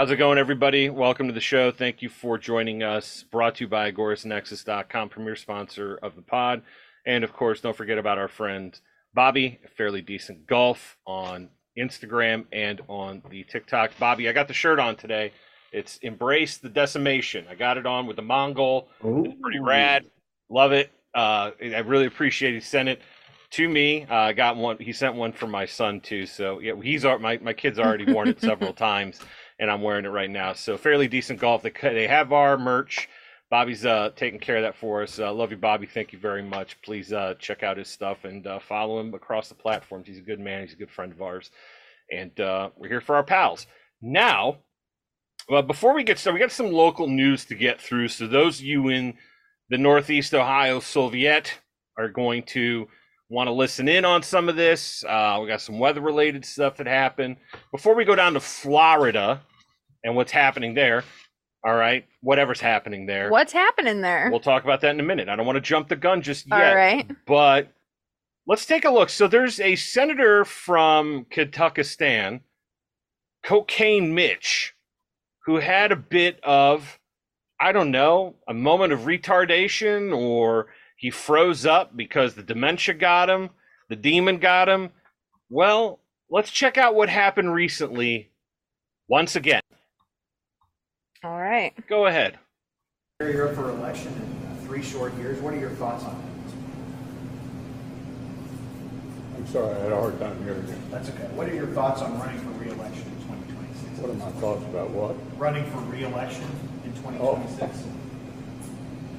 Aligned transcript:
How's 0.00 0.10
it 0.10 0.16
going, 0.16 0.38
everybody? 0.38 0.88
Welcome 0.88 1.26
to 1.26 1.34
the 1.34 1.42
show. 1.42 1.70
Thank 1.70 2.00
you 2.00 2.08
for 2.08 2.38
joining 2.38 2.82
us. 2.82 3.22
Brought 3.30 3.56
to 3.56 3.64
you 3.64 3.68
by 3.68 3.92
AgoristNexus.com, 3.92 5.10
premier 5.10 5.36
sponsor 5.36 5.98
of 6.02 6.16
the 6.16 6.22
pod. 6.22 6.62
And 7.04 7.22
of 7.22 7.34
course, 7.34 7.60
don't 7.60 7.76
forget 7.76 7.98
about 7.98 8.16
our 8.16 8.26
friend 8.26 8.80
Bobby, 9.12 9.60
Fairly 9.76 10.00
Decent 10.00 10.46
Golf 10.46 10.96
on 11.06 11.50
Instagram 11.78 12.46
and 12.50 12.80
on 12.88 13.22
the 13.28 13.44
TikTok. 13.44 13.90
Bobby, 13.98 14.26
I 14.26 14.32
got 14.32 14.48
the 14.48 14.54
shirt 14.54 14.78
on 14.78 14.96
today. 14.96 15.32
It's 15.70 15.98
Embrace 15.98 16.56
the 16.56 16.70
Decimation. 16.70 17.44
I 17.50 17.54
got 17.54 17.76
it 17.76 17.84
on 17.84 18.06
with 18.06 18.16
the 18.16 18.22
Mongol. 18.22 18.88
It's 19.04 19.34
pretty 19.42 19.60
rad. 19.60 20.06
Love 20.48 20.72
it. 20.72 20.90
Uh, 21.14 21.50
I 21.60 21.80
really 21.80 22.06
appreciate 22.06 22.54
he 22.54 22.60
sent 22.60 22.88
it 22.88 23.02
to 23.50 23.68
me. 23.68 24.06
Uh, 24.10 24.14
I 24.14 24.32
got 24.32 24.56
one. 24.56 24.78
He 24.78 24.92
sent 24.92 25.14
one 25.14 25.32
for 25.32 25.46
my 25.46 25.66
son 25.66 26.00
too. 26.00 26.24
So 26.24 26.60
yeah, 26.60 26.72
he's 26.82 27.04
my 27.04 27.38
my 27.42 27.52
kid's 27.52 27.78
already 27.78 28.10
worn 28.10 28.28
it 28.28 28.40
several 28.40 28.72
times, 28.72 29.20
and 29.60 29.70
I'm 29.70 29.82
wearing 29.82 30.06
it 30.06 30.08
right 30.08 30.30
now. 30.30 30.54
So 30.54 30.76
fairly 30.76 31.06
decent 31.06 31.38
golf. 31.38 31.62
They 31.62 31.72
they 31.82 32.08
have 32.08 32.32
our 32.32 32.58
merch. 32.58 33.08
Bobby's 33.50 33.84
uh, 33.84 34.10
taking 34.16 34.40
care 34.40 34.56
of 34.56 34.62
that 34.62 34.76
for 34.76 35.02
us. 35.02 35.18
Uh, 35.18 35.32
love 35.32 35.50
you, 35.50 35.56
Bobby. 35.56 35.86
Thank 35.86 36.12
you 36.12 36.18
very 36.18 36.42
much. 36.42 36.80
Please 36.82 37.12
uh, 37.12 37.34
check 37.38 37.62
out 37.62 37.76
his 37.76 37.88
stuff 37.88 38.24
and 38.24 38.46
uh, 38.46 38.60
follow 38.60 39.00
him 39.00 39.12
across 39.12 39.48
the 39.48 39.56
platforms. 39.56 40.06
He's 40.06 40.18
a 40.18 40.22
good 40.22 40.40
man. 40.40 40.62
He's 40.62 40.72
a 40.72 40.76
good 40.76 40.90
friend 40.90 41.12
of 41.12 41.20
ours, 41.20 41.50
and 42.10 42.38
uh, 42.40 42.70
we're 42.76 42.88
here 42.88 43.00
for 43.00 43.16
our 43.16 43.24
pals. 43.24 43.66
Now, 44.00 44.58
well, 45.48 45.62
before 45.62 45.94
we 45.94 46.04
get 46.04 46.18
started, 46.18 46.34
we 46.34 46.40
got 46.40 46.52
some 46.52 46.72
local 46.72 47.06
news 47.06 47.44
to 47.46 47.54
get 47.54 47.80
through. 47.80 48.08
So 48.08 48.26
those 48.26 48.60
of 48.60 48.64
you 48.64 48.88
in 48.88 49.14
the 49.68 49.78
Northeast 49.78 50.32
Ohio 50.32 50.80
Soviet 50.80 51.58
are 51.98 52.08
going 52.08 52.44
to 52.44 52.88
want 53.28 53.48
to 53.48 53.52
listen 53.52 53.88
in 53.88 54.04
on 54.04 54.22
some 54.22 54.48
of 54.48 54.56
this. 54.56 55.04
Uh, 55.04 55.38
we 55.40 55.48
got 55.48 55.60
some 55.60 55.78
weather 55.78 56.00
related 56.00 56.44
stuff 56.44 56.76
that 56.76 56.86
happened. 56.86 57.36
Before 57.72 57.94
we 57.94 58.04
go 58.04 58.14
down 58.14 58.34
to 58.34 58.40
Florida 58.40 59.42
and 60.04 60.16
what's 60.16 60.32
happening 60.32 60.74
there, 60.74 61.04
all 61.64 61.74
right, 61.74 62.06
whatever's 62.22 62.60
happening 62.60 63.06
there. 63.06 63.30
What's 63.30 63.52
happening 63.52 64.00
there? 64.00 64.28
We'll 64.30 64.40
talk 64.40 64.64
about 64.64 64.80
that 64.80 64.94
in 64.94 65.00
a 65.00 65.04
minute. 65.04 65.28
I 65.28 65.36
don't 65.36 65.46
want 65.46 65.56
to 65.56 65.60
jump 65.60 65.88
the 65.88 65.96
gun 65.96 66.22
just 66.22 66.46
yet, 66.48 66.72
right. 66.72 67.10
but 67.26 67.72
let's 68.46 68.64
take 68.64 68.84
a 68.84 68.90
look. 68.90 69.10
So 69.10 69.28
there's 69.28 69.60
a 69.60 69.76
senator 69.76 70.44
from 70.44 71.26
Kentuckistan, 71.30 72.40
Cocaine 73.44 74.14
Mitch, 74.14 74.74
who 75.44 75.56
had 75.56 75.92
a 75.92 75.96
bit 75.96 76.40
of, 76.42 76.98
I 77.60 77.72
don't 77.72 77.90
know, 77.90 78.36
a 78.48 78.54
moment 78.54 78.92
of 78.92 79.00
retardation 79.00 80.16
or 80.16 80.68
he 80.96 81.10
froze 81.10 81.66
up 81.66 81.96
because 81.96 82.34
the 82.34 82.42
dementia 82.42 82.94
got 82.94 83.28
him, 83.28 83.50
the 83.88 83.96
demon 83.96 84.38
got 84.38 84.68
him. 84.68 84.90
Well, 85.50 86.00
let's 86.30 86.50
check 86.50 86.78
out 86.78 86.94
what 86.94 87.08
happened 87.08 87.52
recently 87.52 88.30
once 89.08 89.36
again. 89.36 89.60
All 91.50 91.56
right. 91.56 91.74
Go 91.88 92.06
ahead. 92.06 92.38
You're 93.18 93.48
up 93.48 93.56
for 93.56 93.70
election 93.70 94.12
in 94.12 94.68
three 94.68 94.84
short 94.84 95.12
years. 95.16 95.40
What 95.40 95.52
are 95.52 95.58
your 95.58 95.70
thoughts 95.70 96.04
on 96.04 96.14
it? 96.14 96.54
I'm 99.36 99.46
sorry, 99.48 99.74
I 99.74 99.78
had 99.80 99.90
a 99.90 99.96
hard 99.96 100.20
time 100.20 100.40
hearing 100.44 100.64
you. 100.68 100.76
That's 100.92 101.08
okay. 101.08 101.26
What 101.34 101.48
are 101.48 101.54
your 101.54 101.66
thoughts 101.66 102.02
on 102.02 102.16
running 102.20 102.38
for 102.38 102.50
re-election 102.50 103.02
in 103.02 103.16
2026? 103.26 103.98
What 103.98 104.10
are 104.10 104.14
my 104.14 104.30
thoughts 104.40 104.62
about 104.66 104.90
what? 104.90 105.16
Running 105.40 105.68
for 105.72 105.78
re-election 105.78 106.46
in 106.84 106.92
2026? 106.92 107.82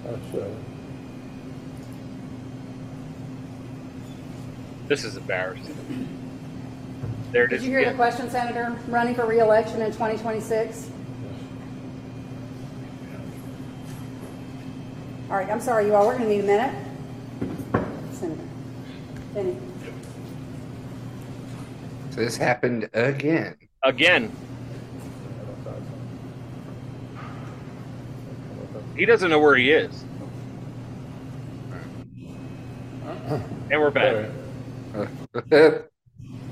That's, 0.06 0.34
uh, 0.34 0.50
This 4.88 5.04
is 5.04 5.18
embarrassing. 5.18 6.18
There 7.34 7.46
it 7.46 7.50
Did 7.50 7.56
is. 7.60 7.64
you 7.66 7.72
hear 7.72 7.90
the 7.90 7.96
question, 7.96 8.30
Senator? 8.30 8.78
Running 8.90 9.16
for 9.16 9.26
reelection 9.26 9.82
in 9.82 9.92
2026? 9.94 10.92
All 15.32 15.38
right, 15.38 15.50
I'm 15.50 15.62
sorry, 15.62 15.86
you 15.86 15.96
all, 15.96 16.06
we're 16.08 16.18
going 16.18 16.28
to 16.28 16.36
need 16.36 16.44
a 16.44 16.44
minute. 16.44 16.76
Senator. 18.12 18.42
Benny. 19.34 19.56
So 22.10 22.18
this 22.18 22.36
happened 22.36 22.90
again. 22.92 23.56
Again. 23.82 24.30
He 28.98 29.06
doesn't 29.06 29.30
know 29.30 29.40
where 29.40 29.56
he 29.56 29.72
is. 29.72 30.04
And 33.06 33.80
we're 33.80 33.90
back. 33.90 34.30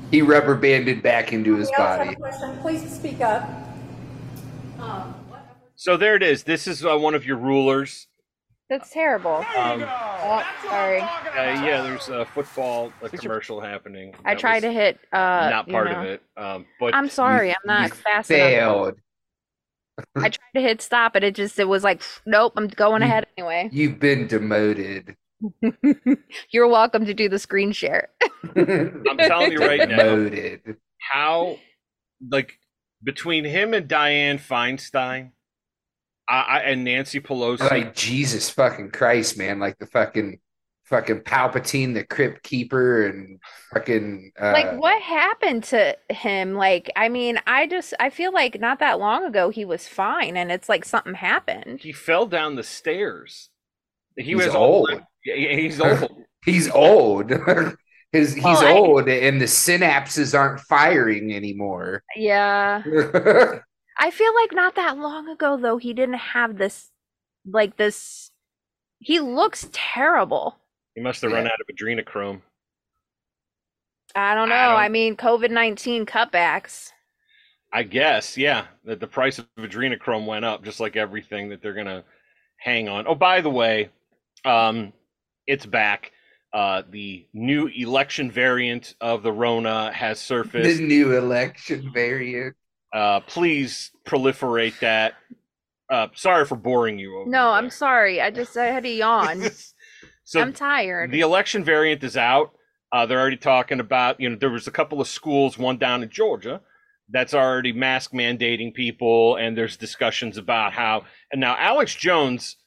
he 0.09 0.21
rubber 0.21 0.55
banded 0.55 1.03
back 1.03 1.33
into 1.33 1.57
his 1.57 1.67
Anybody 1.77 1.83
else 1.83 1.97
have 1.97 1.99
a 1.99 2.05
body. 2.05 2.15
question? 2.15 2.57
Please 2.61 2.89
speak 2.95 3.19
up. 3.19 3.43
Um, 4.79 5.13
So 5.75 5.97
there 5.97 6.15
it 6.15 6.23
is. 6.23 6.43
This 6.43 6.65
is 6.65 6.85
uh, 6.85 6.97
one 6.97 7.13
of 7.13 7.25
your 7.25 7.35
rulers. 7.35 8.07
That's 8.69 8.89
terrible. 8.91 9.43
Um, 9.57 9.83
Oh, 10.21 10.43
sorry. 10.63 10.99
uh, 11.01 11.05
yeah, 11.65 11.81
there's 11.81 12.09
a 12.09 12.25
football 12.25 12.91
a 13.01 13.09
commercial 13.09 13.59
happening. 13.61 14.13
I 14.25 14.33
That 14.33 14.39
tried 14.39 14.59
to 14.61 14.71
hit. 14.71 14.99
Uh, 15.11 15.17
not 15.49 15.67
you 15.67 15.73
part 15.73 15.91
know. 15.91 15.99
of 16.01 16.05
it. 16.05 16.21
Um, 16.37 16.65
but 16.79 16.93
I'm 16.93 17.09
sorry. 17.09 17.49
I'm 17.51 17.55
not 17.65 17.89
You 17.89 17.95
fast 17.95 18.29
enough. 18.29 18.47
Failed. 18.49 18.95
I 20.15 20.29
tried 20.29 20.53
to 20.55 20.61
hit 20.61 20.81
stop, 20.81 21.15
and 21.15 21.23
it 21.25 21.35
just 21.35 21.57
it 21.59 21.67
was 21.67 21.83
like, 21.83 22.01
nope. 22.25 22.53
I'm 22.57 22.67
going 22.67 23.01
You- 23.01 23.07
ahead 23.07 23.25
anyway. 23.37 23.69
You've 23.73 23.99
been 23.99 24.27
demoted. 24.27 25.15
You're 26.51 26.67
welcome 26.67 27.05
to 27.05 27.13
do 27.13 27.27
the 27.29 27.39
screen 27.39 27.71
share. 27.71 28.09
I'm 28.55 29.17
telling 29.17 29.51
you 29.53 29.59
right 29.59 29.87
now, 29.89 29.97
Demoted. 29.97 30.75
how 31.11 31.57
like 32.29 32.53
between 33.03 33.45
him 33.45 33.73
and 33.73 33.87
Diane 33.87 34.37
Feinstein, 34.37 35.31
I, 36.29 36.41
I 36.41 36.59
and 36.61 36.83
Nancy 36.83 37.19
Pelosi. 37.19 37.69
Like 37.69 37.95
Jesus 37.95 38.49
fucking 38.49 38.91
Christ, 38.91 39.37
man! 39.37 39.59
Like 39.59 39.77
the 39.79 39.87
fucking 39.87 40.39
fucking 40.85 41.21
Palpatine, 41.21 41.93
the 41.93 42.03
Crypt 42.03 42.43
Keeper, 42.43 43.07
and 43.07 43.39
fucking 43.73 44.31
uh, 44.41 44.51
like 44.51 44.79
what 44.79 45.01
happened 45.01 45.63
to 45.65 45.95
him? 46.09 46.55
Like, 46.55 46.91
I 46.95 47.09
mean, 47.09 47.39
I 47.47 47.67
just 47.67 47.93
I 47.99 48.09
feel 48.09 48.33
like 48.33 48.59
not 48.59 48.79
that 48.79 48.99
long 48.99 49.25
ago 49.25 49.49
he 49.49 49.65
was 49.65 49.87
fine, 49.87 50.37
and 50.37 50.51
it's 50.51 50.69
like 50.69 50.85
something 50.85 51.13
happened. 51.15 51.79
he 51.81 51.91
fell 51.91 52.25
down 52.25 52.55
the 52.55 52.63
stairs. 52.63 53.49
He 54.15 54.23
He's 54.23 54.35
was 54.35 54.55
old. 54.55 54.89
Yeah, 55.25 55.35
yeah, 55.35 55.55
he's 55.55 55.79
old. 55.79 56.11
He's 56.45 56.69
old. 56.69 57.31
His 58.11 58.33
he's 58.33 58.43
Well, 58.43 58.65
I- 58.65 58.71
old, 58.71 59.07
and 59.09 59.39
the 59.39 59.45
synapses 59.45 60.37
aren't 60.37 60.61
firing 60.61 61.31
anymore. 61.33 62.01
Yeah. 62.15 62.81
I 63.99 64.11
feel 64.11 64.33
like 64.35 64.53
not 64.53 64.75
that 64.75 64.97
long 64.97 65.27
ago 65.29 65.57
though 65.57 65.77
he 65.77 65.93
didn't 65.93 66.15
have 66.19 66.57
this 66.57 66.89
like 67.45 67.77
this 67.77 68.31
he 68.99 69.19
looks 69.19 69.67
terrible. 69.71 70.57
he 70.95 71.01
must 71.01 71.21
have 71.21 71.31
run 71.31 71.47
out 71.47 71.59
of 71.61 71.67
adrenochrome. 71.75 72.41
I 74.15 74.35
don't 74.35 74.49
know. 74.49 74.55
I 74.55 74.75
I, 74.75 74.83
don't- 74.83 74.91
mean 74.93 75.15
COVID 75.17 75.51
nineteen 75.51 76.05
cutbacks. 76.05 76.91
I 77.71 77.83
guess, 77.83 78.35
yeah, 78.35 78.65
that 78.85 78.99
the 78.99 79.05
price 79.05 79.37
of 79.37 79.45
adrenochrome 79.57 80.25
went 80.25 80.43
up, 80.43 80.63
just 80.63 80.79
like 80.79 80.95
everything 80.95 81.49
that 81.49 81.61
they're 81.61 81.75
gonna 81.75 82.03
hang 82.57 82.89
on. 82.89 83.05
Oh, 83.07 83.13
by 83.15 83.41
the 83.41 83.49
way, 83.51 83.89
um, 84.43 84.91
it's 85.45 85.67
back. 85.67 86.11
Uh, 86.51 86.81
the 86.89 87.27
new 87.31 87.67
election 87.67 88.31
variant 88.31 88.95
of 88.99 89.21
the 89.21 89.31
Rona 89.31 89.91
has 89.93 90.19
surfaced. 90.19 90.79
the 90.79 90.83
new 90.83 91.15
election 91.15 91.91
variant. 91.93 92.55
Uh, 92.93 93.19
please 93.21 93.91
proliferate 94.05 94.79
that. 94.79 95.13
Uh, 95.89 96.07
sorry 96.13 96.45
for 96.45 96.55
boring 96.55 96.99
you. 96.99 97.19
Over 97.19 97.29
No, 97.29 97.51
I'm 97.51 97.69
sorry. 97.69 98.21
I 98.21 98.29
just 98.29 98.55
I 98.57 98.65
had 98.65 98.83
to 98.83 98.89
yawn. 98.89 99.43
so 100.23 100.41
I'm 100.41 100.53
tired. 100.53 101.11
the 101.11 101.21
election 101.21 101.63
variant 101.63 102.03
is 102.03 102.17
out. 102.17 102.51
Uh, 102.91 103.05
they're 103.05 103.19
already 103.19 103.37
talking 103.37 103.79
about, 103.79 104.19
you 104.19 104.29
know, 104.29 104.35
there 104.35 104.49
was 104.49 104.67
a 104.67 104.71
couple 104.71 104.99
of 104.99 105.07
schools, 105.07 105.57
one 105.57 105.77
down 105.77 106.01
in 106.01 106.09
Georgia, 106.09 106.61
that's 107.09 107.33
already 107.33 107.71
mask 107.71 108.11
mandating 108.13 108.73
people, 108.73 109.35
and 109.35 109.57
there's 109.57 109.77
discussions 109.77 110.37
about 110.37 110.73
how. 110.73 111.05
And 111.31 111.39
now 111.39 111.55
Alex 111.57 111.95
Jones, 111.95 112.57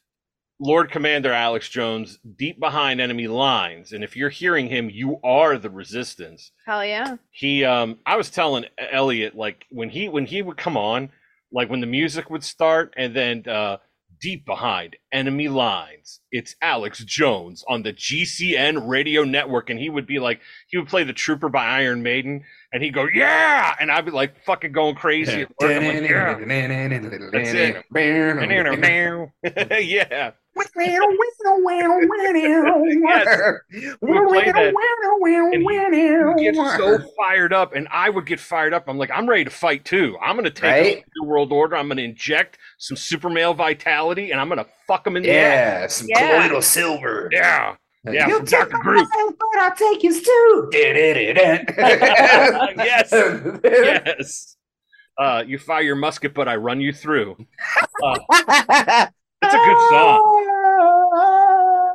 Lord 0.59 0.91
Commander 0.91 1.33
Alex 1.33 1.69
Jones, 1.69 2.19
deep 2.37 2.61
behind 2.61 3.01
enemy 3.01 3.27
lines, 3.27 3.93
and 3.93 4.05
if 4.05 4.17
you're 4.17 4.31
hearing 4.31 4.69
him, 4.69 4.91
you 4.91 5.19
are 5.25 5.59
the 5.59 5.71
resistance. 5.71 6.53
Hell 6.67 6.85
yeah. 6.85 7.17
He, 7.31 7.65
um, 7.65 7.99
I 8.07 8.17
was 8.17 8.31
telling 8.31 8.67
Elliot, 8.79 9.35
like 9.35 9.65
when 9.71 9.91
he 9.91 10.09
when 10.09 10.27
he 10.27 10.41
would 10.43 10.57
come 10.57 10.77
on, 10.77 11.11
like 11.53 11.69
when 11.69 11.81
the 11.81 11.87
music 11.87 12.31
would 12.31 12.45
start, 12.45 12.95
and 12.97 13.15
then 13.15 13.45
uh, 13.49 13.79
deep 14.21 14.47
behind 14.47 14.97
enemy 15.13 15.49
lines, 15.49 16.21
it's 16.31 16.55
Alex 16.63 17.03
Jones 17.05 17.65
on 17.69 17.83
the 17.83 17.93
GCN 17.93 18.89
radio 18.89 19.25
network, 19.25 19.69
and 19.69 19.81
he 19.81 19.91
would 19.91 20.07
be 20.07 20.21
like, 20.21 20.41
he 20.69 20.79
would 20.79 20.89
play 20.89 21.03
the 21.05 21.13
Trooper 21.13 21.49
by 21.49 21.67
Iron 21.67 22.03
Maiden, 22.05 22.45
and 22.73 22.83
he'd 22.85 22.95
go, 22.95 23.07
yeah, 23.13 23.75
and 23.81 23.91
I'd 23.91 24.05
be 24.05 24.13
like 24.13 24.45
fucking 24.45 24.73
going 24.73 24.95
crazy. 24.95 25.43
at 25.43 25.51
work. 25.61 25.77
I'm 25.77 25.87
like, 25.87 26.01
yeah. 26.09 26.37
yeah. 29.81 30.33
You 36.39 36.53
get 36.53 36.55
so 36.55 36.99
fired 37.17 37.53
up, 37.53 37.75
and 37.75 37.89
I 37.91 38.11
would 38.11 38.27
get 38.27 38.41
fired 38.41 38.73
up. 38.75 38.89
I'm 38.89 38.99
like, 38.99 39.11
I'm 39.11 39.29
ready 39.29 39.45
to 39.45 39.51
fight 39.51 39.85
too. 39.85 40.17
I'm 40.21 40.35
going 40.37 40.45
to 40.45 40.51
take 40.51 40.63
Right? 40.97 41.05
the 41.17 41.25
world 41.25 41.53
order. 41.53 41.77
I'm 41.77 41.89
going 41.89 41.99
to 41.99 42.05
inject 42.05 42.59
some 42.79 42.97
super 42.97 43.29
male 43.31 43.55
vitality, 43.55 44.31
and 44.33 44.41
I'm 44.41 44.49
going 44.49 44.59
to 44.59 44.67
fuck 44.87 45.05
them 45.05 45.17
in 45.17 45.23
the 45.23 45.31
ass. 45.31 45.37
Yeah, 45.37 45.87
some 45.89 46.07
Yeah. 46.09 46.31
colloidal 46.39 46.63
silver. 46.63 47.29
Yeah. 47.33 47.77
Yeah, 48.05 48.27
You 48.27 48.39
from 48.39 48.47
take 48.47 48.61
Dr. 48.61 48.73
my 48.79 48.81
Group. 48.83 49.09
muscle, 49.15 49.35
but 49.39 49.61
I'll 49.61 49.77
take 49.77 50.03
his 50.03 50.23
too. 50.23 50.71
yes. 52.77 53.13
Yes. 53.65 54.57
Uh, 55.19 55.45
you 55.47 55.59
fire 55.59 55.83
your 55.83 55.95
musket, 55.95 56.35
but 56.35 56.49
I 56.49 56.57
run 56.57 56.81
you 56.81 56.93
through. 56.93 57.37
Uh, 58.03 59.07
that's 59.43 59.55
a 59.55 59.59
good 59.59 59.91
song. 59.91 60.39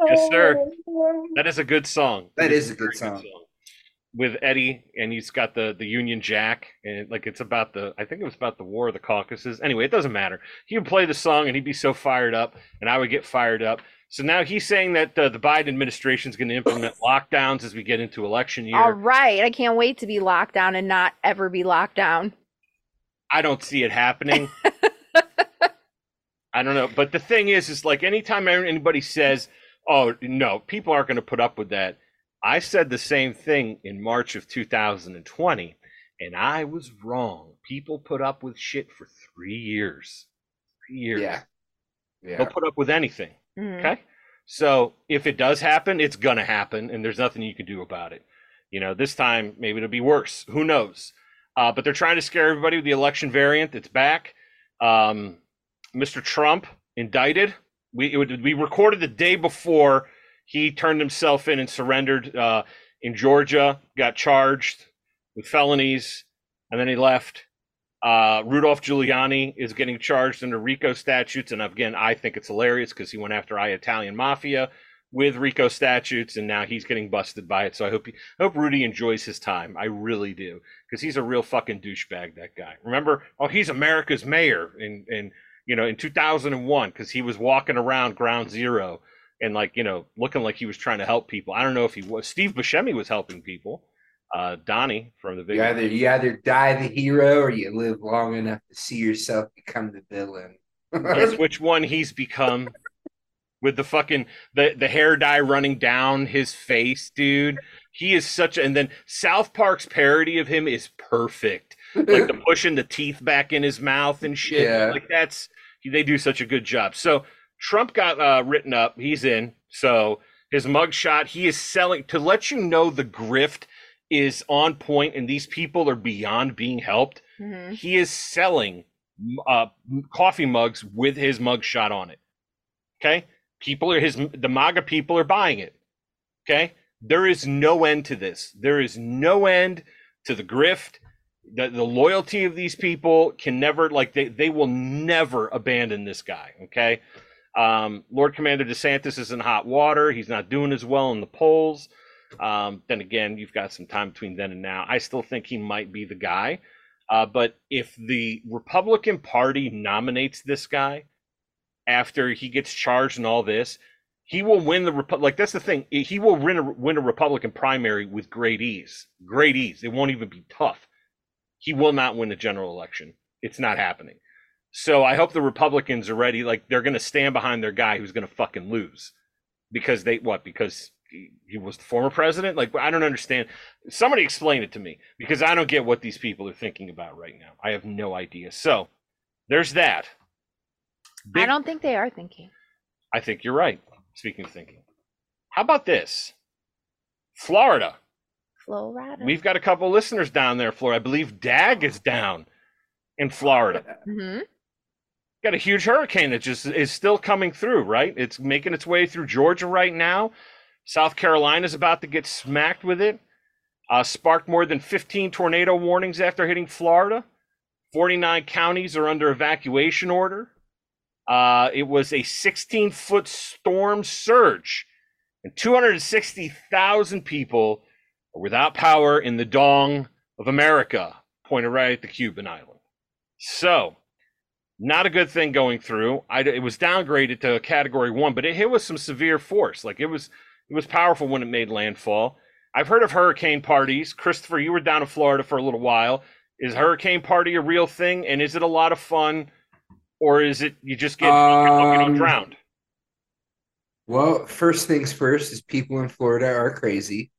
Yes, 0.07 0.27
sir. 0.31 0.65
That 1.35 1.47
is 1.47 1.57
a 1.57 1.63
good 1.63 1.87
song. 1.87 2.29
That 2.37 2.47
It 2.47 2.51
is 2.51 2.69
a 2.69 2.75
good 2.75 2.93
very 2.99 3.17
song. 3.17 3.23
With 4.15 4.37
Eddie, 4.41 4.85
and 4.99 5.11
he's 5.11 5.29
got 5.29 5.53
the 5.53 5.75
the 5.77 5.85
Union 5.85 6.21
Jack, 6.21 6.67
and 6.83 7.09
like 7.09 7.27
it's 7.27 7.41
about 7.41 7.73
the 7.73 7.93
I 7.99 8.05
think 8.05 8.21
it 8.21 8.25
was 8.25 8.35
about 8.35 8.57
the 8.57 8.63
War 8.63 8.87
of 8.87 8.93
the 8.93 8.99
Caucasus. 8.99 9.59
Anyway, 9.61 9.85
it 9.85 9.91
doesn't 9.91 10.11
matter. 10.11 10.39
He 10.65 10.77
would 10.77 10.87
play 10.87 11.05
the 11.05 11.13
song, 11.13 11.47
and 11.47 11.55
he'd 11.55 11.65
be 11.65 11.73
so 11.73 11.93
fired 11.93 12.33
up, 12.33 12.55
and 12.81 12.89
I 12.89 12.97
would 12.97 13.09
get 13.09 13.25
fired 13.25 13.61
up. 13.61 13.81
So 14.09 14.23
now 14.23 14.43
he's 14.43 14.65
saying 14.65 14.93
that 14.93 15.19
uh, 15.19 15.29
the 15.29 15.39
Biden 15.39 15.67
administration 15.67 16.29
is 16.29 16.37
going 16.37 16.47
to 16.47 16.55
implement 16.55 16.95
lockdowns 17.03 17.63
as 17.63 17.75
we 17.75 17.83
get 17.83 17.99
into 17.99 18.25
election 18.25 18.65
year. 18.65 18.77
All 18.77 18.93
right. 18.93 19.43
I 19.43 19.49
can't 19.49 19.75
wait 19.75 19.97
to 19.99 20.07
be 20.07 20.19
locked 20.21 20.53
down 20.53 20.75
and 20.75 20.87
not 20.87 21.13
ever 21.23 21.49
be 21.49 21.63
locked 21.65 21.97
down. 21.97 22.33
I 23.29 23.41
don't 23.41 23.61
see 23.61 23.83
it 23.83 23.91
happening. 23.91 24.49
I 26.53 26.63
don't 26.63 26.75
know, 26.75 26.87
but 26.87 27.11
the 27.11 27.19
thing 27.19 27.49
is, 27.49 27.69
is 27.69 27.85
like 27.85 28.03
anytime 28.03 28.47
anybody 28.47 29.01
says, 29.01 29.49
"Oh 29.87 30.15
no, 30.21 30.59
people 30.59 30.93
aren't 30.93 31.07
going 31.07 31.17
to 31.17 31.21
put 31.21 31.39
up 31.39 31.57
with 31.57 31.69
that," 31.69 31.97
I 32.43 32.59
said 32.59 32.89
the 32.89 32.97
same 32.97 33.33
thing 33.33 33.79
in 33.83 34.01
March 34.01 34.35
of 34.35 34.47
2020, 34.47 35.75
and 36.19 36.35
I 36.35 36.63
was 36.63 36.91
wrong. 37.03 37.53
People 37.67 37.99
put 37.99 38.21
up 38.21 38.43
with 38.43 38.57
shit 38.57 38.91
for 38.91 39.07
three 39.35 39.55
years. 39.55 40.27
Three 40.87 40.97
years. 40.97 41.21
Yeah. 41.21 42.37
They'll 42.37 42.47
put 42.47 42.65
up 42.67 42.77
with 42.77 42.89
anything. 42.89 43.33
Mhm. 43.57 43.79
Okay. 43.79 44.01
So 44.45 44.95
if 45.09 45.27
it 45.27 45.37
does 45.37 45.59
happen, 45.61 45.99
it's 45.99 46.15
gonna 46.15 46.45
happen, 46.45 46.89
and 46.89 47.03
there's 47.03 47.19
nothing 47.19 47.41
you 47.41 47.53
can 47.55 47.65
do 47.65 47.81
about 47.81 48.13
it. 48.13 48.25
You 48.71 48.79
know, 48.79 48.93
this 48.93 49.15
time 49.15 49.55
maybe 49.57 49.77
it'll 49.77 49.89
be 49.89 50.01
worse. 50.01 50.45
Who 50.49 50.63
knows? 50.63 51.13
Uh, 51.55 51.71
but 51.71 51.83
they're 51.83 51.93
trying 51.93 52.15
to 52.15 52.21
scare 52.21 52.49
everybody 52.49 52.77
with 52.77 52.85
the 52.85 52.91
election 52.91 53.31
variant. 53.31 53.75
It's 53.75 53.87
back. 53.87 54.35
Um, 54.79 55.39
Mr. 55.97 56.23
Trump 56.23 56.67
indicted. 56.95 57.53
We 57.93 58.15
would, 58.15 58.43
we 58.43 58.53
recorded 58.53 58.99
the 58.99 59.07
day 59.07 59.35
before 59.35 60.07
he 60.45 60.71
turned 60.71 60.99
himself 60.99 61.47
in 61.47 61.59
and 61.59 61.69
surrendered 61.69 62.35
uh, 62.35 62.63
in 63.01 63.15
Georgia. 63.15 63.79
Got 63.97 64.15
charged 64.15 64.85
with 65.35 65.47
felonies, 65.47 66.23
and 66.71 66.79
then 66.79 66.87
he 66.87 66.95
left. 66.95 67.45
Uh, 68.03 68.43
Rudolph 68.45 68.81
Giuliani 68.81 69.53
is 69.57 69.73
getting 69.73 69.97
charged 69.97 70.43
under 70.43 70.59
RICO 70.59 70.93
statutes, 70.93 71.51
and 71.51 71.61
again, 71.61 71.95
I 71.95 72.13
think 72.13 72.37
it's 72.37 72.47
hilarious 72.47 72.93
because 72.93 73.11
he 73.11 73.17
went 73.17 73.33
after 73.33 73.57
I 73.57 73.69
Italian 73.69 74.15
mafia 74.15 74.69
with 75.11 75.35
RICO 75.35 75.67
statutes, 75.67 76.37
and 76.37 76.47
now 76.47 76.65
he's 76.65 76.85
getting 76.85 77.09
busted 77.09 77.47
by 77.47 77.65
it. 77.65 77.75
So 77.75 77.85
I 77.85 77.89
hope 77.89 78.05
he, 78.05 78.13
I 78.39 78.43
hope 78.43 78.55
Rudy 78.55 78.83
enjoys 78.83 79.23
his 79.23 79.39
time. 79.39 79.75
I 79.77 79.85
really 79.85 80.33
do 80.33 80.59
because 80.87 81.01
he's 81.01 81.17
a 81.17 81.23
real 81.23 81.41
fucking 81.41 81.81
douchebag. 81.81 82.35
That 82.35 82.55
guy. 82.55 82.75
Remember? 82.83 83.23
Oh, 83.39 83.47
he's 83.47 83.69
America's 83.69 84.25
mayor 84.25 84.71
and 84.79 85.07
in 85.07 85.31
you 85.67 85.75
know 85.75 85.85
in 85.85 85.95
2001 85.95 86.89
because 86.89 87.11
he 87.11 87.21
was 87.21 87.37
walking 87.37 87.77
around 87.77 88.15
Ground 88.15 88.49
Zero 88.49 89.01
and 89.41 89.53
like 89.53 89.73
you 89.75 89.83
know 89.83 90.05
looking 90.17 90.41
like 90.41 90.55
he 90.55 90.65
was 90.65 90.77
trying 90.77 90.97
to 90.99 91.05
help 91.05 91.27
people. 91.27 91.53
I 91.53 91.61
don't 91.63 91.73
know 91.75 91.85
if 91.85 91.93
he 91.93 92.01
was. 92.01 92.27
Steve 92.27 92.53
Buscemi 92.53 92.93
was 92.95 93.07
helping 93.07 93.41
people. 93.41 93.83
Uh, 94.35 94.57
Donnie 94.65 95.13
from 95.21 95.35
the 95.35 95.41
You 95.41 95.47
video. 95.47 95.63
either 95.69 95.81
you 95.87 96.09
either 96.09 96.37
die 96.43 96.73
the 96.75 96.93
hero 96.93 97.39
or 97.39 97.49
you 97.49 97.73
live 97.77 98.01
long 98.01 98.35
enough 98.35 98.59
to 98.69 98.75
see 98.75 98.97
yourself 98.97 99.47
become 99.55 99.91
the 99.93 100.01
villain. 100.13 100.57
Guess 100.93 101.37
which 101.39 101.61
one 101.61 101.83
he's 101.83 102.11
become 102.11 102.69
with 103.61 103.75
the 103.77 103.83
fucking 103.85 104.25
the 104.53 104.75
the 104.77 104.87
hair 104.89 105.15
dye 105.15 105.39
running 105.39 105.79
down 105.79 106.25
his 106.25 106.53
face, 106.53 107.09
dude. 107.15 107.57
He 107.93 108.13
is 108.13 108.27
such 108.27 108.57
a, 108.57 108.63
and 108.63 108.75
then 108.75 108.89
South 109.05 109.53
Park's 109.53 109.85
parody 109.87 110.37
of 110.39 110.47
him 110.47 110.67
is 110.67 110.89
perfect. 110.97 111.75
Like 111.95 112.27
the 112.27 112.39
pushing 112.45 112.75
the 112.75 112.83
teeth 112.83 113.23
back 113.23 113.53
in 113.53 113.63
his 113.63 113.79
mouth 113.79 114.23
and 114.23 114.37
shit. 114.37 114.63
Yeah. 114.63 114.91
Like 114.91 115.07
that's 115.09 115.49
they 115.89 116.03
do 116.03 116.17
such 116.17 116.41
a 116.41 116.45
good 116.45 116.63
job. 116.63 116.95
So 116.95 117.23
Trump 117.59 117.93
got 117.93 118.19
uh, 118.19 118.43
written 118.45 118.73
up. 118.73 118.99
He's 118.99 119.23
in. 119.25 119.53
So 119.69 120.19
his 120.51 120.65
mugshot, 120.65 121.27
he 121.27 121.47
is 121.47 121.59
selling 121.59 122.03
to 122.05 122.19
let 122.19 122.51
you 122.51 122.57
know 122.61 122.89
the 122.89 123.03
grift 123.05 123.63
is 124.09 124.43
on 124.47 124.75
point 124.75 125.15
and 125.15 125.27
these 125.27 125.47
people 125.47 125.89
are 125.89 125.95
beyond 125.95 126.55
being 126.55 126.79
helped 126.79 127.21
Mhm. 127.41 127.73
he 127.73 127.97
is 127.97 128.09
selling 128.09 128.85
uh, 129.47 129.65
coffee 130.13 130.45
mugs 130.45 130.83
with 130.83 131.17
his 131.17 131.39
mug 131.39 131.63
shot 131.63 131.91
on 131.91 132.09
it. 132.09 132.19
Okay, 133.01 133.25
people 133.59 133.91
are 133.91 133.99
his 133.99 134.15
the 134.15 134.47
MAGA 134.49 134.81
people 134.83 135.17
are 135.17 135.23
buying 135.23 135.59
it. 135.59 135.75
Okay, 136.49 136.73
there 137.01 137.27
is 137.27 137.45
no 137.45 137.83
end 137.83 138.05
to 138.05 138.15
this. 138.15 138.55
There 138.59 138.79
is 138.79 138.97
no 138.97 139.45
end 139.45 139.83
to 140.25 140.33
the 140.35 140.43
grift. 140.43 140.99
The, 141.55 141.69
the 141.69 141.83
loyalty 141.83 142.43
of 142.45 142.55
these 142.55 142.75
people 142.75 143.31
can 143.31 143.59
never 143.59 143.89
like 143.89 144.13
they 144.13 144.27
they 144.27 144.49
will 144.49 144.67
never 144.67 145.47
abandon 145.47 146.03
this 146.03 146.21
guy. 146.21 146.53
Okay, 146.65 147.01
um, 147.55 148.03
Lord 148.11 148.35
Commander 148.35 148.65
DeSantis 148.65 149.17
is 149.17 149.31
in 149.31 149.39
hot 149.39 149.65
water. 149.65 150.11
He's 150.11 150.29
not 150.29 150.49
doing 150.49 150.71
as 150.71 150.85
well 150.85 151.11
in 151.11 151.21
the 151.21 151.27
polls. 151.27 151.89
Um, 152.39 152.83
then 152.87 153.01
again, 153.01 153.37
you've 153.37 153.53
got 153.53 153.71
some 153.71 153.85
time 153.85 154.09
between 154.09 154.35
then 154.35 154.51
and 154.51 154.61
now. 154.61 154.85
I 154.87 154.97
still 154.97 155.23
think 155.23 155.47
he 155.47 155.57
might 155.57 155.91
be 155.91 156.05
the 156.05 156.15
guy. 156.15 156.59
Uh, 157.09 157.25
but 157.25 157.57
if 157.69 157.95
the 157.95 158.41
Republican 158.49 159.19
Party 159.19 159.69
nominates 159.69 160.41
this 160.43 160.67
guy 160.67 161.05
after 161.87 162.29
he 162.31 162.49
gets 162.49 162.73
charged 162.73 163.17
and 163.17 163.25
all 163.25 163.43
this, 163.43 163.79
he 164.23 164.43
will 164.43 164.59
win 164.59 164.83
the 164.83 164.91
Repu- 164.91 165.21
like 165.21 165.37
that's 165.37 165.53
the 165.53 165.59
thing. 165.59 165.85
He 165.89 166.19
will 166.19 166.35
win 166.35 166.57
a, 166.57 166.63
win 166.63 166.97
a 166.97 167.01
Republican 167.01 167.51
primary 167.51 168.05
with 168.05 168.29
great 168.29 168.61
ease. 168.61 169.07
Great 169.25 169.55
ease. 169.55 169.83
It 169.83 169.93
won't 169.93 170.11
even 170.11 170.27
be 170.27 170.43
tough. 170.49 170.87
He 171.59 171.73
will 171.73 171.93
not 171.93 172.15
win 172.15 172.29
the 172.29 172.35
general 172.35 172.71
election. 172.71 173.13
It's 173.41 173.59
not 173.59 173.77
happening. 173.77 174.15
So 174.71 175.03
I 175.03 175.15
hope 175.15 175.33
the 175.33 175.41
Republicans 175.41 176.09
are 176.09 176.15
ready. 176.15 176.43
Like 176.43 176.67
they're 176.67 176.81
going 176.81 176.93
to 176.93 176.99
stand 176.99 177.33
behind 177.33 177.63
their 177.63 177.71
guy 177.71 177.97
who's 177.97 178.11
going 178.11 178.27
to 178.27 178.33
fucking 178.33 178.69
lose 178.69 179.13
because 179.71 180.03
they 180.03 180.17
what? 180.17 180.43
Because 180.43 180.91
he, 181.09 181.29
he 181.47 181.57
was 181.57 181.77
the 181.77 181.83
former 181.83 182.09
president. 182.09 182.57
Like 182.57 182.75
I 182.75 182.91
don't 182.91 183.03
understand. 183.03 183.47
Somebody 183.89 184.23
explain 184.23 184.63
it 184.63 184.71
to 184.73 184.79
me 184.79 184.99
because 185.17 185.41
I 185.41 185.55
don't 185.55 185.67
get 185.67 185.85
what 185.85 186.01
these 186.01 186.17
people 186.17 186.47
are 186.47 186.53
thinking 186.53 186.89
about 186.89 187.17
right 187.17 187.35
now. 187.39 187.53
I 187.63 187.71
have 187.71 187.85
no 187.85 188.13
idea. 188.13 188.51
So 188.51 188.89
there's 189.49 189.73
that. 189.73 190.07
I 191.35 191.45
don't 191.45 191.65
think 191.65 191.81
they 191.81 191.95
are 191.95 192.09
thinking. 192.09 192.51
I 193.13 193.19
think 193.19 193.43
you're 193.43 193.53
right. 193.53 193.81
Speaking 194.13 194.45
of 194.45 194.51
thinking, 194.51 194.83
how 195.49 195.61
about 195.61 195.85
this? 195.85 196.33
Florida. 197.35 197.95
Florida. 198.67 199.23
We've 199.25 199.41
got 199.41 199.55
a 199.55 199.59
couple 199.61 199.89
listeners 199.89 200.29
down 200.29 200.57
there, 200.57 200.71
Florida. 200.71 200.97
I 200.97 201.03
believe 201.03 201.39
Dag 201.39 201.83
is 201.83 201.99
down 201.99 202.45
in 203.17 203.29
Florida. 203.29 203.83
hmm 204.05 204.39
Got 205.43 205.53
a 205.53 205.57
huge 205.57 205.85
hurricane 205.85 206.31
that 206.31 206.41
just 206.41 206.65
is 206.65 206.91
still 206.91 207.17
coming 207.17 207.51
through, 207.51 207.83
right? 207.83 208.13
It's 208.17 208.39
making 208.39 208.73
its 208.73 208.87
way 208.87 209.05
through 209.05 209.27
Georgia 209.27 209.67
right 209.67 209.93
now. 209.93 210.31
South 210.83 211.15
Carolina's 211.15 211.73
about 211.75 212.01
to 212.01 212.07
get 212.07 212.25
smacked 212.25 212.83
with 212.83 212.99
it. 213.01 213.19
Uh, 213.89 214.03
sparked 214.03 214.47
more 214.49 214.65
than 214.65 214.79
15 214.79 215.31
tornado 215.31 215.75
warnings 215.75 216.19
after 216.19 216.47
hitting 216.47 216.65
Florida. 216.67 217.23
49 217.93 218.43
counties 218.45 218.97
are 218.97 219.07
under 219.07 219.29
evacuation 219.29 220.09
order. 220.11 220.49
Uh, 221.27 221.69
it 221.73 221.83
was 221.83 222.11
a 222.11 222.23
16 222.23 222.91
foot 222.91 223.27
storm 223.27 224.03
surge, 224.03 224.85
and 225.43 225.55
260,000 225.55 227.23
people 227.23 227.81
are 227.83 227.86
without 228.39 228.73
power 228.73 229.19
in 229.19 229.37
the 229.37 229.45
dong 229.45 230.07
of 230.39 230.47
America, 230.47 231.15
pointed 231.45 231.69
right 231.69 231.93
at 231.93 232.01
the 232.01 232.07
Cuban 232.07 232.47
island. 232.47 232.79
So, 233.39 233.97
not 234.79 235.05
a 235.05 235.09
good 235.09 235.29
thing 235.29 235.51
going 235.51 235.79
through. 235.79 236.23
I, 236.29 236.41
it 236.41 236.61
was 236.61 236.77
downgraded 236.77 237.41
to 237.41 237.55
a 237.55 237.59
category 237.59 238.11
one, 238.11 238.33
but 238.33 238.45
it 238.45 238.55
hit 238.55 238.69
with 238.69 238.81
some 238.81 238.97
severe 238.97 239.39
force. 239.39 239.83
Like 239.83 239.99
it 239.99 240.05
was, 240.05 240.29
it 240.69 240.75
was 240.75 240.85
powerful 240.85 241.27
when 241.27 241.41
it 241.41 241.47
made 241.47 241.69
landfall. 241.69 242.37
I've 242.75 242.87
heard 242.87 243.01
of 243.01 243.11
hurricane 243.11 243.61
parties. 243.61 244.13
Christopher, 244.13 244.59
you 244.59 244.71
were 244.71 244.79
down 244.79 245.01
in 245.01 245.07
Florida 245.07 245.43
for 245.43 245.57
a 245.57 245.63
little 245.63 245.79
while. 245.79 246.23
Is 246.59 246.73
hurricane 246.73 247.21
party 247.21 247.55
a 247.55 247.61
real 247.61 247.87
thing, 247.87 248.27
and 248.27 248.41
is 248.41 248.55
it 248.55 248.61
a 248.61 248.67
lot 248.67 248.91
of 248.91 248.99
fun, 248.99 249.49
or 250.19 250.41
is 250.41 250.61
it 250.61 250.75
you 250.83 250.95
just 250.95 251.17
get 251.19 251.29
Um, 251.31 252.15
drowned? 252.15 252.55
Well, 254.07 254.45
first 254.45 254.87
things 254.87 255.11
first 255.11 255.51
is 255.51 255.61
people 255.61 255.99
in 256.01 256.09
Florida 256.09 256.47
are 256.47 256.73
crazy. 256.73 257.31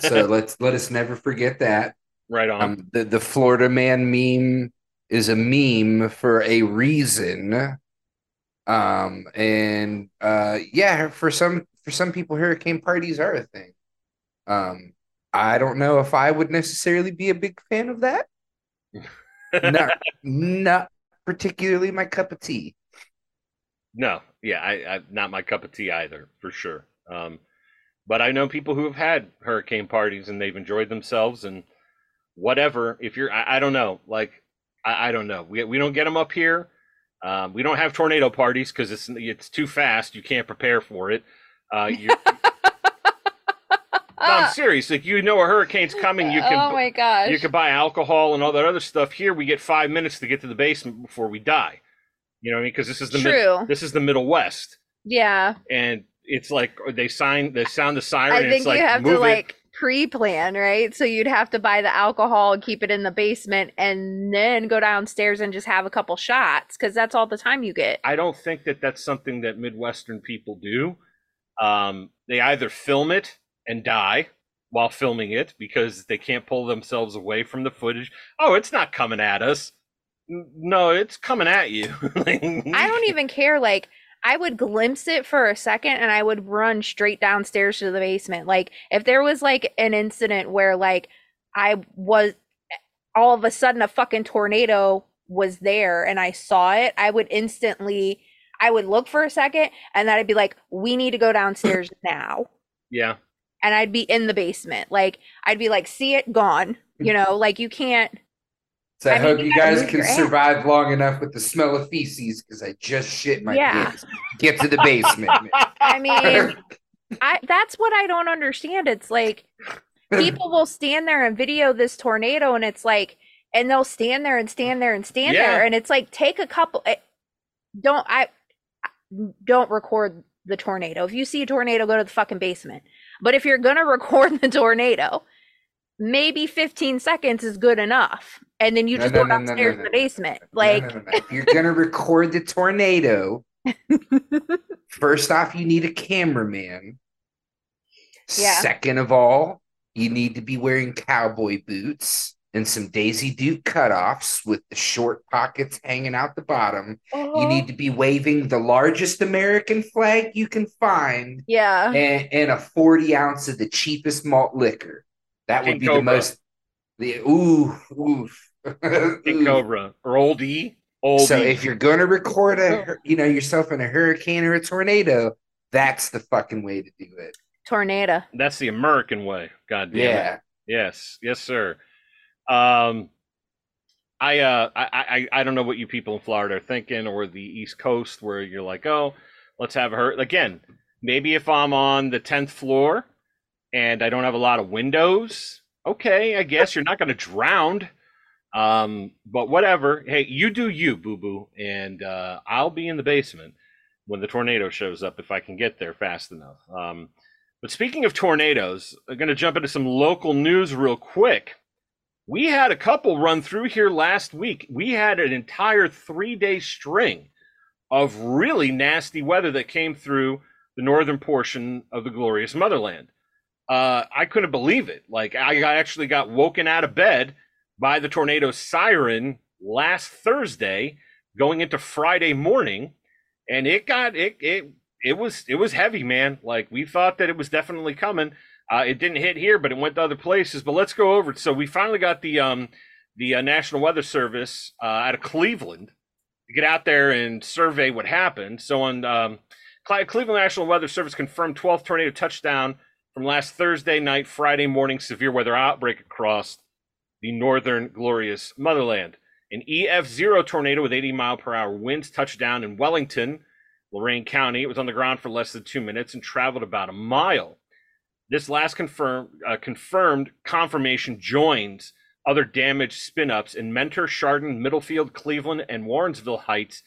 So 0.00 0.24
let's 0.28 0.60
let 0.60 0.74
us 0.74 0.90
never 0.90 1.16
forget 1.16 1.60
that. 1.60 1.94
right 2.28 2.48
on. 2.50 2.62
Um, 2.62 2.88
the 2.92 3.04
the 3.04 3.20
Florida 3.20 3.68
man 3.68 4.10
meme 4.10 4.72
is 5.08 5.28
a 5.28 5.36
meme 5.36 6.08
for 6.10 6.42
a 6.42 6.62
reason. 6.62 7.78
Um, 8.66 9.24
and 9.34 10.10
uh, 10.20 10.58
yeah, 10.72 11.08
for 11.08 11.30
some 11.30 11.66
for 11.82 11.90
some 11.90 12.12
people, 12.12 12.36
hurricane 12.36 12.80
parties 12.80 13.18
are 13.18 13.32
a 13.32 13.44
thing. 13.44 13.72
Um, 14.46 14.92
I 15.32 15.58
don't 15.58 15.78
know 15.78 16.00
if 16.00 16.14
I 16.14 16.30
would 16.30 16.50
necessarily 16.50 17.10
be 17.10 17.30
a 17.30 17.34
big 17.34 17.60
fan 17.68 17.88
of 17.88 18.00
that. 18.00 18.26
not, 19.62 19.92
not 20.22 20.88
particularly 21.24 21.90
my 21.90 22.04
cup 22.04 22.32
of 22.32 22.40
tea. 22.40 22.74
No, 23.94 24.20
yeah, 24.42 24.60
I, 24.60 24.96
I 24.96 25.00
not 25.10 25.30
my 25.30 25.42
cup 25.42 25.64
of 25.64 25.72
tea 25.72 25.90
either, 25.90 26.28
for 26.40 26.50
sure. 26.50 26.86
Um, 27.08 27.38
but 28.08 28.22
I 28.22 28.32
know 28.32 28.48
people 28.48 28.74
who 28.74 28.84
have 28.84 28.96
had 28.96 29.28
hurricane 29.42 29.86
parties 29.86 30.28
and 30.28 30.40
they've 30.40 30.56
enjoyed 30.56 30.88
themselves 30.88 31.44
and 31.44 31.62
whatever. 32.34 32.96
If 33.00 33.16
you're, 33.16 33.30
I, 33.30 33.56
I 33.56 33.60
don't 33.60 33.74
know, 33.74 34.00
like 34.06 34.32
I, 34.84 35.08
I, 35.08 35.12
don't 35.12 35.26
know. 35.26 35.42
We 35.42 35.62
we 35.64 35.78
don't 35.78 35.92
get 35.92 36.04
them 36.04 36.16
up 36.16 36.32
here. 36.32 36.68
Um, 37.22 37.52
we 37.52 37.62
don't 37.62 37.76
have 37.76 37.92
tornado 37.92 38.30
parties 38.30 38.72
because 38.72 38.90
it's 38.90 39.10
it's 39.10 39.50
too 39.50 39.66
fast. 39.66 40.14
You 40.14 40.22
can't 40.22 40.46
prepare 40.46 40.80
for 40.80 41.10
it. 41.10 41.22
Uh, 41.70 41.86
you're, 41.86 42.16
no, 42.26 43.90
I'm 44.18 44.52
serious. 44.52 44.88
Like 44.88 45.04
you 45.04 45.20
know, 45.20 45.40
a 45.40 45.46
hurricane's 45.46 45.94
coming. 45.94 46.30
You 46.32 46.40
can. 46.40 46.54
Oh 46.54 46.72
my 46.72 46.88
gosh. 46.90 47.28
You 47.28 47.38
can 47.38 47.50
buy 47.50 47.70
alcohol 47.70 48.32
and 48.34 48.42
all 48.42 48.52
that 48.52 48.64
other 48.64 48.80
stuff. 48.80 49.12
Here, 49.12 49.34
we 49.34 49.44
get 49.44 49.60
five 49.60 49.90
minutes 49.90 50.18
to 50.20 50.26
get 50.26 50.40
to 50.40 50.46
the 50.46 50.54
basement 50.54 51.02
before 51.02 51.28
we 51.28 51.40
die. 51.40 51.82
You 52.40 52.52
know 52.52 52.56
what 52.56 52.60
I 52.60 52.64
mean? 52.64 52.72
Because 52.72 52.86
this 52.86 53.02
is 53.02 53.10
the 53.10 53.18
True. 53.18 53.58
Mid, 53.58 53.68
this 53.68 53.82
is 53.82 53.92
the 53.92 54.00
Middle 54.00 54.26
West, 54.26 54.78
yeah. 55.04 55.56
and 55.68 56.04
it's 56.28 56.50
like 56.50 56.78
they 56.92 57.08
sign 57.08 57.52
they 57.52 57.64
sound 57.64 57.96
the 57.96 58.02
siren. 58.02 58.32
I 58.32 58.40
think 58.42 58.54
it's 58.54 58.66
like, 58.66 58.78
you 58.78 58.86
have 58.86 59.02
to 59.02 59.18
like 59.18 59.56
pre-plan, 59.72 60.54
right? 60.54 60.94
So 60.94 61.04
you'd 61.04 61.26
have 61.26 61.50
to 61.50 61.58
buy 61.58 61.82
the 61.82 61.94
alcohol 61.94 62.52
and 62.52 62.62
keep 62.62 62.82
it 62.82 62.90
in 62.90 63.02
the 63.02 63.10
basement 63.10 63.72
and 63.78 64.32
then 64.32 64.68
go 64.68 64.78
downstairs 64.78 65.40
and 65.40 65.52
just 65.52 65.66
have 65.66 65.86
a 65.86 65.90
couple 65.90 66.16
shots 66.16 66.76
cuz 66.76 66.94
that's 66.94 67.14
all 67.14 67.26
the 67.26 67.38
time 67.38 67.62
you 67.62 67.72
get. 67.72 68.00
I 68.04 68.14
don't 68.14 68.36
think 68.36 68.64
that 68.64 68.80
that's 68.80 69.02
something 69.02 69.40
that 69.40 69.58
Midwestern 69.58 70.20
people 70.20 70.58
do. 70.62 70.96
Um, 71.60 72.10
they 72.28 72.40
either 72.40 72.68
film 72.68 73.10
it 73.10 73.38
and 73.66 73.82
die 73.82 74.28
while 74.70 74.90
filming 74.90 75.32
it 75.32 75.54
because 75.58 76.04
they 76.04 76.18
can't 76.18 76.46
pull 76.46 76.66
themselves 76.66 77.14
away 77.14 77.42
from 77.42 77.64
the 77.64 77.70
footage. 77.70 78.12
Oh, 78.38 78.54
it's 78.54 78.72
not 78.72 78.92
coming 78.92 79.20
at 79.20 79.42
us. 79.42 79.72
No, 80.28 80.90
it's 80.90 81.16
coming 81.16 81.48
at 81.48 81.70
you. 81.70 81.92
I 82.16 82.86
don't 82.86 83.08
even 83.08 83.28
care 83.28 83.58
like 83.58 83.88
I 84.24 84.36
would 84.36 84.56
glimpse 84.56 85.06
it 85.06 85.24
for 85.24 85.48
a 85.48 85.56
second 85.56 85.92
and 85.92 86.10
I 86.10 86.22
would 86.22 86.46
run 86.48 86.82
straight 86.82 87.20
downstairs 87.20 87.78
to 87.78 87.90
the 87.90 88.00
basement. 88.00 88.46
Like 88.46 88.70
if 88.90 89.04
there 89.04 89.22
was 89.22 89.42
like 89.42 89.72
an 89.78 89.94
incident 89.94 90.50
where 90.50 90.76
like 90.76 91.08
I 91.54 91.76
was 91.94 92.34
all 93.14 93.34
of 93.34 93.44
a 93.44 93.50
sudden 93.50 93.82
a 93.82 93.88
fucking 93.88 94.24
tornado 94.24 95.04
was 95.28 95.58
there 95.58 96.04
and 96.04 96.18
I 96.18 96.32
saw 96.32 96.74
it, 96.74 96.94
I 96.96 97.10
would 97.10 97.28
instantly 97.30 98.20
I 98.60 98.70
would 98.70 98.86
look 98.86 99.06
for 99.06 99.22
a 99.22 99.30
second 99.30 99.70
and 99.94 100.08
then 100.08 100.18
I'd 100.18 100.26
be 100.26 100.34
like, 100.34 100.56
we 100.70 100.96
need 100.96 101.12
to 101.12 101.18
go 101.18 101.32
downstairs 101.32 101.90
now. 102.04 102.46
Yeah, 102.90 103.16
And 103.62 103.74
I'd 103.74 103.92
be 103.92 104.02
in 104.02 104.26
the 104.26 104.34
basement. 104.34 104.90
Like 104.90 105.18
I'd 105.44 105.58
be 105.58 105.68
like, 105.68 105.86
see 105.86 106.14
it 106.14 106.32
gone. 106.32 106.76
You 106.98 107.12
know, 107.14 107.36
like 107.36 107.58
you 107.58 107.68
can't 107.68 108.12
So 109.00 109.10
I, 109.10 109.14
I 109.14 109.18
mean, 109.18 109.26
hope 109.28 109.38
you 109.38 109.44
you 109.46 109.54
guys 109.56 109.82
can 109.82 109.98
your 109.98 110.06
ass. 110.06 110.16
survive 110.16 110.66
long 110.66 110.92
enough 110.92 111.20
with 111.20 111.32
the 111.32 111.40
smell 111.40 111.76
of 111.76 111.88
feces 111.88 112.42
because 112.42 112.62
I 112.62 112.74
just 112.80 113.08
shit 113.08 113.44
my 113.44 113.54
Yeah. 113.54 113.84
pants. 113.90 114.04
Get 114.38 114.58
to 114.60 114.68
the 114.68 114.78
basement. 114.78 115.32
I 115.80 115.98
mean 116.00 116.52
I 117.20 117.38
that's 117.46 117.76
what 117.76 117.92
I 117.92 118.06
don't 118.08 118.28
understand. 118.28 118.88
It's 118.88 119.10
like 119.10 119.44
people 120.10 120.50
will 120.50 120.66
stand 120.66 121.06
there 121.06 121.24
and 121.24 121.36
video 121.36 121.72
this 121.72 121.96
tornado 121.96 122.54
and 122.54 122.64
it's 122.64 122.84
like 122.84 123.16
and 123.54 123.70
they'll 123.70 123.84
stand 123.84 124.24
there 124.24 124.36
and 124.36 124.50
stand 124.50 124.82
there 124.82 124.94
and 124.94 125.06
stand 125.06 125.34
Yeah. 125.34 125.42
there 125.54 125.64
and 125.64 125.74
it's 125.76 125.90
like 125.90 126.10
take 126.10 126.38
a 126.40 126.46
couple 126.46 126.82
eh, 126.84 126.96
don't 127.80 128.04
I 128.08 128.28
don't 129.44 129.70
record 129.70 130.24
the 130.44 130.56
tornado. 130.56 131.04
If 131.04 131.12
you 131.12 131.24
see 131.24 131.42
a 131.42 131.46
tornado 131.46 131.86
go 131.86 131.96
to 131.98 132.04
the 132.04 132.10
fucking 132.10 132.38
basement. 132.38 132.82
But 133.20 133.34
if 133.34 133.44
you're 133.44 133.58
going 133.58 133.76
to 133.82 133.82
record 133.84 134.40
the 134.40 134.48
tornado, 134.48 135.22
maybe 136.00 136.46
15 136.46 136.98
seconds 137.00 137.44
is 137.44 137.58
good 137.58 137.78
enough. 137.78 138.42
And 138.60 138.76
then 138.76 138.88
you 138.88 138.98
No, 138.98 139.04
just 139.04 139.14
no, 139.14 139.22
go 139.22 139.26
no, 139.26 139.38
no, 139.38 139.46
downstairs 139.46 139.76
no, 139.76 139.84
to 139.84 139.90
the 139.90 139.90
basement. 139.90 140.42
Like 140.52 140.82
no, 140.82 140.88
no, 140.88 140.94
no. 141.00 141.18
If 141.18 141.30
you're 141.30 141.44
gonna 141.44 141.72
record 141.72 142.32
the 142.32 142.40
tornado, 142.40 143.44
first 144.88 145.30
off, 145.30 145.54
you 145.54 145.64
need 145.66 145.84
a 145.84 145.92
cameraman. 145.92 146.98
Yeah. 148.36 148.60
Second 148.60 148.98
of 148.98 149.12
all, 149.12 149.62
you 149.94 150.10
need 150.10 150.34
to 150.34 150.40
be 150.40 150.56
wearing 150.56 150.92
cowboy 150.92 151.62
boots 151.66 152.36
and 152.54 152.66
some 152.66 152.88
Daisy 152.88 153.30
Duke 153.30 153.62
cutoffs 153.62 154.44
with 154.46 154.62
the 154.70 154.76
short 154.76 155.24
pockets 155.30 155.80
hanging 155.84 156.14
out 156.14 156.34
the 156.34 156.42
bottom. 156.42 156.98
You 157.14 157.20
uh-huh. 157.20 157.48
need 157.48 157.66
to 157.68 157.72
be 157.72 157.90
waving 157.90 158.48
the 158.48 158.58
largest 158.58 159.20
American 159.22 159.82
flag 159.82 160.32
you 160.34 160.48
can 160.48 160.66
find 160.80 161.42
Yeah. 161.46 161.92
and, 161.92 162.28
and 162.32 162.50
a 162.50 162.58
40 162.58 163.14
ounce 163.14 163.48
of 163.48 163.58
the 163.58 163.68
cheapest 163.68 164.24
malt 164.24 164.54
liquor. 164.54 165.04
That 165.46 165.64
would 165.64 165.72
King 165.72 165.80
be 165.80 165.86
Cobra. 165.86 166.00
the 166.00 166.04
most. 166.04 166.38
The 166.98 167.16
ooh, 167.18 167.76
oof. 167.98 168.47
Big 169.24 169.36
Ooh. 169.36 169.44
Cobra 169.44 169.94
or 170.04 170.16
Old 170.16 170.42
E. 170.42 170.76
Old 171.02 171.22
So 171.22 171.38
E. 171.38 171.42
if 171.46 171.64
you're 171.64 171.74
gonna 171.74 172.06
record 172.06 172.58
a, 172.58 172.96
you 173.04 173.16
know, 173.16 173.24
yourself 173.24 173.72
in 173.72 173.80
a 173.80 173.86
hurricane 173.86 174.44
or 174.44 174.54
a 174.54 174.60
tornado, 174.60 175.36
that's 175.72 176.10
the 176.10 176.20
fucking 176.20 176.62
way 176.62 176.82
to 176.82 176.90
do 176.98 177.06
it. 177.18 177.36
Tornado. 177.66 178.22
That's 178.34 178.58
the 178.58 178.68
American 178.68 179.24
way. 179.24 179.50
God 179.68 179.92
damn 179.92 180.00
it. 180.00 180.04
Yeah. 180.04 180.38
Yes, 180.66 181.18
yes, 181.22 181.40
sir. 181.40 181.76
Um, 182.48 183.10
I 184.20 184.40
uh, 184.40 184.70
I, 184.74 184.88
I 184.92 185.40
I 185.40 185.42
don't 185.44 185.54
know 185.54 185.62
what 185.62 185.78
you 185.78 185.86
people 185.86 186.14
in 186.14 186.20
Florida 186.20 186.56
are 186.56 186.60
thinking, 186.60 187.06
or 187.06 187.26
the 187.26 187.40
East 187.40 187.78
Coast, 187.78 188.20
where 188.20 188.42
you're 188.42 188.62
like, 188.62 188.84
oh, 188.86 189.14
let's 189.58 189.74
have 189.74 189.92
her 189.92 190.12
again. 190.12 190.60
Maybe 191.02 191.34
if 191.34 191.48
I'm 191.48 191.72
on 191.72 192.10
the 192.10 192.18
tenth 192.18 192.50
floor 192.50 193.06
and 193.72 194.02
I 194.02 194.10
don't 194.10 194.24
have 194.24 194.34
a 194.34 194.38
lot 194.38 194.58
of 194.58 194.68
windows, 194.70 195.62
okay, 195.86 196.36
I 196.36 196.42
guess 196.42 196.74
you're 196.74 196.84
not 196.84 196.98
going 196.98 197.08
to 197.08 197.14
drown. 197.14 197.88
Um, 198.58 199.12
but 199.24 199.48
whatever. 199.48 200.02
Hey, 200.04 200.26
you 200.28 200.50
do 200.50 200.68
you, 200.68 200.96
boo 200.96 201.16
boo, 201.16 201.48
and 201.56 202.02
uh, 202.02 202.40
I'll 202.44 202.70
be 202.70 202.88
in 202.88 202.96
the 202.96 203.04
basement 203.04 203.54
when 204.08 204.20
the 204.20 204.26
tornado 204.26 204.68
shows 204.68 205.04
up 205.04 205.20
if 205.20 205.30
I 205.30 205.38
can 205.38 205.56
get 205.56 205.78
there 205.78 205.94
fast 205.94 206.32
enough. 206.32 206.56
Um, 206.68 207.10
but 207.62 207.70
speaking 207.70 208.04
of 208.04 208.14
tornadoes, 208.14 208.96
I'm 209.08 209.16
going 209.16 209.28
to 209.28 209.36
jump 209.36 209.56
into 209.56 209.68
some 209.68 209.86
local 209.86 210.34
news 210.34 210.74
real 210.74 210.96
quick. 210.96 211.54
We 212.26 212.46
had 212.46 212.72
a 212.72 212.76
couple 212.76 213.20
run 213.20 213.42
through 213.42 213.68
here 213.68 213.90
last 213.90 214.34
week. 214.34 214.66
We 214.68 214.90
had 214.90 215.20
an 215.20 215.32
entire 215.32 215.86
three 215.86 216.34
day 216.34 216.58
string 216.58 217.28
of 217.92 218.16
really 218.16 218.72
nasty 218.72 219.22
weather 219.22 219.52
that 219.52 219.68
came 219.68 219.94
through 219.94 220.40
the 220.76 220.82
northern 220.82 221.18
portion 221.18 221.84
of 221.92 222.02
the 222.02 222.10
glorious 222.10 222.56
motherland. 222.56 223.06
Uh, 223.68 224.02
I 224.14 224.24
couldn't 224.24 224.50
believe 224.50 224.88
it. 224.88 225.04
Like, 225.08 225.36
I 225.36 225.62
actually 225.62 226.08
got 226.08 226.28
woken 226.28 226.66
out 226.66 226.82
of 226.82 226.96
bed 226.96 227.36
by 227.78 227.98
the 227.98 228.08
tornado 228.08 228.50
siren 228.50 229.38
last 229.60 230.08
Thursday 230.08 230.98
going 231.38 231.60
into 231.60 231.78
Friday 231.78 232.32
morning. 232.32 232.94
And 233.48 233.66
it 233.66 233.86
got, 233.86 234.16
it, 234.16 234.36
it, 234.40 234.70
it 235.02 235.16
was, 235.16 235.44
it 235.48 235.54
was 235.56 235.72
heavy, 235.72 236.02
man. 236.02 236.38
Like, 236.42 236.68
we 236.70 236.84
thought 236.84 237.18
that 237.18 237.28
it 237.28 237.36
was 237.36 237.48
definitely 237.48 237.94
coming. 237.94 238.32
Uh, 238.70 238.84
it 238.86 238.98
didn't 238.98 239.22
hit 239.22 239.36
here, 239.36 239.58
but 239.58 239.72
it 239.72 239.78
went 239.78 239.94
to 239.94 240.02
other 240.02 240.16
places. 240.16 240.62
But 240.62 240.72
let's 240.72 240.92
go 240.92 241.14
over 241.14 241.30
it. 241.30 241.38
So 241.38 241.52
we 241.52 241.66
finally 241.66 241.98
got 241.98 242.20
the 242.20 242.40
um, 242.40 242.68
the 243.16 243.34
uh, 243.34 243.40
National 243.40 243.80
Weather 243.80 244.02
Service 244.02 244.72
uh, 244.82 244.86
out 244.86 245.14
of 245.14 245.20
Cleveland 245.20 245.90
to 246.48 246.54
get 246.54 246.64
out 246.64 246.84
there 246.84 247.10
and 247.10 247.42
survey 247.42 247.90
what 247.90 248.06
happened. 248.06 248.60
So 248.60 248.82
on 248.82 249.04
um, 249.04 249.38
Cleveland 249.84 250.38
National 250.38 250.66
Weather 250.66 250.88
Service 250.88 251.14
confirmed 251.14 251.56
12th 251.56 251.84
tornado 251.84 252.10
touchdown 252.10 252.76
from 253.14 253.24
last 253.24 253.54
Thursday 253.54 254.00
night, 254.00 254.26
Friday 254.26 254.66
morning 254.66 254.98
severe 254.98 255.32
weather 255.32 255.56
outbreak 255.56 256.00
across 256.00 256.58
the 257.20 257.32
northern 257.32 257.90
glorious 257.92 258.52
motherland. 258.56 259.16
An 259.50 259.62
EF0 259.68 260.46
tornado 260.46 260.82
with 260.82 260.92
80 260.92 261.12
mile 261.12 261.36
per 261.36 261.54
hour 261.54 261.76
winds 261.76 262.10
touched 262.10 262.38
down 262.38 262.62
in 262.62 262.76
Wellington, 262.76 263.40
Lorain 263.92 264.24
County. 264.24 264.62
It 264.62 264.68
was 264.68 264.78
on 264.78 264.86
the 264.86 264.92
ground 264.92 265.20
for 265.20 265.30
less 265.30 265.52
than 265.52 265.64
two 265.64 265.80
minutes 265.80 266.14
and 266.14 266.22
traveled 266.22 266.62
about 266.62 266.90
a 266.90 266.92
mile. 266.92 267.58
This 268.30 268.50
last 268.50 268.74
confirmed 268.74 269.30
uh, 269.48 269.56
confirmed 269.56 270.30
confirmation 270.44 271.18
joins 271.18 271.94
other 272.26 272.44
damaged 272.44 273.00
spin 273.00 273.30
ups 273.30 273.54
in 273.54 273.72
Mentor, 273.72 274.06
Chardon, 274.06 274.60
Middlefield, 274.60 275.14
Cleveland, 275.14 275.64
and 275.68 275.84
Warrensville 275.84 276.40
Heights 276.40 276.82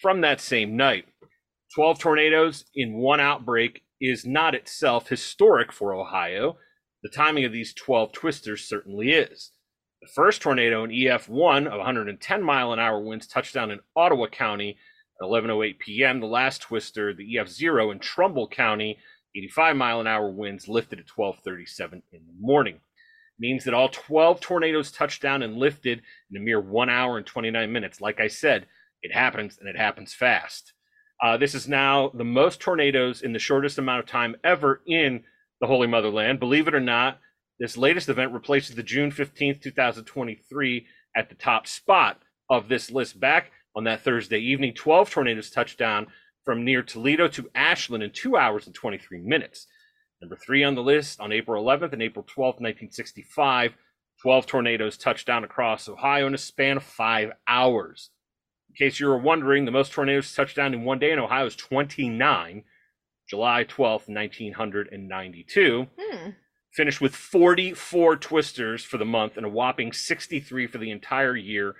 from 0.00 0.20
that 0.20 0.40
same 0.40 0.76
night. 0.76 1.06
12 1.74 1.98
tornadoes 1.98 2.66
in 2.76 2.94
one 2.94 3.18
outbreak 3.18 3.82
is 4.00 4.24
not 4.24 4.54
itself 4.54 5.08
historic 5.08 5.72
for 5.72 5.92
Ohio. 5.92 6.58
The 7.02 7.08
timing 7.08 7.44
of 7.44 7.52
these 7.52 7.74
12 7.74 8.12
twisters 8.12 8.68
certainly 8.68 9.10
is. 9.10 9.50
The 10.04 10.10
first 10.10 10.42
tornado, 10.42 10.84
an 10.84 10.90
EF1 10.90 11.66
of 11.66 11.78
110 11.78 12.42
mile 12.42 12.74
an 12.74 12.78
hour 12.78 13.00
winds, 13.00 13.26
touched 13.26 13.54
down 13.54 13.70
in 13.70 13.80
Ottawa 13.96 14.26
County 14.26 14.76
at 15.18 15.24
11:08 15.24 15.78
p.m. 15.78 16.20
The 16.20 16.26
last 16.26 16.60
twister, 16.60 17.14
the 17.14 17.36
EF0 17.36 17.90
in 17.90 18.00
Trumbull 18.00 18.46
County, 18.46 18.98
85 19.34 19.76
mile 19.76 20.00
an 20.02 20.06
hour 20.06 20.28
winds 20.28 20.68
lifted 20.68 21.00
at 21.00 21.06
12:37 21.06 22.02
in 22.12 22.26
the 22.26 22.34
morning. 22.38 22.80
Means 23.38 23.64
that 23.64 23.72
all 23.72 23.88
12 23.88 24.42
tornadoes 24.42 24.92
touched 24.92 25.22
down 25.22 25.42
and 25.42 25.56
lifted 25.56 26.02
in 26.30 26.36
a 26.36 26.40
mere 26.40 26.60
one 26.60 26.90
hour 26.90 27.16
and 27.16 27.24
29 27.24 27.72
minutes. 27.72 28.02
Like 28.02 28.20
I 28.20 28.28
said, 28.28 28.66
it 29.00 29.10
happens 29.10 29.56
and 29.56 29.70
it 29.70 29.76
happens 29.78 30.12
fast. 30.12 30.74
Uh, 31.22 31.38
this 31.38 31.54
is 31.54 31.66
now 31.66 32.10
the 32.12 32.24
most 32.24 32.60
tornadoes 32.60 33.22
in 33.22 33.32
the 33.32 33.38
shortest 33.38 33.78
amount 33.78 34.00
of 34.00 34.06
time 34.06 34.36
ever 34.44 34.82
in 34.86 35.24
the 35.62 35.66
Holy 35.66 35.86
Motherland. 35.86 36.40
Believe 36.40 36.68
it 36.68 36.74
or 36.74 36.80
not, 36.80 37.20
this 37.58 37.76
latest 37.76 38.08
event 38.08 38.32
replaces 38.32 38.74
the 38.74 38.82
June 38.82 39.10
15th, 39.10 39.62
2023 39.62 40.86
at 41.16 41.28
the 41.28 41.34
top 41.34 41.66
spot 41.66 42.22
of 42.50 42.68
this 42.68 42.90
list 42.90 43.20
back 43.20 43.52
on 43.76 43.84
that 43.84 44.02
Thursday 44.02 44.38
evening. 44.38 44.74
12 44.74 45.10
tornadoes 45.10 45.50
touched 45.50 45.78
down 45.78 46.06
from 46.44 46.64
near 46.64 46.82
Toledo 46.82 47.28
to 47.28 47.48
Ashland 47.54 48.02
in 48.02 48.10
two 48.10 48.36
hours 48.36 48.66
and 48.66 48.74
23 48.74 49.20
minutes. 49.20 49.66
Number 50.20 50.36
three 50.36 50.64
on 50.64 50.74
the 50.74 50.82
list 50.82 51.20
on 51.20 51.32
April 51.32 51.62
11th 51.62 51.92
and 51.92 52.02
April 52.02 52.24
12th, 52.24 52.60
1965, 52.60 53.74
12 54.22 54.46
tornadoes 54.46 54.96
touched 54.96 55.26
down 55.26 55.44
across 55.44 55.88
Ohio 55.88 56.26
in 56.26 56.34
a 56.34 56.38
span 56.38 56.76
of 56.76 56.82
five 56.82 57.32
hours. 57.46 58.10
In 58.70 58.74
case 58.74 58.98
you 58.98 59.06
were 59.06 59.18
wondering, 59.18 59.64
the 59.64 59.70
most 59.70 59.92
tornadoes 59.92 60.34
touched 60.34 60.56
down 60.56 60.74
in 60.74 60.84
one 60.84 60.98
day 60.98 61.12
in 61.12 61.18
Ohio 61.18 61.46
is 61.46 61.56
29, 61.56 62.64
July 63.28 63.64
12th, 63.64 64.08
1992 64.08 65.86
Hmm. 65.98 66.30
Finished 66.74 67.00
with 67.00 67.14
44 67.14 68.16
twisters 68.16 68.84
for 68.84 68.98
the 68.98 69.04
month 69.04 69.36
and 69.36 69.46
a 69.46 69.48
whopping 69.48 69.92
63 69.92 70.66
for 70.66 70.78
the 70.78 70.90
entire 70.90 71.36
year 71.36 71.76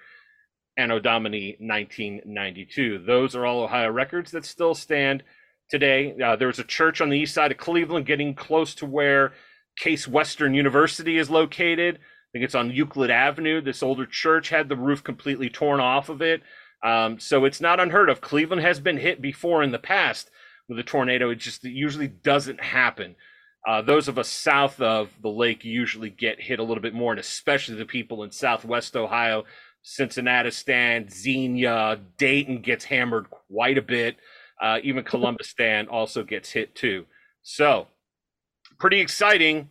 anno 0.77 0.99
domini 0.99 1.57
1992 1.61 2.99
those 3.05 3.37
are 3.37 3.47
all 3.47 3.63
ohio 3.63 3.91
records 3.91 4.31
that 4.33 4.45
still 4.45 4.75
stand 4.75 5.23
today. 5.69 6.15
Uh, 6.23 6.37
there 6.37 6.49
was 6.49 6.59
a 6.59 6.65
church 6.65 7.01
on 7.01 7.11
the 7.11 7.19
east 7.19 7.35
side 7.35 7.51
of 7.51 7.59
cleveland 7.59 8.07
getting 8.07 8.35
close 8.35 8.75
to 8.77 8.87
where 8.87 9.33
case 9.77 10.07
western 10.07 10.55
university 10.55 11.19
is 11.19 11.31
located. 11.31 11.97
I 11.97 12.29
think 12.33 12.45
it's 12.45 12.55
on 12.55 12.71
euclid 12.71 13.11
avenue. 13.11 13.61
This 13.61 13.83
older 13.83 14.07
church 14.07 14.49
had 14.51 14.69
the 14.69 14.77
roof 14.77 15.03
completely 15.03 15.49
torn 15.49 15.81
off 15.81 16.09
of 16.09 16.23
it. 16.23 16.43
Um, 16.83 17.19
so 17.19 17.45
it's 17.45 17.61
not 17.61 17.81
unheard 17.81 18.11
of. 18.11 18.21
Cleveland 18.21 18.63
has 18.63 18.79
been 18.81 18.99
hit 18.99 19.23
before 19.23 19.63
in 19.63 19.73
the 19.73 19.79
past 19.79 20.31
with 20.69 20.79
a 20.79 20.83
tornado. 20.83 21.31
It 21.31 21.37
just 21.37 21.65
it 21.65 21.73
usually 21.73 22.09
doesn't 22.09 22.63
happen 22.63 23.17
uh, 23.67 23.83
those 23.83 24.09
of 24.09 24.19
us 24.19 24.29
south 24.29 24.81
of 24.81 25.11
the 25.23 25.29
lake 25.29 25.65
usually 25.65 26.11
get 26.11 26.41
hit 26.41 26.59
a 26.59 26.63
little 26.63 26.83
bit 26.83 26.95
more, 26.95 27.13
and 27.13 27.21
especially 27.21 27.77
the 27.77 27.87
people 27.87 28.23
in 28.23 28.31
southwest 28.31 28.97
Ohio, 28.97 29.45
Cincinnati 29.83 30.51
stand, 30.51 31.11
Xenia, 31.13 32.01
Dayton 32.19 32.61
gets 32.61 32.85
hammered 32.85 33.29
quite 33.31 33.79
a 33.79 33.83
bit. 33.83 34.17
Uh, 34.61 34.79
even 34.83 35.05
Columbus 35.05 35.49
stand 35.49 35.89
also 35.89 36.23
gets 36.23 36.51
hit 36.51 36.75
too. 36.75 37.05
So, 37.43 37.89
pretty 38.79 39.01
exciting 39.01 39.69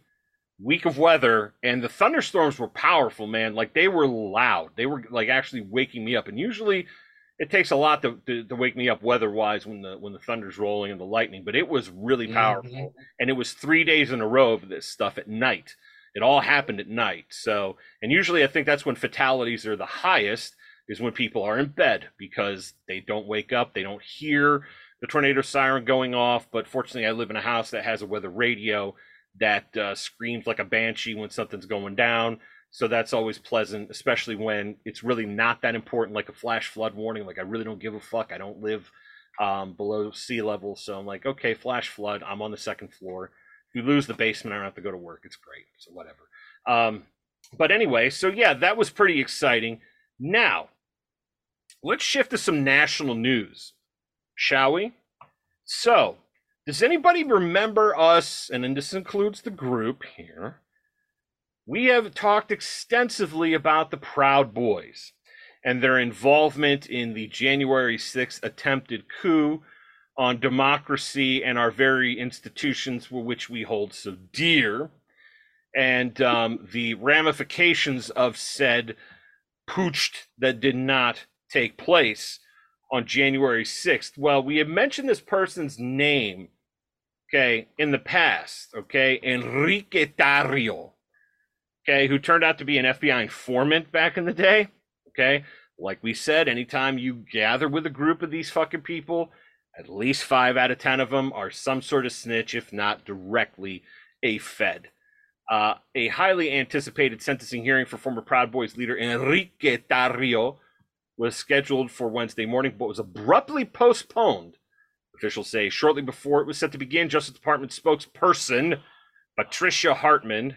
week 0.62 0.86
of 0.86 0.98
weather, 0.98 1.54
and 1.64 1.84
the 1.84 1.90
thunderstorms 1.90 2.58
were 2.58 2.68
powerful, 2.68 3.28
man. 3.28 3.54
Like 3.54 3.74
they 3.74 3.88
were 3.88 4.08
loud. 4.08 4.72
They 4.76 4.86
were 4.86 5.04
like 5.10 5.30
actually 5.30 5.62
waking 5.62 6.06
me 6.06 6.16
up, 6.16 6.28
and 6.28 6.40
usually 6.40 6.88
it 7.40 7.50
takes 7.50 7.72
a 7.72 7.75
lot 7.75 8.02
to, 8.04 8.20
to, 8.28 8.44
to 8.44 8.56
wake 8.56 8.75
me 8.78 8.90
up 8.90 9.02
weather-wise 9.02 9.66
when 9.66 9.82
the 9.82 9.98
when 9.98 10.13
the 10.13 10.20
thunder's 10.20 10.58
rolling 10.58 10.92
and 10.92 11.00
the 11.02 11.06
lightning, 11.06 11.44
but 11.44 11.56
it 11.56 11.68
was 11.68 11.90
really 11.90 12.28
powerful 12.28 12.72
Mhm. 12.72 12.94
and 13.20 13.30
it 13.30 13.34
was 13.34 13.54
three 13.54 13.84
days 13.84 14.12
in 14.12 14.22
a 14.22 14.28
row 14.28 14.54
of 14.54 14.70
this 14.70 14.86
stuff 14.88 15.18
at 15.18 15.28
night. 15.28 15.75
It 16.16 16.22
all 16.22 16.42
happened 16.42 16.79
at 16.79 16.88
night. 16.88 17.25
So, 17.29 17.77
and 18.01 18.12
usually 18.12 18.44
I 18.44 18.48
think 18.48 18.68
that's 18.68 18.86
when 18.86 18.96
fatalities 18.96 19.66
are 19.66 19.75
the 19.75 19.86
highest, 19.86 20.55
is 20.88 21.01
when 21.01 21.14
people 21.14 21.42
are 21.44 21.57
in 21.57 21.68
bed 21.70 22.10
because 22.20 22.74
they 22.88 23.00
don't 23.00 23.25
wake 23.25 23.51
up, 23.51 23.74
they 23.74 23.84
don't 23.84 24.03
hear 24.03 24.68
the 25.01 25.07
tornado 25.07 25.42
siren 25.42 25.86
going 25.86 26.14
off. 26.14 26.48
But 26.51 26.68
fortunately, 26.68 27.07
I 27.07 27.12
live 27.14 27.31
in 27.31 27.36
a 27.36 27.42
house 27.42 27.72
that 27.72 27.84
has 27.84 28.01
a 28.03 28.07
weather 28.07 28.29
radio 28.29 28.94
that 29.40 29.75
uh, 29.75 29.96
screams 29.96 30.46
like 30.46 30.60
a 30.60 30.64
banshee 30.66 31.16
when 31.16 31.31
something's 31.31 31.66
going 31.66 31.96
down. 31.96 32.40
So 32.74 32.88
that's 32.88 33.14
always 33.14 33.38
pleasant, 33.38 33.92
especially 33.92 34.36
when 34.36 34.77
it's 34.83 35.03
really 35.03 35.27
not 35.27 35.62
that 35.62 35.75
important, 35.75 36.16
like 36.16 36.29
a 36.29 36.33
flash 36.33 36.70
flood 36.70 36.96
warning. 36.96 37.24
Like 37.24 37.38
I 37.38 37.44
really 37.44 37.64
don't 37.64 37.79
give 37.79 37.94
a 37.94 38.00
fuck. 38.00 38.31
I 38.33 38.40
don't 38.40 38.64
live 38.64 38.92
um, 39.40 39.74
below 39.74 40.09
sea 40.09 40.42
level, 40.42 40.75
so 40.75 40.98
I'm 40.98 41.05
like, 41.05 41.24
okay, 41.24 41.53
flash 41.53 41.90
flood. 41.90 42.24
I'm 42.24 42.42
on 42.42 42.50
the 42.50 42.57
second 42.57 42.92
floor. 42.92 43.29
If 43.70 43.75
you 43.75 43.83
lose 43.83 44.07
the 44.07 44.16
basement, 44.16 44.53
I 44.53 44.57
don't 44.57 44.66
have 44.66 44.74
to 44.74 44.81
go 44.81 44.90
to 44.90 44.98
work. 44.98 45.22
It's 45.24 45.36
great. 45.36 45.66
So 45.77 45.92
whatever. 45.92 46.27
Um, 46.68 47.03
but 47.55 47.70
anyway, 47.70 48.09
so 48.09 48.29
yeah, 48.29 48.55
that 48.55 48.75
was 48.75 48.90
pretty 48.90 49.22
exciting. 49.22 49.81
Now, 50.20 50.70
let's 51.83 52.03
shift 52.03 52.31
to 52.31 52.40
some 52.40 52.64
national 52.64 53.14
news, 53.14 53.74
shall 54.33 54.74
we? 54.74 54.94
So, 55.64 56.18
does 56.66 56.81
anybody 56.81 57.24
remember 57.24 57.96
us? 57.96 58.50
And 58.51 58.64
then 58.64 58.74
this 58.74 58.96
includes 58.96 59.44
the 59.44 59.51
group 59.51 60.03
here. 60.18 60.63
We 61.66 61.86
have 61.86 62.14
talked 62.14 62.52
extensively 62.52 63.54
about 63.54 63.90
the 63.90 63.98
Proud 63.98 64.54
Boys 64.54 65.14
and 65.64 65.82
their 65.82 65.98
involvement 65.98 66.86
in 66.88 67.14
the 67.14 67.28
January 67.28 67.98
6th 67.98 68.44
attempted 68.44 69.06
coup 69.22 69.64
on 70.18 70.42
democracy 70.42 71.42
and 71.42 71.58
our 71.58 71.72
very 71.72 72.20
institutions 72.20 73.06
for 73.06 73.24
which 73.24 73.50
we 73.50 73.64
hold 73.64 73.94
so 73.94 74.18
dear, 74.34 74.92
and 75.76 76.22
um, 76.22 76.68
the 76.72 76.96
ramifications 76.96 78.10
of 78.10 78.38
said 78.38 78.98
putsch 79.68 80.26
that 80.38 80.60
did 80.60 80.76
not 80.76 81.26
take 81.50 81.78
place 81.78 82.40
on 82.92 83.08
January 83.08 83.64
6th. 83.64 84.18
Well, 84.18 84.44
we 84.44 84.58
have 84.58 84.68
mentioned 84.68 85.08
this 85.08 85.22
person's 85.22 85.80
name, 85.80 86.50
okay, 87.30 87.70
in 87.78 87.92
the 87.92 88.00
past, 88.00 88.74
okay, 88.76 89.18
Enrique 89.24 90.08
Tarrio, 90.08 90.93
okay, 91.87 92.07
who 92.07 92.19
turned 92.19 92.43
out 92.43 92.57
to 92.59 92.65
be 92.65 92.77
an 92.77 92.85
FBI 92.85 93.24
informant 93.24 93.91
back 93.91 94.17
in 94.17 94.25
the 94.25 94.33
day, 94.33 94.69
okay. 95.09 95.46
Like 95.79 96.00
we 96.03 96.13
said, 96.13 96.48
anytime 96.48 96.98
you 96.98 97.25
gather 97.31 97.67
with 97.67 97.85
a 97.85 97.91
group 97.91 98.22
of 98.22 98.31
these 98.31 98.50
fucking 98.50 98.81
people, 98.81 99.31
at 99.77 99.89
least 99.89 100.24
five 100.24 100.55
out 100.55 100.72
of 100.72 100.77
ten 100.77 101.00
of 101.00 101.09
them 101.09 101.33
are 101.33 101.50
some 101.50 101.81
sort 101.81 102.05
of 102.05 102.11
snitch, 102.11 102.53
if 102.53 102.72
not 102.72 103.05
directly 103.05 103.83
a 104.22 104.37
Fed. 104.37 104.89
Uh, 105.51 105.75
a 105.93 106.07
highly 106.07 106.51
anticipated 106.51 107.22
sentencing 107.22 107.63
hearing 107.63 107.85
for 107.85 107.98
former 107.98 108.22
Proud 108.22 108.51
Boys 108.51 108.77
leader 108.77 108.98
Enrique 108.98 109.77
Tarrio 109.77 110.57
was 111.17 111.35
scheduled 111.35 111.91
for 111.91 112.07
Wednesday 112.07 112.46
morning, 112.46 112.75
but 112.77 112.87
was 112.87 113.00
abruptly 113.00 113.65
postponed. 113.65 114.57
Officials 115.15 115.50
say 115.50 115.69
shortly 115.69 116.01
before 116.01 116.41
it 116.41 116.48
was 116.48 116.57
set 116.57 116.72
to 116.72 116.77
begin, 116.77 117.09
Justice 117.09 117.33
Department 117.33 117.72
spokesperson 117.72 118.79
Patricia 119.37 119.93
Hartman 119.93 120.55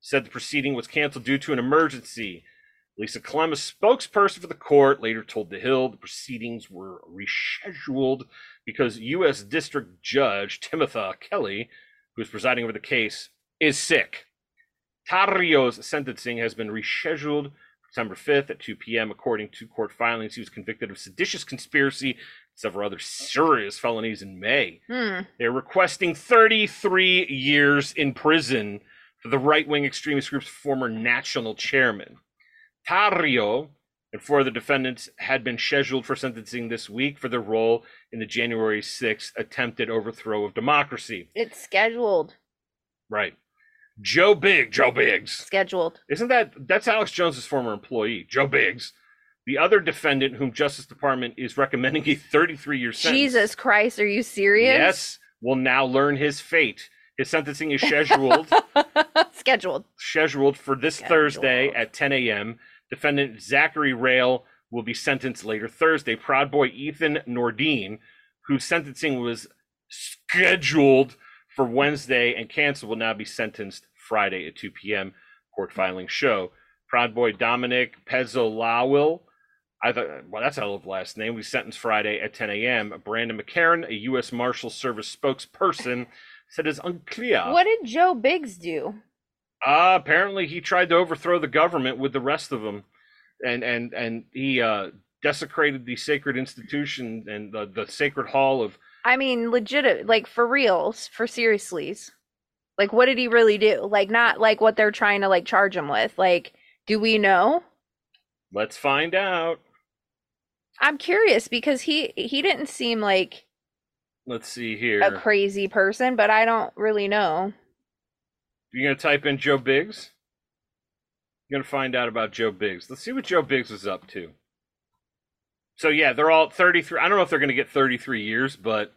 said 0.00 0.24
the 0.24 0.30
proceeding 0.30 0.74
was 0.74 0.86
canceled 0.86 1.24
due 1.24 1.38
to 1.38 1.52
an 1.52 1.58
emergency. 1.58 2.44
Lisa 2.98 3.20
Clem, 3.20 3.52
a 3.52 3.56
spokesperson 3.56 4.40
for 4.40 4.46
the 4.46 4.54
court, 4.54 5.00
later 5.00 5.22
told 5.22 5.50
The 5.50 5.58
Hill 5.58 5.88
the 5.88 5.96
proceedings 5.96 6.70
were 6.70 7.02
rescheduled 7.08 8.24
because 8.66 8.98
U.S. 8.98 9.42
District 9.42 10.02
Judge 10.02 10.60
Timothy 10.60 11.12
Kelly, 11.20 11.70
who 12.14 12.22
is 12.22 12.28
presiding 12.28 12.64
over 12.64 12.72
the 12.72 12.78
case, 12.78 13.30
is 13.58 13.78
sick. 13.78 14.26
Tarrio's 15.06 15.84
sentencing 15.84 16.38
has 16.38 16.54
been 16.54 16.68
rescheduled 16.68 17.52
September 17.90 18.14
5th 18.14 18.50
at 18.50 18.60
2 18.60 18.76
p.m. 18.76 19.10
According 19.10 19.48
to 19.48 19.66
court 19.66 19.92
filings, 19.92 20.34
he 20.34 20.40
was 20.40 20.48
convicted 20.48 20.90
of 20.90 20.98
seditious 20.98 21.42
conspiracy 21.42 22.10
and 22.12 22.20
several 22.54 22.86
other 22.86 23.00
serious 23.00 23.78
felonies 23.78 24.22
in 24.22 24.38
May. 24.38 24.80
Hmm. 24.88 25.22
They're 25.38 25.50
requesting 25.50 26.14
33 26.14 27.26
years 27.26 27.92
in 27.92 28.14
prison 28.14 28.80
the 29.24 29.38
right 29.38 29.66
wing 29.66 29.84
extremist 29.84 30.30
group's 30.30 30.48
former 30.48 30.88
national 30.88 31.54
chairman. 31.54 32.16
Tarrio 32.88 33.68
and 34.12 34.22
four 34.22 34.40
of 34.40 34.44
the 34.44 34.50
defendants 34.50 35.08
had 35.18 35.44
been 35.44 35.58
scheduled 35.58 36.04
for 36.04 36.16
sentencing 36.16 36.68
this 36.68 36.90
week 36.90 37.18
for 37.18 37.28
their 37.28 37.40
role 37.40 37.84
in 38.12 38.18
the 38.18 38.26
January 38.26 38.80
6th 38.80 39.30
attempted 39.36 39.88
overthrow 39.88 40.44
of 40.44 40.54
democracy. 40.54 41.30
It's 41.34 41.60
scheduled. 41.60 42.36
Right. 43.08 43.34
Joe 44.00 44.34
Big, 44.34 44.72
Joe 44.72 44.90
Biggs. 44.90 45.32
Scheduled. 45.32 46.00
Isn't 46.08 46.28
that 46.28 46.54
that's 46.66 46.88
Alex 46.88 47.12
Jones's 47.12 47.44
former 47.44 47.72
employee, 47.72 48.26
Joe 48.28 48.46
Biggs? 48.46 48.92
The 49.46 49.58
other 49.58 49.80
defendant 49.80 50.36
whom 50.36 50.52
Justice 50.52 50.86
Department 50.86 51.34
is 51.36 51.56
recommending 51.56 52.08
a 52.08 52.14
33 52.14 52.78
year 52.78 52.92
sentence. 52.92 53.18
Jesus 53.18 53.54
Christ, 53.54 53.98
are 53.98 54.06
you 54.06 54.22
serious? 54.22 54.78
Yes, 54.78 55.18
will 55.42 55.56
now 55.56 55.84
learn 55.84 56.16
his 56.16 56.40
fate. 56.40 56.88
His 57.20 57.28
sentencing 57.28 57.70
is 57.70 57.82
scheduled 57.82 58.48
scheduled. 59.32 59.84
scheduled 59.98 60.56
for 60.56 60.74
this 60.74 60.94
Scheduled. 60.96 61.08
Thursday 61.18 61.68
at 61.68 61.92
10 61.92 62.12
a.m. 62.12 62.58
Defendant 62.88 63.42
Zachary 63.42 63.92
Rehl 63.92 64.44
will 64.70 64.82
be 64.82 64.94
sentenced 64.94 65.44
later 65.44 65.68
Thursday. 65.68 66.16
Proud 66.16 66.50
Boy 66.50 66.68
Ethan 66.68 67.18
Nordean, 67.28 67.98
whose 68.46 68.64
sentencing 68.64 69.20
was 69.20 69.48
scheduled 69.90 71.16
for 71.54 71.66
Wednesday 71.66 72.34
and 72.34 72.48
canceled, 72.48 72.88
will 72.88 72.96
now 72.96 73.12
be 73.12 73.26
sentenced 73.26 73.86
Friday 74.08 74.46
at 74.46 74.56
2 74.56 74.70
p.m. 74.70 75.12
Court 75.54 75.74
filing 75.74 76.08
show. 76.08 76.52
Proud 76.88 77.14
Boy 77.14 77.32
Dominic 77.32 77.96
Pezzolawil, 78.06 79.20
I 79.82 79.92
thought, 79.92 80.26
well, 80.26 80.42
that's 80.42 80.56
a 80.56 80.62
hell 80.62 80.74
of 80.74 80.86
a 80.86 80.88
last 80.88 81.18
name. 81.18 81.34
We 81.34 81.42
sentenced 81.42 81.80
Friday 81.80 82.18
at 82.18 82.32
10 82.32 82.48
a.m. 82.48 82.94
Brandon 83.04 83.38
McCarran, 83.38 83.86
a 83.86 83.94
U.S. 84.04 84.32
Marshal 84.32 84.70
Service 84.70 85.14
spokesperson, 85.14 86.06
said 86.50 86.66
it's 86.66 86.80
unclear. 86.82 87.44
What 87.50 87.64
did 87.64 87.80
Joe 87.84 88.14
Biggs 88.14 88.58
do? 88.58 88.94
Uh, 89.64 89.98
apparently 90.00 90.46
he 90.46 90.60
tried 90.60 90.88
to 90.88 90.96
overthrow 90.96 91.38
the 91.38 91.48
government 91.48 91.98
with 91.98 92.12
the 92.12 92.20
rest 92.20 92.52
of 92.52 92.62
them, 92.62 92.84
and 93.44 93.62
and 93.62 93.92
and 93.94 94.24
he 94.32 94.60
uh, 94.60 94.90
desecrated 95.22 95.84
the 95.84 95.96
sacred 95.96 96.36
institution 96.36 97.24
and 97.28 97.52
the, 97.52 97.66
the 97.66 97.86
sacred 97.90 98.28
hall 98.28 98.62
of 98.62 98.78
I 99.04 99.16
mean, 99.16 99.50
legit, 99.50 100.06
like 100.06 100.26
for 100.26 100.46
reals, 100.46 101.08
for 101.08 101.26
seriouslys. 101.26 102.10
Like, 102.78 102.92
what 102.92 103.06
did 103.06 103.18
he 103.18 103.28
really 103.28 103.58
do? 103.58 103.82
Like, 103.82 104.10
not 104.10 104.40
like 104.40 104.60
what 104.60 104.76
they're 104.76 104.90
trying 104.90 105.20
to 105.22 105.28
like 105.28 105.44
charge 105.44 105.76
him 105.76 105.88
with. 105.88 106.16
Like, 106.18 106.52
do 106.86 106.98
we 106.98 107.18
know? 107.18 107.62
let's 108.52 108.76
find 108.76 109.14
out. 109.14 109.60
I'm 110.80 110.98
curious 110.98 111.48
because 111.48 111.82
he 111.82 112.12
he 112.16 112.42
didn't 112.42 112.68
seem 112.68 113.00
like 113.00 113.44
Let's 114.26 114.48
see 114.48 114.76
here. 114.76 115.00
a 115.02 115.18
crazy 115.18 115.66
person, 115.68 116.16
but 116.16 116.30
I 116.30 116.44
don't 116.44 116.72
really 116.76 117.08
know. 117.08 117.52
You're 118.72 118.90
gonna 118.90 119.00
type 119.00 119.26
in 119.26 119.38
Joe 119.38 119.58
Biggs. 119.58 120.10
You're 121.48 121.58
gonna 121.58 121.68
find 121.68 121.96
out 121.96 122.08
about 122.08 122.30
Joe 122.30 122.52
Biggs. 122.52 122.88
Let's 122.88 123.02
see 123.02 123.12
what 123.12 123.24
Joe 123.24 123.42
Biggs 123.42 123.70
is 123.70 123.86
up 123.86 124.06
to. 124.08 124.30
So 125.76 125.88
yeah, 125.88 126.12
they're 126.12 126.30
all 126.30 126.50
33. 126.50 127.00
I 127.00 127.08
don't 127.08 127.16
know 127.16 127.24
if 127.24 127.30
they're 127.30 127.38
gonna 127.38 127.54
get 127.54 127.70
33 127.70 128.22
years, 128.22 128.54
but 128.54 128.92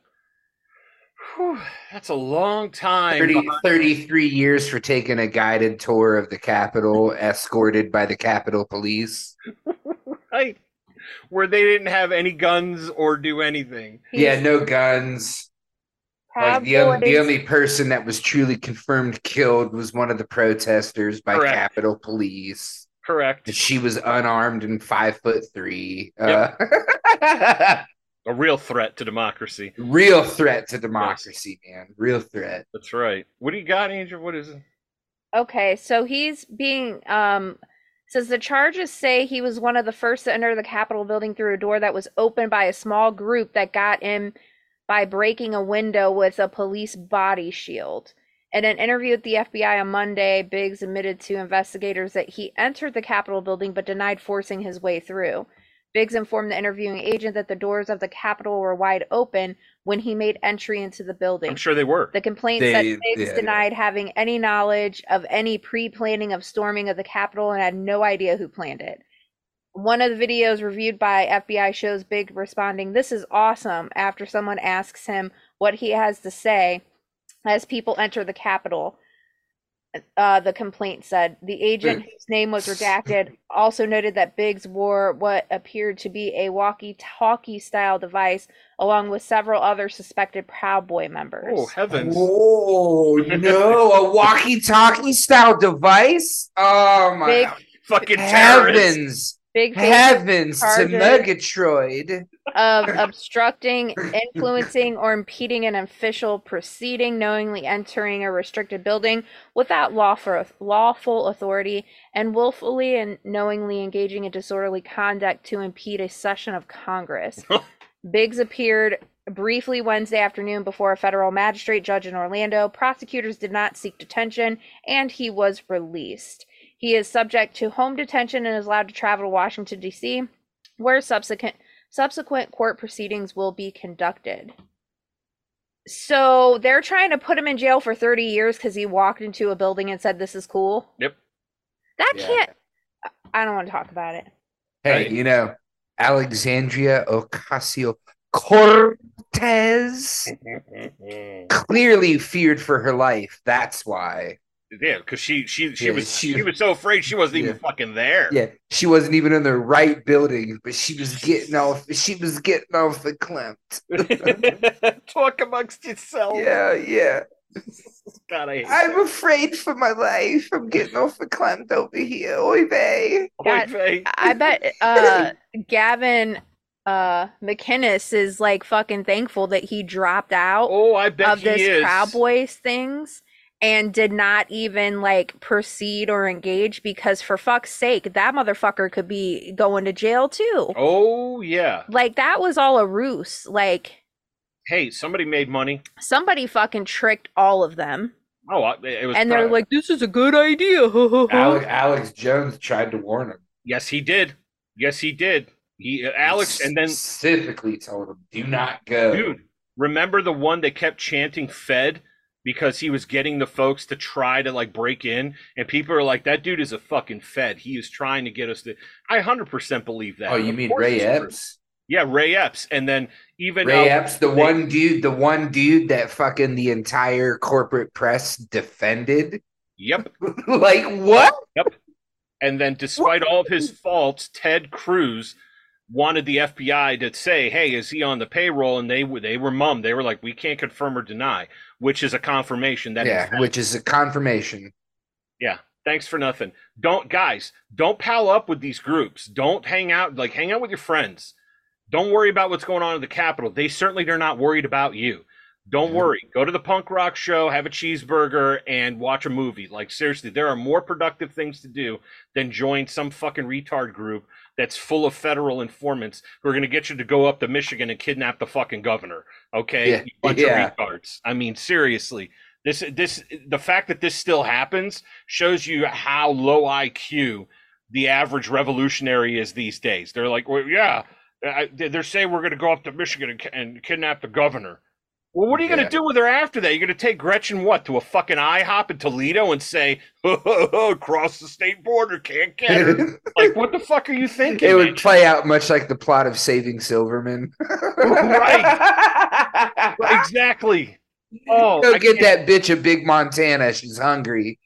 whew, 1.36 1.60
that's 1.92 2.10
a 2.10 2.14
long 2.14 2.70
time. 2.70 3.18
30, 3.20 3.48
33 3.64 4.28
years 4.28 4.70
for 4.70 4.80
taking 4.80 5.20
a 5.20 5.28
guided 5.28 5.80
tour 5.80 6.18
of 6.18 6.30
the 6.30 6.38
Capitol, 6.38 7.12
escorted 7.14 7.92
by 7.92 8.06
the 8.06 8.16
Capitol 8.16 8.66
Police. 8.66 9.36
right? 10.32 10.58
Where 11.30 11.48
they 11.48 11.64
didn't 11.64 11.88
have 11.88 12.12
any 12.12 12.32
guns 12.32 12.90
or 12.90 13.18
do 13.18 13.42
anything. 13.42 14.00
yeah, 14.12 14.40
no 14.40 14.64
guns. 14.66 15.50
Like 16.36 16.64
the, 16.64 16.78
on- 16.78 17.00
the 17.02 17.20
only 17.20 17.40
person 17.40 17.90
that 17.90 18.06
was 18.06 18.20
truly 18.20 18.58
confirmed 18.58 19.22
killed 19.24 19.72
was 19.74 19.94
one 19.94 20.10
of 20.10 20.18
the 20.18 20.26
protesters 20.26 21.22
by 21.22 21.36
Correct. 21.36 21.54
Capitol 21.54 21.96
Police. 22.02 22.88
Correct. 23.06 23.48
And 23.48 23.56
she 23.56 23.78
was 23.80 23.98
unarmed 23.98 24.64
and 24.64 24.82
five 24.82 25.18
foot 25.22 25.44
three. 25.54 26.12
Yep. 26.20 26.60
Uh, 27.22 27.84
A 28.26 28.34
real 28.34 28.58
threat 28.58 28.96
to 28.98 29.06
democracy. 29.06 29.74
real 29.78 30.24
threat 30.24 30.70
to 30.70 30.78
democracy, 30.78 31.60
man. 31.68 31.88
Real 31.98 32.22
threat. 32.22 32.66
That's 32.74 32.94
right. 32.94 33.26
What 33.40 33.52
do 33.52 33.58
you 33.58 33.66
got, 33.66 33.92
Angel? 33.92 34.20
What 34.22 34.34
is 34.34 34.48
it? 34.48 34.62
Okay, 35.36 35.76
so 35.76 36.06
he's 36.06 36.46
being 36.46 37.02
um 37.08 37.58
says 38.14 38.28
the 38.28 38.38
charges 38.38 38.92
say 38.92 39.26
he 39.26 39.42
was 39.42 39.60
one 39.60 39.76
of 39.76 39.86
the 39.86 39.92
first 39.92 40.24
to 40.24 40.32
enter 40.32 40.56
the 40.56 40.62
Capitol 40.62 41.04
building 41.04 41.34
through 41.34 41.56
a 41.56 41.58
door 41.58 41.80
that 41.80 41.96
was 41.96 42.08
opened 42.16 42.52
by 42.52 42.66
a 42.66 42.72
small 42.72 43.12
group 43.12 43.54
that 43.54 43.74
got 43.74 44.04
in 44.04 44.32
by 44.88 45.04
breaking 45.04 45.56
a 45.56 45.64
window 45.64 46.12
with 46.12 46.38
a 46.38 46.48
police 46.48 46.96
body 46.96 47.50
shield. 47.50 48.14
In 48.52 48.66
an 48.66 48.78
interview 48.78 49.14
with 49.14 49.24
the 49.24 49.34
FBI 49.34 49.82
on 49.82 49.88
Monday, 49.88 50.44
Biggs 50.44 50.84
admitted 50.84 51.20
to 51.22 51.38
investigators 51.38 52.14
that 52.14 52.30
he 52.30 52.54
entered 52.56 52.94
the 52.94 53.02
Capitol 53.02 53.42
building 53.42 53.74
but 53.74 53.88
denied 53.88 54.22
forcing 54.22 54.62
his 54.62 54.80
way 54.80 55.00
through. 55.00 55.48
Biggs 55.92 56.14
informed 56.14 56.52
the 56.52 56.58
interviewing 56.58 57.00
agent 57.00 57.34
that 57.34 57.48
the 57.48 57.56
doors 57.56 57.90
of 57.90 58.00
the 58.00 58.08
Capitol 58.08 58.60
were 58.60 58.76
wide 58.76 59.06
open 59.10 59.56
when 59.86 60.00
he 60.00 60.16
made 60.16 60.40
entry 60.44 60.82
into 60.82 61.04
the 61.04 61.14
building. 61.14 61.50
I'm 61.50 61.56
sure 61.56 61.76
they 61.76 61.84
were. 61.84 62.10
The 62.14 62.22
complaint 62.22 62.62
They- 62.62 62.74
said 62.74 63.00
Biggs 63.16 63.30
yeah. 63.30 63.36
denied 63.36 63.74
having 63.74 64.12
any 64.12 64.40
knowledge 64.40 65.04
of 65.10 65.26
any 65.30 65.58
pre-planning 65.58 66.32
of 66.34 66.46
storming 66.46 66.90
of 66.90 66.98
the 66.98 67.04
Capitol 67.04 67.52
and 67.52 67.62
had 67.62 67.76
no 67.76 68.04
idea 68.04 68.38
who 68.38 68.48
planned 68.48 68.82
it. 68.82 69.02
One 69.74 70.02
of 70.02 70.18
the 70.18 70.28
videos 70.28 70.62
reviewed 70.62 71.00
by 71.00 71.26
FBI 71.26 71.74
shows 71.74 72.04
Big 72.04 72.32
responding, 72.36 72.94
"This 72.94 73.12
is 73.12 73.26
awesome." 73.32 73.90
After 73.96 74.26
someone 74.26 74.60
asks 74.60 75.08
him 75.08 75.32
what 75.58 75.74
he 75.76 75.90
has 75.92 76.20
to 76.22 76.32
say 76.32 76.82
as 77.46 77.66
people 77.66 77.96
enter 77.98 78.24
the 78.24 78.34
Capitol. 78.34 78.98
Uh, 80.18 80.40
the 80.40 80.54
complaint 80.54 81.06
said 81.06 81.38
the 81.44 81.62
agent 81.62 82.02
whose 82.02 82.26
name 82.28 82.50
was 82.50 82.66
redacted 82.66 83.38
also 83.52 83.86
noted 83.86 84.16
that 84.16 84.36
Biggs 84.36 84.68
wore 84.68 85.14
what 85.14 85.46
appeared 85.52 86.00
to 86.00 86.10
be 86.10 86.34
a 86.36 86.50
walkie-talkie 86.50 87.60
style 87.60 88.00
device 88.00 88.48
along 88.80 89.10
with 89.10 89.22
several 89.22 89.62
other 89.62 89.90
suspected 89.90 90.48
Proud 90.48 90.88
Boy 90.88 91.10
members. 91.10 91.54
Oh 91.56 91.68
heavens! 91.68 92.16
Oh 92.18 93.18
no, 93.18 93.92
a 93.92 94.14
walkie-talkie 94.16 95.14
style 95.14 95.60
device? 95.60 96.50
Oh 96.58 97.16
my 97.16 97.28
Big 97.28 97.50
Fucking 97.84 98.18
terrorists! 98.18 98.96
heavens! 98.96 99.40
Big 99.54 99.76
Heavens 99.76 100.60
to 100.60 100.66
charges. 100.66 100.92
Megatroid. 100.92 102.26
Of 102.56 102.88
obstructing, 102.90 103.96
influencing, 104.36 104.98
or 104.98 105.14
impeding 105.14 105.66
an 105.66 105.76
official 105.76 106.40
proceeding, 106.40 107.18
knowingly 107.18 107.66
entering 107.66 108.24
a 108.24 108.32
restricted 108.32 108.84
building 108.84 109.24
without 109.56 109.94
lawful, 109.94 110.46
lawful 110.60 111.28
authority, 111.28 111.86
and 112.14 112.36
willfully 112.36 112.98
and 112.98 113.18
knowingly 113.24 113.82
engaging 113.82 114.26
in 114.26 114.32
disorderly 114.32 114.82
conduct 114.82 115.44
to 115.46 115.60
impede 115.60 116.02
a 116.02 116.10
session 116.10 116.54
of 116.54 116.68
Congress. 116.68 117.44
Biggs 118.12 118.40
appeared 118.40 118.98
briefly 119.32 119.82
Wednesday 119.82 120.20
afternoon 120.20 120.64
before 120.64 120.92
a 120.92 120.98
federal 120.98 121.32
magistrate 121.32 121.84
judge 121.84 122.06
in 122.06 122.16
Orlando. 122.16 122.68
Prosecutors 122.68 123.38
did 123.38 123.52
not 123.52 123.78
seek 123.78 123.98
detention, 123.98 124.60
and 124.86 125.12
he 125.12 125.30
was 125.30 125.64
released. 125.70 126.46
He 126.78 126.96
is 126.96 127.08
subject 127.08 127.56
to 127.58 127.70
home 127.70 127.96
detention 127.96 128.46
and 128.46 128.58
is 128.58 128.66
allowed 128.66 128.90
to 128.90 128.94
travel 128.94 129.26
to 129.26 129.30
Washington, 129.30 129.80
D.C., 129.80 130.24
where 130.78 131.00
subsequent 131.00 131.56
subsequent 131.94 132.52
court 132.52 132.80
proceedings 132.80 133.36
will 133.36 133.52
be 133.52 133.70
conducted. 133.70 134.52
So 135.88 136.58
they're 136.58 136.82
trying 136.82 137.12
to 137.12 137.20
put 137.20 137.38
him 137.38 137.48
in 137.48 137.56
jail 137.58 137.80
for 137.80 137.94
30 137.94 138.24
years 138.24 138.58
because 138.58 138.74
he 138.74 138.88
walked 138.88 139.22
into 139.22 139.52
a 139.52 139.56
building 139.56 139.92
and 139.92 140.02
said, 140.02 140.18
This 140.18 140.34
is 140.34 140.48
cool. 140.48 140.90
Yep. 140.98 141.16
That 142.00 142.14
Yeah. 142.16 142.26
can't. 142.26 142.50
I 143.32 143.46
don't 143.46 143.54
want 143.54 143.68
to 143.68 143.72
talk 143.72 143.92
about 143.92 144.16
it. 144.16 144.26
Hey, 144.84 145.04
Right. 145.04 145.12
you 145.12 145.24
know, 145.24 145.54
Alexandria 146.00 147.06
Ocasio 147.08 147.94
Cortez 148.32 150.28
clearly 151.50 152.18
feared 152.18 152.60
for 152.60 152.80
her 152.80 152.94
life. 152.94 153.40
That's 153.46 153.86
why. 153.86 154.40
Yeah, 154.82 154.98
because 154.98 155.20
she 155.20 155.46
she 155.48 155.76
she 155.76 155.86
Yeah, 155.88 155.92
was 155.94 156.16
she- 156.18 156.34
she, 156.34 156.42
was 156.44 156.58
so 156.58 156.72
afraid 156.72 157.04
she 157.04 157.16
wasn't 157.16 157.38
even 157.38 157.58
fucking 157.60 157.94
there. 157.94 158.30
Yeah, 158.32 158.48
she 158.72 158.86
wasn't 158.86 159.16
even 159.16 159.34
in 159.34 159.44
the 159.44 159.56
right 159.56 160.04
building, 160.06 160.60
but 160.64 160.74
she 160.76 160.98
was 161.00 161.16
getting 161.18 161.56
off. 161.56 161.86
She 161.92 162.16
was 162.16 162.40
getting 162.40 162.76
off 162.76 163.04
the 163.04 163.14
Klimt. 163.14 163.56
Talk 165.08 165.42
amongst 165.42 165.86
yourselves. 165.86 166.40
Yeah, 166.40 166.74
yeah. 166.74 167.24
God, 168.30 168.50
I 168.50 168.56
hate 168.58 168.68
I'm 168.70 169.00
afraid 169.02 169.56
for 169.58 169.76
my 169.76 169.92
life. 169.92 170.50
I'm 170.52 170.70
getting 170.70 170.96
off 170.98 171.18
the 171.18 171.28
Klimt 171.28 171.72
over 171.72 171.98
here. 171.98 172.38
Oy 172.38 172.66
vey. 172.68 173.30
God, 173.44 173.70
Oy 173.70 173.72
vey. 173.72 174.04
I 174.18 174.34
bet 174.34 174.74
uh, 174.82 175.32
Gavin 175.68 176.40
uh, 176.86 177.28
McInnes 177.44 178.12
is 178.12 178.40
like 178.40 178.64
fucking 178.64 179.04
thankful 179.06 179.48
that 179.48 179.64
he 179.64 179.84
dropped 179.84 180.34
out. 180.34 180.68
Oh, 180.72 180.96
I 180.96 181.10
bet 181.10 181.34
of 181.34 181.40
he 181.40 181.46
this 181.46 181.62
is. 181.62 181.84
Proud 181.84 182.12
Boys 182.12 182.56
things 182.56 183.22
and 183.64 183.94
did 183.94 184.12
not 184.12 184.46
even 184.50 185.02
like 185.02 185.40
proceed 185.40 186.10
or 186.10 186.28
engage 186.28 186.84
because 186.84 187.22
for 187.22 187.38
fuck's 187.38 187.72
sake, 187.72 188.14
that 188.14 188.36
motherfucker 188.36 188.92
could 188.92 189.08
be 189.08 189.54
going 189.54 189.86
to 189.86 189.94
jail 189.94 190.28
too. 190.30 190.72
Oh 190.76 191.42
yeah. 191.42 191.84
Like 191.90 192.16
that 192.18 192.40
was 192.40 192.58
all 192.58 192.78
a 192.78 192.86
ruse. 192.86 193.48
Like 193.50 193.94
Hey, 194.68 194.90
somebody 194.92 195.26
made 195.26 195.50
money. 195.50 195.82
somebody 196.00 196.46
fucking 196.46 196.86
tricked 196.86 197.30
all 197.36 197.64
of 197.64 197.76
them. 197.76 198.14
Oh, 198.52 198.70
it 198.84 199.06
was. 199.08 199.16
And 199.16 199.32
they're 199.32 199.50
like, 199.50 199.70
this 199.70 199.90
is 199.90 200.02
a 200.02 200.08
good 200.08 200.36
idea. 200.36 200.82
Alex, 201.32 201.66
Alex 201.66 202.12
Jones 202.12 202.58
tried 202.58 202.92
to 202.92 202.98
warn 202.98 203.30
him. 203.32 203.38
yes, 203.64 203.88
he 203.88 204.02
did. 204.02 204.36
Yes, 204.76 205.00
he 205.00 205.12
did. 205.14 205.52
He 205.78 206.06
uh, 206.06 206.12
Alex, 206.18 206.60
and 206.60 206.76
then 206.76 206.88
specifically 206.88 207.78
told 207.78 208.10
him, 208.10 208.18
"Do 208.32 208.44
not 208.44 208.86
go." 208.86 209.16
dude, 209.16 209.44
remember 209.78 210.22
the 210.22 210.34
one 210.34 210.62
that 210.62 210.76
kept 210.76 210.98
chanting 210.98 211.48
"Fed" 211.48 212.02
because 212.44 212.80
he 212.80 212.90
was 212.90 213.06
getting 213.06 213.40
the 213.40 213.48
folks 213.48 213.86
to 213.88 213.96
try 213.96 214.42
to 214.42 214.52
like 214.52 214.74
break 214.74 215.06
in, 215.06 215.36
and 215.58 215.68
people 215.68 215.96
are 215.96 216.04
like, 216.04 216.24
"That 216.24 216.44
dude 216.44 216.60
is 216.60 216.72
a 216.74 216.80
fucking 216.80 217.22
Fed. 217.22 217.60
He 217.60 217.78
is 217.78 217.90
trying 217.90 218.26
to 218.26 218.32
get 218.32 218.50
us 218.50 218.62
to." 218.64 218.76
I 219.10 219.20
hundred 219.20 219.50
percent 219.50 219.86
believe 219.86 220.20
that. 220.20 220.32
oh, 220.32 220.38
you 220.38 220.50
Of 220.50 220.56
mean 220.56 220.74
Ray. 220.76 221.02
Epps? 221.02 221.60
Yeah, 221.88 222.06
Ray 222.08 222.36
Epps, 222.36 222.68
and 222.72 222.88
then 222.88 223.10
even 223.40 223.68
Ray 223.68 223.90
uh, 223.90 224.00
Epps, 224.00 224.18
the 224.18 224.30
they- 224.30 224.42
one 224.42 224.68
dude, 224.70 225.04
the 225.04 225.12
one 225.12 225.52
dude 225.52 225.90
that 225.90 226.10
fucking 226.10 226.56
the 226.56 226.72
entire 226.72 227.38
corporate 227.38 227.94
press 227.94 228.38
defended. 228.38 229.42
Yep. 229.78 230.14
like 230.48 230.86
what? 231.00 231.36
Yep 231.56 231.74
and 232.44 232.60
then, 232.60 232.74
despite 232.74 233.24
all 233.24 233.40
of 233.40 233.48
his 233.48 233.72
faults, 233.72 234.30
Ted 234.34 234.70
Cruz 234.70 235.36
wanted 235.90 236.26
the 236.26 236.38
FBI 236.38 237.00
to 237.00 237.14
say, 237.14 237.50
"Hey, 237.50 237.74
is 237.74 237.90
he 237.90 238.04
on 238.04 238.20
the 238.20 238.26
payroll?" 238.26 238.80
And 238.80 238.92
they 238.92 239.04
they 239.04 239.38
were 239.38 239.50
mum. 239.50 239.82
They 239.82 239.94
were 239.94 240.04
like, 240.04 240.22
"We 240.22 240.34
can't 240.34 240.60
confirm 240.60 240.98
or 240.98 241.02
deny," 241.02 241.48
which 241.84 242.02
is 242.02 242.14
a 242.14 242.20
confirmation 242.20 242.94
that. 242.94 243.06
yeah, 243.06 243.40
which 243.40 243.58
is 243.58 243.76
a 243.76 243.82
confirmation. 243.82 244.72
yeah. 245.40 245.58
Thanks 245.86 246.08
for 246.08 246.18
nothing. 246.18 246.54
Don't 246.80 247.10
guys, 247.10 247.52
don't 247.76 248.00
pal 248.00 248.30
up 248.30 248.48
with 248.48 248.62
these 248.62 248.80
groups. 248.80 249.26
Don't 249.26 249.66
hang 249.66 249.92
out 249.92 250.16
like 250.16 250.32
hang 250.32 250.54
out 250.54 250.62
with 250.62 250.72
your 250.72 250.78
friends. 250.78 251.34
Don't 251.90 252.10
worry 252.12 252.30
about 252.30 252.50
what's 252.50 252.64
going 252.64 252.82
on 252.82 252.96
in 252.96 253.02
the 253.02 253.08
Capitol. 253.08 253.52
They 253.52 253.68
certainly 253.68 254.06
they're 254.06 254.18
not 254.18 254.38
worried 254.38 254.64
about 254.64 254.96
you. 254.96 255.26
Don't 255.70 255.94
worry. 255.94 256.30
Go 256.34 256.44
to 256.44 256.52
the 256.52 256.60
punk 256.60 256.90
rock 256.90 257.16
show, 257.16 257.50
have 257.50 257.66
a 257.66 257.70
cheeseburger, 257.70 258.60
and 258.68 259.00
watch 259.00 259.26
a 259.26 259.30
movie. 259.30 259.68
Like 259.68 259.92
seriously, 259.92 260.30
there 260.30 260.48
are 260.50 260.56
more 260.58 260.82
productive 260.82 261.32
things 261.32 261.62
to 261.62 261.70
do 261.70 262.00
than 262.36 262.52
join 262.52 262.86
some 262.86 263.10
fucking 263.10 263.46
retard 263.46 263.94
group 263.94 264.26
that's 264.58 264.76
full 264.76 265.06
of 265.06 265.14
federal 265.14 265.62
informants 265.62 266.22
who 266.42 266.50
are 266.50 266.52
going 266.52 266.64
to 266.64 266.68
get 266.68 266.90
you 266.90 266.98
to 266.98 267.04
go 267.06 267.26
up 267.26 267.40
to 267.40 267.48
Michigan 267.48 267.90
and 267.90 267.98
kidnap 267.98 268.40
the 268.40 268.46
fucking 268.46 268.82
governor. 268.82 269.24
Okay, 269.54 269.92
Yeah, 269.92 270.04
bunch 270.22 270.40
yeah. 270.40 270.68
of 270.68 270.76
retards. 270.76 271.20
I 271.24 271.34
mean, 271.34 271.56
seriously. 271.56 272.32
This 272.66 272.84
this 272.94 273.24
the 273.48 273.60
fact 273.60 273.88
that 273.88 274.00
this 274.02 274.16
still 274.16 274.44
happens 274.44 275.04
shows 275.28 275.66
you 275.66 275.86
how 275.86 276.30
low 276.32 276.64
IQ 276.64 277.48
the 277.90 278.08
average 278.10 278.48
revolutionary 278.50 279.40
is 279.40 279.54
these 279.54 279.80
days. 279.80 280.12
They're 280.12 280.30
like, 280.30 280.48
well, 280.50 280.68
yeah, 280.68 281.04
I, 281.46 281.70
they're 281.74 282.04
saying 282.04 282.32
we're 282.32 282.40
going 282.40 282.52
to 282.52 282.58
go 282.58 282.72
up 282.72 282.84
to 282.84 282.92
Michigan 282.92 283.30
and, 283.30 283.50
and 283.54 283.84
kidnap 283.84 284.22
the 284.22 284.28
governor. 284.28 284.80
Well, 285.36 285.50
what 285.50 285.60
are 285.60 285.64
you 285.64 285.70
going 285.70 285.84
to 285.84 285.90
do 285.90 286.04
with 286.04 286.16
her 286.16 286.28
after 286.28 286.62
that? 286.62 286.70
You're 286.70 286.86
going 286.86 286.96
to 286.96 287.06
take 287.08 287.18
Gretchen 287.18 287.64
what 287.64 287.86
to 287.86 287.98
a 287.98 288.02
fucking 288.02 288.38
IHOP 288.38 288.92
in 288.92 288.98
Toledo 289.00 289.52
and 289.52 289.62
say, 289.62 290.00
"Oh, 290.24 290.96
"Cross 291.02 291.40
the 291.40 291.48
state 291.48 291.84
border, 291.84 292.20
can't 292.20 292.56
get 292.56 292.70
her." 292.82 293.20
like, 293.36 293.56
what 293.56 293.72
the 293.72 293.80
fuck 293.80 294.10
are 294.10 294.14
you 294.14 294.28
thinking? 294.28 294.70
it 294.70 294.76
man? 294.78 294.86
would 294.86 294.98
play 294.98 295.26
out 295.26 295.48
much 295.48 295.72
like 295.72 295.88
the 295.88 295.96
plot 295.96 296.28
of 296.28 296.38
Saving 296.38 296.80
Silverman. 296.80 297.52
Right. 297.98 299.96
exactly. 300.20 301.00
Oh, 301.50 301.82
Go 301.82 301.96
I 301.96 301.98
get 301.98 302.20
can't- 302.20 302.46
that 302.46 302.48
bitch 302.48 302.72
a 302.72 302.76
big 302.80 303.04
Montana. 303.08 303.74
She's 303.74 303.98
hungry. 303.98 304.60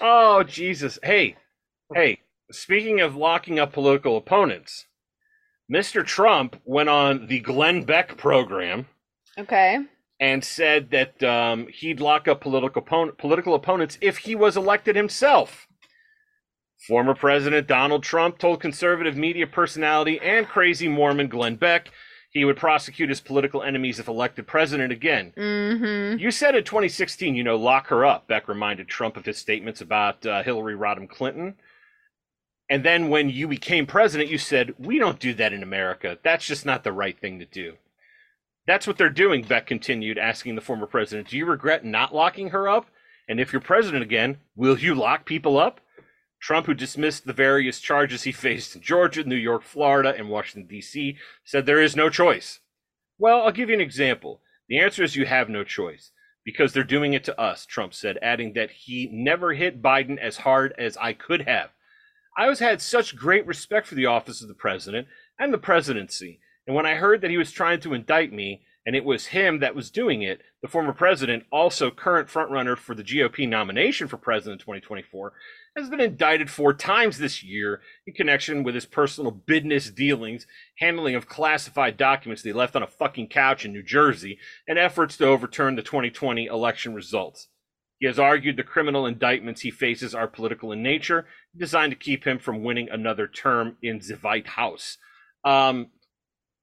Oh, 0.00 0.42
Jesus. 0.42 0.98
Hey, 1.02 1.36
hey. 1.94 2.18
Speaking 2.50 3.00
of 3.00 3.16
locking 3.16 3.58
up 3.58 3.72
political 3.72 4.16
opponents, 4.16 4.86
Mr. 5.72 6.04
Trump 6.04 6.56
went 6.64 6.88
on 6.88 7.26
the 7.26 7.40
Glenn 7.40 7.82
Beck 7.82 8.16
program. 8.16 8.86
Okay. 9.38 9.78
and 10.20 10.44
said 10.44 10.90
that 10.90 11.22
um, 11.22 11.68
he'd 11.68 12.00
lock 12.00 12.26
up 12.26 12.40
political 12.40 12.82
opponent, 12.82 13.16
political 13.18 13.54
opponents 13.54 13.96
if 14.00 14.18
he 14.18 14.34
was 14.34 14.56
elected 14.56 14.96
himself. 14.96 15.68
Former 16.88 17.14
President 17.14 17.68
Donald 17.68 18.02
Trump 18.02 18.38
told 18.38 18.60
conservative 18.60 19.16
media 19.16 19.46
personality 19.46 20.18
and 20.20 20.46
crazy 20.46 20.88
Mormon 20.88 21.28
Glenn 21.28 21.56
Beck 21.56 21.90
he 22.30 22.44
would 22.44 22.56
prosecute 22.56 23.08
his 23.08 23.20
political 23.20 23.62
enemies 23.62 23.98
if 23.98 24.08
elected 24.08 24.46
president 24.46 24.92
again. 24.92 25.32
Mm-hmm. 25.36 26.18
You 26.18 26.30
said 26.30 26.54
in 26.54 26.64
2016, 26.64 27.34
you 27.34 27.42
know, 27.42 27.56
lock 27.56 27.86
her 27.88 28.04
up. 28.04 28.28
Beck 28.28 28.48
reminded 28.48 28.86
Trump 28.88 29.16
of 29.16 29.24
his 29.24 29.38
statements 29.38 29.80
about 29.80 30.24
uh, 30.26 30.42
Hillary 30.42 30.74
Rodham 30.74 31.08
Clinton. 31.08 31.54
And 32.70 32.84
then 32.84 33.08
when 33.08 33.30
you 33.30 33.48
became 33.48 33.86
president, 33.86 34.30
you 34.30 34.38
said, 34.38 34.74
we 34.78 34.98
don't 34.98 35.18
do 35.18 35.32
that 35.34 35.52
in 35.52 35.62
America. 35.62 36.18
That's 36.22 36.46
just 36.46 36.66
not 36.66 36.84
the 36.84 36.92
right 36.92 37.18
thing 37.18 37.38
to 37.38 37.46
do. 37.46 37.74
That's 38.66 38.86
what 38.86 38.98
they're 38.98 39.08
doing, 39.08 39.42
Beck 39.42 39.66
continued, 39.66 40.18
asking 40.18 40.54
the 40.54 40.60
former 40.60 40.86
president, 40.86 41.28
Do 41.28 41.38
you 41.38 41.46
regret 41.46 41.84
not 41.84 42.14
locking 42.14 42.50
her 42.50 42.68
up? 42.68 42.86
And 43.26 43.40
if 43.40 43.52
you're 43.52 43.62
president 43.62 44.02
again, 44.02 44.38
will 44.56 44.78
you 44.78 44.94
lock 44.94 45.24
people 45.24 45.58
up? 45.58 45.80
Trump, 46.40 46.66
who 46.66 46.74
dismissed 46.74 47.26
the 47.26 47.32
various 47.32 47.80
charges 47.80 48.22
he 48.22 48.32
faced 48.32 48.76
in 48.76 48.82
Georgia, 48.82 49.24
New 49.24 49.36
York, 49.36 49.62
Florida, 49.62 50.14
and 50.16 50.28
Washington, 50.28 50.68
D.C., 50.68 51.16
said 51.44 51.64
there 51.64 51.82
is 51.82 51.96
no 51.96 52.10
choice. 52.10 52.60
Well, 53.18 53.42
I'll 53.42 53.52
give 53.52 53.70
you 53.70 53.74
an 53.74 53.80
example. 53.80 54.40
The 54.68 54.78
answer 54.78 55.02
is 55.02 55.16
you 55.16 55.26
have 55.26 55.48
no 55.48 55.64
choice 55.64 56.12
because 56.44 56.72
they're 56.72 56.84
doing 56.84 57.14
it 57.14 57.24
to 57.24 57.40
us, 57.40 57.66
Trump 57.66 57.92
said, 57.92 58.18
adding 58.22 58.52
that 58.52 58.70
he 58.70 59.08
never 59.12 59.54
hit 59.54 59.82
Biden 59.82 60.18
as 60.18 60.38
hard 60.38 60.74
as 60.78 60.96
I 60.98 61.12
could 61.12 61.42
have. 61.48 61.70
I 62.38 62.44
always 62.44 62.60
had 62.60 62.80
such 62.80 63.16
great 63.16 63.44
respect 63.48 63.88
for 63.88 63.96
the 63.96 64.06
office 64.06 64.42
of 64.42 64.46
the 64.46 64.54
president 64.54 65.08
and 65.40 65.52
the 65.52 65.58
presidency. 65.58 66.38
And 66.68 66.76
when 66.76 66.86
I 66.86 66.94
heard 66.94 67.20
that 67.20 67.32
he 67.32 67.36
was 67.36 67.50
trying 67.50 67.80
to 67.80 67.94
indict 67.94 68.32
me 68.32 68.62
and 68.86 68.94
it 68.94 69.04
was 69.04 69.26
him 69.26 69.58
that 69.58 69.74
was 69.74 69.90
doing 69.90 70.22
it, 70.22 70.42
the 70.62 70.68
former 70.68 70.92
president, 70.92 71.46
also 71.50 71.90
current 71.90 72.28
frontrunner 72.28 72.76
for 72.78 72.94
the 72.94 73.02
GOP 73.02 73.48
nomination 73.48 74.06
for 74.06 74.18
president 74.18 74.60
in 74.60 74.66
2024, 74.66 75.32
has 75.76 75.90
been 75.90 76.00
indicted 76.00 76.48
four 76.48 76.72
times 76.72 77.18
this 77.18 77.42
year 77.42 77.80
in 78.06 78.14
connection 78.14 78.62
with 78.62 78.76
his 78.76 78.86
personal 78.86 79.32
business 79.32 79.90
dealings, 79.90 80.46
handling 80.78 81.16
of 81.16 81.28
classified 81.28 81.96
documents 81.96 82.42
they 82.42 82.52
left 82.52 82.76
on 82.76 82.84
a 82.84 82.86
fucking 82.86 83.26
couch 83.26 83.64
in 83.64 83.72
New 83.72 83.82
Jersey, 83.82 84.38
and 84.68 84.78
efforts 84.78 85.16
to 85.16 85.26
overturn 85.26 85.74
the 85.74 85.82
2020 85.82 86.46
election 86.46 86.94
results. 86.94 87.48
He 87.98 88.06
has 88.06 88.18
argued 88.18 88.56
the 88.56 88.62
criminal 88.62 89.06
indictments 89.06 89.62
he 89.62 89.70
faces 89.70 90.14
are 90.14 90.28
political 90.28 90.70
in 90.72 90.82
nature, 90.82 91.26
designed 91.56 91.92
to 91.92 91.98
keep 91.98 92.24
him 92.24 92.38
from 92.38 92.62
winning 92.62 92.88
another 92.90 93.26
term 93.26 93.76
in 93.82 93.98
the 93.98 94.14
White 94.20 94.46
House. 94.46 94.98
Um, 95.44 95.88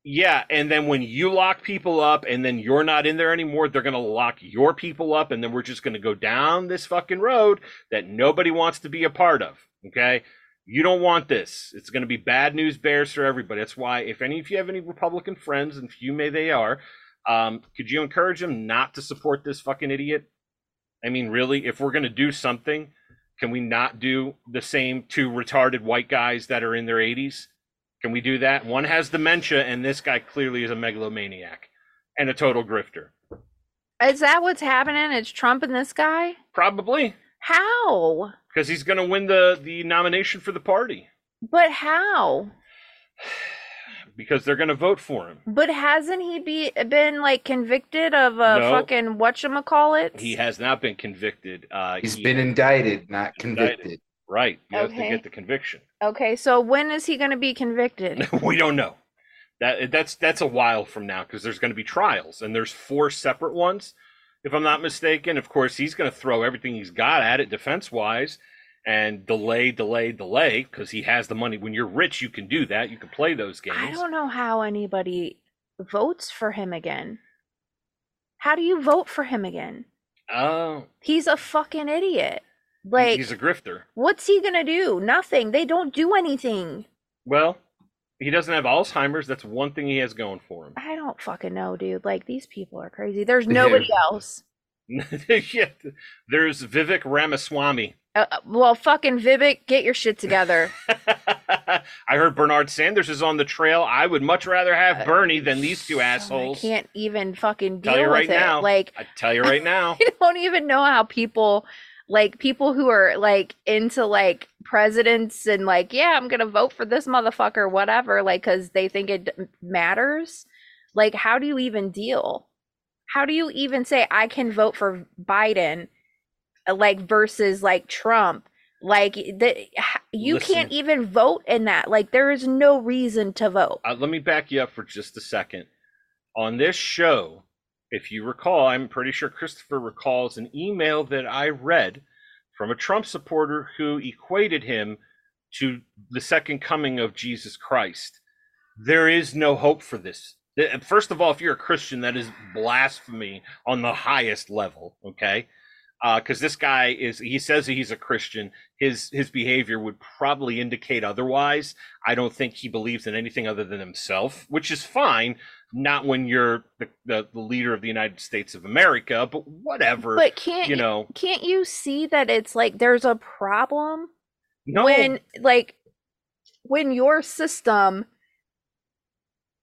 yeah, 0.08 0.44
and 0.50 0.70
then 0.72 0.88
when 0.88 1.02
you 1.02 1.34
lock 1.34 1.64
people 1.64 2.00
up 2.00 2.26
and 2.30 2.46
then 2.46 2.60
you're 2.60 2.84
not 2.84 3.08
in 3.08 3.18
there 3.18 3.34
anymore, 3.34 3.68
they're 3.68 3.82
going 3.82 3.94
to 3.94 4.00
lock 4.00 4.38
your 4.40 4.74
people 4.74 5.14
up, 5.14 5.32
and 5.32 5.44
then 5.44 5.52
we're 5.52 5.64
just 5.64 5.84
going 5.84 5.96
to 5.96 6.00
go 6.00 6.14
down 6.14 6.68
this 6.68 6.86
fucking 6.86 7.20
road 7.20 7.60
that 7.92 8.08
nobody 8.08 8.52
wants 8.52 8.80
to 8.80 8.90
be 8.90 9.04
a 9.04 9.10
part 9.10 9.42
of. 9.42 9.58
Okay? 9.88 10.24
You 10.66 10.84
don't 10.84 11.02
want 11.02 11.28
this. 11.28 11.72
It's 11.74 11.90
going 11.90 12.02
to 12.02 12.08
be 12.08 12.18
bad 12.18 12.56
news 12.56 12.78
bears 12.78 13.14
for 13.14 13.26
everybody. 13.26 13.60
That's 13.60 13.76
why, 13.76 14.02
if 14.02 14.22
any 14.22 14.40
of 14.40 14.50
you 14.50 14.58
have 14.58 14.70
any 14.70 14.80
Republican 14.80 15.36
friends, 15.36 15.76
and 15.76 15.92
few 15.92 16.14
may 16.14 16.30
they 16.30 16.52
are, 16.52 16.80
um, 17.28 17.62
could 17.76 17.90
you 17.90 18.02
encourage 18.04 18.40
them 18.40 18.68
not 18.68 18.94
to 18.94 19.02
support 19.02 19.44
this 19.44 19.60
fucking 19.60 19.92
idiot? 19.92 20.30
I 21.06 21.10
mean, 21.10 21.30
really, 21.30 21.66
if 21.66 21.80
we're 21.80 21.92
going 21.92 22.04
to 22.04 22.10
do 22.10 22.32
something, 22.32 22.92
can 23.40 23.52
we 23.52 23.60
not 23.60 24.00
do 24.00 24.36
the 24.50 24.62
same 24.62 25.04
two 25.08 25.30
retarded 25.30 25.82
white 25.82 26.10
guys 26.10 26.48
that 26.48 26.64
are 26.64 26.76
in 26.76 26.86
their 26.86 26.98
80s? 26.98 27.48
Can 28.02 28.12
we 28.12 28.22
do 28.22 28.40
that? 28.40 28.66
One 28.66 28.86
has 28.86 29.10
dementia, 29.10 29.64
and 29.64 29.84
this 29.84 30.02
guy 30.02 30.20
clearly 30.20 30.64
is 30.64 30.72
a 30.72 30.76
megalomaniac 30.76 31.70
and 32.18 32.30
a 32.30 32.34
total 32.34 32.64
grifter. 32.64 33.10
Is 34.04 34.20
that 34.20 34.42
what's 34.42 34.62
happening? 34.62 35.12
It's 35.12 35.32
Trump 35.32 35.64
and 35.64 35.74
this 35.74 35.94
guy? 35.94 36.34
Probably 36.54 37.16
How? 37.40 38.34
because 38.54 38.68
he's 38.68 38.84
going 38.84 38.98
to 38.98 39.06
win 39.06 39.28
the, 39.28 39.60
the 39.62 39.84
nomination 39.84 40.42
for 40.42 40.52
the 40.52 40.60
party 40.60 41.08
But 41.42 41.72
how? 41.72 42.52
Because 44.16 44.46
they're 44.46 44.56
going 44.56 44.70
to 44.70 44.76
vote 44.76 45.00
for 45.00 45.28
him. 45.28 45.40
But 45.46 45.70
hasn't 45.70 46.22
he 46.22 46.40
be 46.40 46.72
been 46.88 47.22
like 47.22 47.44
convicted 47.44 48.14
of 48.14 48.36
a 48.40 48.60
No. 48.60 48.72
fucking 48.72 49.16
whatchamacallit? 49.18 50.20
He 50.20 50.36
has 50.36 50.60
not 50.60 50.82
been 50.82 50.96
convicted. 50.96 51.68
Uh, 51.72 51.98
He's 52.02 52.16
he- 52.16 52.24
been 52.24 52.38
indicted, 52.38 53.10
not 53.10 53.34
Indicted. 53.44 53.80
convicted. 53.80 54.02
right. 54.28 54.60
You 54.72 54.78
have 54.78 54.90
to 54.90 54.96
get 54.96 55.24
the 55.24 55.30
conviction. 55.30 55.82
Okay, 56.04 56.36
so 56.36 56.60
when 56.60 56.92
is 56.92 57.06
he 57.06 57.18
gonna 57.18 57.38
be 57.38 57.54
convicted? 57.54 58.28
we 58.42 58.56
don't 58.58 58.76
know. 58.76 58.96
That 59.62 59.90
that's 59.92 60.16
that's 60.16 60.42
a 60.42 60.48
while 60.48 60.84
from 60.86 61.08
now 61.08 61.24
because 61.24 61.42
there's 61.42 61.60
going 61.60 61.72
to 61.72 61.76
be 61.76 61.84
trials 61.86 62.42
and 62.42 62.54
there's 62.54 62.74
four 62.74 63.10
separate 63.10 63.54
ones, 63.54 63.94
if 64.44 64.54
I'm 64.54 64.64
not 64.64 64.82
mistaken. 64.82 65.38
Of 65.38 65.48
course, 65.48 65.78
he's 65.78 65.96
going 65.96 66.12
to 66.12 66.16
throw 66.16 66.44
everything 66.44 66.76
he's 66.76 66.92
got 66.92 67.22
at 67.22 67.40
it 67.40 67.50
defense 67.50 67.90
wise, 67.90 68.38
and 68.86 69.26
delay, 69.26 69.72
delay, 69.72 70.12
delay 70.12 70.64
because 70.70 70.92
he 70.92 71.02
has 71.04 71.28
the 71.28 71.36
money. 71.36 71.58
When 71.58 71.74
you're 71.74 71.88
rich, 71.88 72.22
you 72.22 72.30
can 72.30 72.48
do 72.48 72.66
that. 72.68 72.90
You 72.90 72.98
can 72.98 73.10
play 73.10 73.34
those 73.34 73.60
games. 73.62 73.78
I 73.80 73.92
don't 73.92 74.12
know 74.12 74.28
how 74.28 74.62
anybody 74.62 75.38
votes 75.80 76.30
for 76.32 76.52
him 76.52 76.72
again. 76.74 77.20
How 78.38 78.56
do 78.56 78.62
you 78.62 78.82
vote 78.82 79.10
for 79.10 79.24
him 79.24 79.44
again? 79.44 79.86
Oh, 80.32 80.86
He's 81.02 81.28
a 81.28 81.38
fucking 81.38 81.90
idiot. 81.90 82.42
Like, 82.88 83.18
he's 83.18 83.32
a 83.32 83.38
grifter. 83.38 83.84
what's 83.96 84.28
he 84.28 84.42
gonna 84.42 84.64
do? 84.64 85.00
Nothing. 85.00 85.52
They 85.52 85.66
don't 85.66 85.94
do 85.94 86.14
anything. 86.14 86.86
Well, 87.26 87.58
he 88.20 88.30
doesn't 88.30 88.54
have 88.54 88.66
Alzheimer's. 88.66 89.26
That's 89.26 89.44
one 89.44 89.74
thing 89.74 89.88
he 89.88 89.98
has 89.98 90.14
going 90.14 90.40
for 90.48 90.68
him. 90.68 90.74
I 90.78 90.96
don't 90.96 91.20
fucking 91.20 91.54
know, 91.54 91.76
dude. 91.76 92.06
Like, 92.06 92.26
these 92.26 92.46
people 92.46 92.80
are 92.82 92.90
crazy. 92.92 93.24
There's 93.26 93.48
nobody 93.48 93.88
else. 93.92 94.44
yeah, 94.88 95.70
there's 96.30 96.62
Vivek 96.64 97.02
Ramaswamy. 97.06 97.96
Uh, 98.16 98.26
uh, 98.32 98.38
well, 98.46 98.76
fucking 98.76 99.20
Vivek, 99.20 99.66
get 99.68 99.84
your 99.84 99.94
shit 99.94 100.18
together. 100.18 100.72
I 101.68 101.82
heard 102.16 102.34
Bernard 102.34 102.70
Sanders 102.70 103.10
is 103.10 103.22
on 103.22 103.36
the 103.36 103.44
trail. 103.44 103.84
I 103.84 104.08
would 104.08 104.24
much 104.24 104.48
rather 104.48 104.74
have 104.74 105.06
Bernie 105.06 105.42
than 105.42 105.60
these 105.60 105.86
two 105.86 106.00
assholes. 106.00 106.60
I 106.60 106.62
can't 106.62 106.90
even 106.94 107.36
fucking 107.36 107.82
deal 107.82 107.94
Tell 107.94 108.02
you 108.02 108.08
with 108.08 108.14
right 108.14 108.30
it. 108.30 108.40
now. 108.40 108.62
Like, 108.62 108.94
I 108.98 109.06
tell 109.18 109.34
you 109.34 109.42
right 109.42 109.64
now. 109.64 109.98
I 110.00 110.10
don't 110.22 110.38
even 110.38 110.66
know 110.66 110.84
how 110.84 111.04
people 111.04 111.66
like 112.08 112.38
people 112.40 112.74
who 112.74 112.88
are 112.88 113.18
like 113.18 113.56
into 113.66 114.06
like 114.06 114.48
presidents 114.64 115.48
and 115.48 115.66
like 115.66 115.94
yeah 115.94 116.14
i'm 116.16 116.28
gonna 116.28 116.46
vote 116.46 116.72
for 116.72 116.86
this 116.86 117.08
motherfucker 117.08 117.70
whatever 117.70 118.22
like 118.22 118.42
because 118.42 118.70
they 118.72 118.88
think 118.88 119.10
it 119.10 119.50
matters 119.62 120.46
like 120.94 121.14
how 121.16 121.40
do 121.40 121.48
you 121.48 121.58
even 121.58 121.90
deal 121.90 122.48
how 123.08 123.26
do 123.26 123.34
you 123.34 123.50
even 123.52 123.86
say 123.86 124.08
i 124.12 124.28
can 124.28 124.52
vote 124.52 124.76
for 124.76 125.08
biden 125.24 125.84
uh, 125.84 125.86
like 126.74 127.02
versus 127.02 127.62
like 127.64 127.88
trump 127.88 128.48
like 128.82 129.14
the, 129.16 129.66
you 130.12 130.36
Listen. 130.36 130.54
can't 130.54 130.72
even 130.72 131.06
vote 131.06 131.44
in 131.48 131.66
that 131.66 131.90
like 131.90 132.12
there 132.12 132.30
is 132.32 132.48
no 132.48 132.80
reason 132.80 133.34
to 133.34 133.50
vote 133.50 133.80
uh, 133.84 133.96
let 133.98 134.10
me 134.10 134.20
back 134.20 134.52
you 134.52 134.62
up 134.62 134.72
for 134.72 134.84
just 134.84 135.18
a 135.18 135.22
second. 135.22 135.66
On 136.38 136.58
this 136.58 136.76
show, 136.76 137.44
if 137.92 138.12
you 138.12 138.26
recall, 138.26 138.68
I'm 138.68 138.90
pretty 138.90 139.12
sure 139.12 139.30
Christopher 139.30 139.80
recalls 139.80 140.38
an 140.38 140.50
email 140.54 141.04
that 141.06 141.26
I 141.26 141.48
read 141.50 142.02
from 142.58 142.70
a 142.72 142.76
Trump 142.76 143.06
supporter 143.06 143.70
who 143.78 143.98
equated 144.00 144.64
him 144.64 144.98
to 145.60 145.82
the 146.10 146.20
second 146.22 146.60
coming 146.62 147.00
of 147.00 147.14
Jesus 147.16 147.56
Christ. 147.58 148.20
there 148.78 149.08
is 149.08 149.34
no 149.34 149.56
hope 149.56 149.82
for 149.82 149.98
this. 149.98 150.36
First 150.82 151.12
of 151.12 151.22
all, 151.22 151.32
if 151.32 151.42
you're 151.42 151.54
a 151.54 151.58
Christian, 151.58 152.02
that 152.02 152.18
is 152.18 152.30
blasphemy 152.54 153.42
on 153.66 153.82
the 153.82 153.94
highest 153.94 154.50
level. 154.50 154.98
Okay, 155.06 155.48
Uh, 156.04 156.20
because 156.20 156.40
this 156.40 156.56
guy 156.56 156.88
is 156.88 157.20
he 157.20 157.40
says 157.40 157.66
that 157.66 157.74
he's 157.74 157.92
a 157.92 157.96
Christian. 157.96 158.52
His 158.78 159.10
his 159.12 159.30
behavior 159.30 159.80
would 159.80 160.00
probably 160.00 160.60
indicate 160.60 161.04
otherwise. 161.04 161.74
I 162.06 162.16
don't 162.16 162.34
think 162.34 162.54
he 162.54 162.68
believes 162.68 163.08
in 163.08 163.16
anything 163.16 163.48
other 163.48 163.64
than 163.64 163.80
himself, 163.80 164.46
which 164.50 164.72
is 164.72 164.84
fine. 164.84 165.38
Not 165.74 166.06
when 166.06 166.28
you're 166.28 166.66
the, 166.80 166.90
the, 167.06 167.28
the 167.34 167.40
leader 167.40 167.74
of 167.74 167.82
the 167.82 167.88
United 167.88 168.20
States 168.20 168.56
of 168.56 168.66
America, 168.66 169.28
but 169.32 169.48
whatever. 169.48 170.16
But 170.16 170.36
can't 170.36 170.68
you 170.68 170.76
you 170.76 170.82
know, 170.82 171.08
can't 171.16 171.44
you 171.44 171.64
see 171.64 172.08
that 172.08 172.30
it's 172.30 172.56
like 172.56 172.78
there's 172.78 173.06
a 173.06 173.16
problem 173.16 174.10
no, 174.68 174.86
when 174.86 175.20
like 175.40 175.76
when 176.64 176.92
your 176.92 177.22
system 177.22 178.06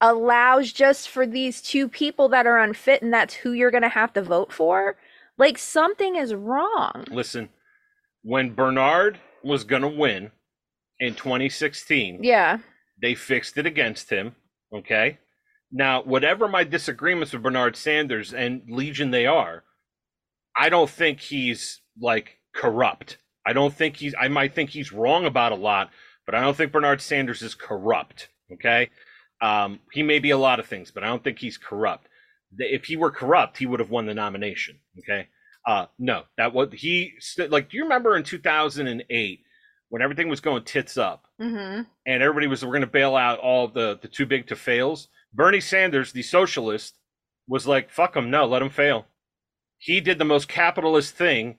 allows 0.01 0.73
just 0.73 1.09
for 1.09 1.27
these 1.27 1.63
two 1.63 1.89
people 1.89 2.29
that 2.31 2.47
are 2.47 2.59
unfit 2.59 3.03
and 3.03 3.13
that's 3.13 3.35
who 3.35 3.53
you're 3.53 3.71
going 3.71 3.83
to 3.83 3.89
have 3.89 4.13
to 4.13 4.23
vote 4.23 4.53
for 4.53 4.97
like 5.43 5.59
something 5.59 6.17
is 6.17 6.35
wrong 6.35 7.05
listen. 7.11 7.49
When 8.23 8.55
Bernard 8.55 9.19
was 9.43 9.65
gonna 9.65 9.89
win 9.89 10.31
in 11.01 11.15
2016, 11.15 12.23
yeah 12.23 12.59
they 13.03 13.15
fixed 13.15 13.59
it 13.59 13.67
against 13.67 14.09
him. 14.09 14.37
Okay. 14.73 15.19
Now, 15.71 16.03
whatever 16.03 16.49
my 16.49 16.65
disagreements 16.65 17.33
with 17.33 17.43
Bernard 17.43 17.77
Sanders 17.77 18.33
and 18.33 18.63
Legion 18.69 19.11
they 19.11 19.27
are, 19.27 19.65
I 20.57 20.69
don't 20.69 20.89
think 20.89 21.21
he's 21.21 21.81
like 22.01 22.39
corrupt. 22.55 23.19
I 23.45 23.53
don't 23.53 23.75
think 23.75 23.97
he's, 23.97 24.15
I 24.19 24.29
might 24.29 24.55
think 24.55 24.71
he's 24.71 24.93
wrong 24.93 25.25
about 25.25 25.53
a 25.53 25.57
lot, 25.57 25.91
but 26.25 26.35
I 26.35 26.41
don't 26.41 26.57
think 26.57 26.73
Bernard 26.73 27.01
Sanders 27.01 27.43
is 27.43 27.55
corrupt. 27.55 28.29
Okay. 28.53 28.91
Um, 29.41 29.81
he 29.93 30.03
may 30.03 30.21
be 30.21 30.31
a 30.31 30.39
lot 30.39 30.61
of 30.61 30.67
things, 30.67 30.93
but 30.93 31.03
I 31.03 31.09
don't 31.09 31.25
think 31.25 31.41
he's 31.41 31.59
corrupt. 31.59 32.07
If 32.59 32.85
he 32.87 32.97
were 32.97 33.11
corrupt, 33.11 33.59
he 33.59 33.67
would 33.67 33.81
have 33.81 33.91
won 33.91 34.07
the 34.07 34.15
nomination. 34.15 34.79
Okay. 34.99 35.29
Uh, 35.67 35.87
no, 35.99 36.25
that 36.37 36.53
was 36.53 36.71
he, 36.73 37.13
st- 37.21 37.51
like, 37.51 37.71
do 37.71 37.77
you 37.77 37.85
remember 37.85 38.17
in 38.17 38.25
2008 38.25 39.41
when 39.91 40.03
everything 40.03 40.29
was 40.29 40.41
going 40.41 40.65
tits 40.65 40.97
up? 40.99 41.27
mm-hmm. 41.43 41.83
and 42.07 42.23
everybody 42.23 42.47
was 42.47 42.65
we're 42.65 42.71
going 42.71 42.83
to 42.83 42.87
bail 42.87 43.17
out 43.17 43.39
all 43.39 43.69
the 43.69 43.99
the 44.01 44.09
too 44.09 44.27
big 44.27 44.47
to 44.49 44.57
fails. 44.57 45.09
Bernie 45.33 45.61
Sanders, 45.61 46.13
the 46.13 46.23
socialist, 46.23 46.95
was 47.49 47.67
like, 47.67 47.91
"Fuck 47.91 48.17
him, 48.17 48.31
no, 48.31 48.47
let 48.47 48.63
him 48.63 48.71
fail." 48.71 49.07
He 49.79 50.01
did 50.01 50.19
the 50.19 50.25
most 50.25 50.49
capitalist 50.49 51.15
thing 51.15 51.59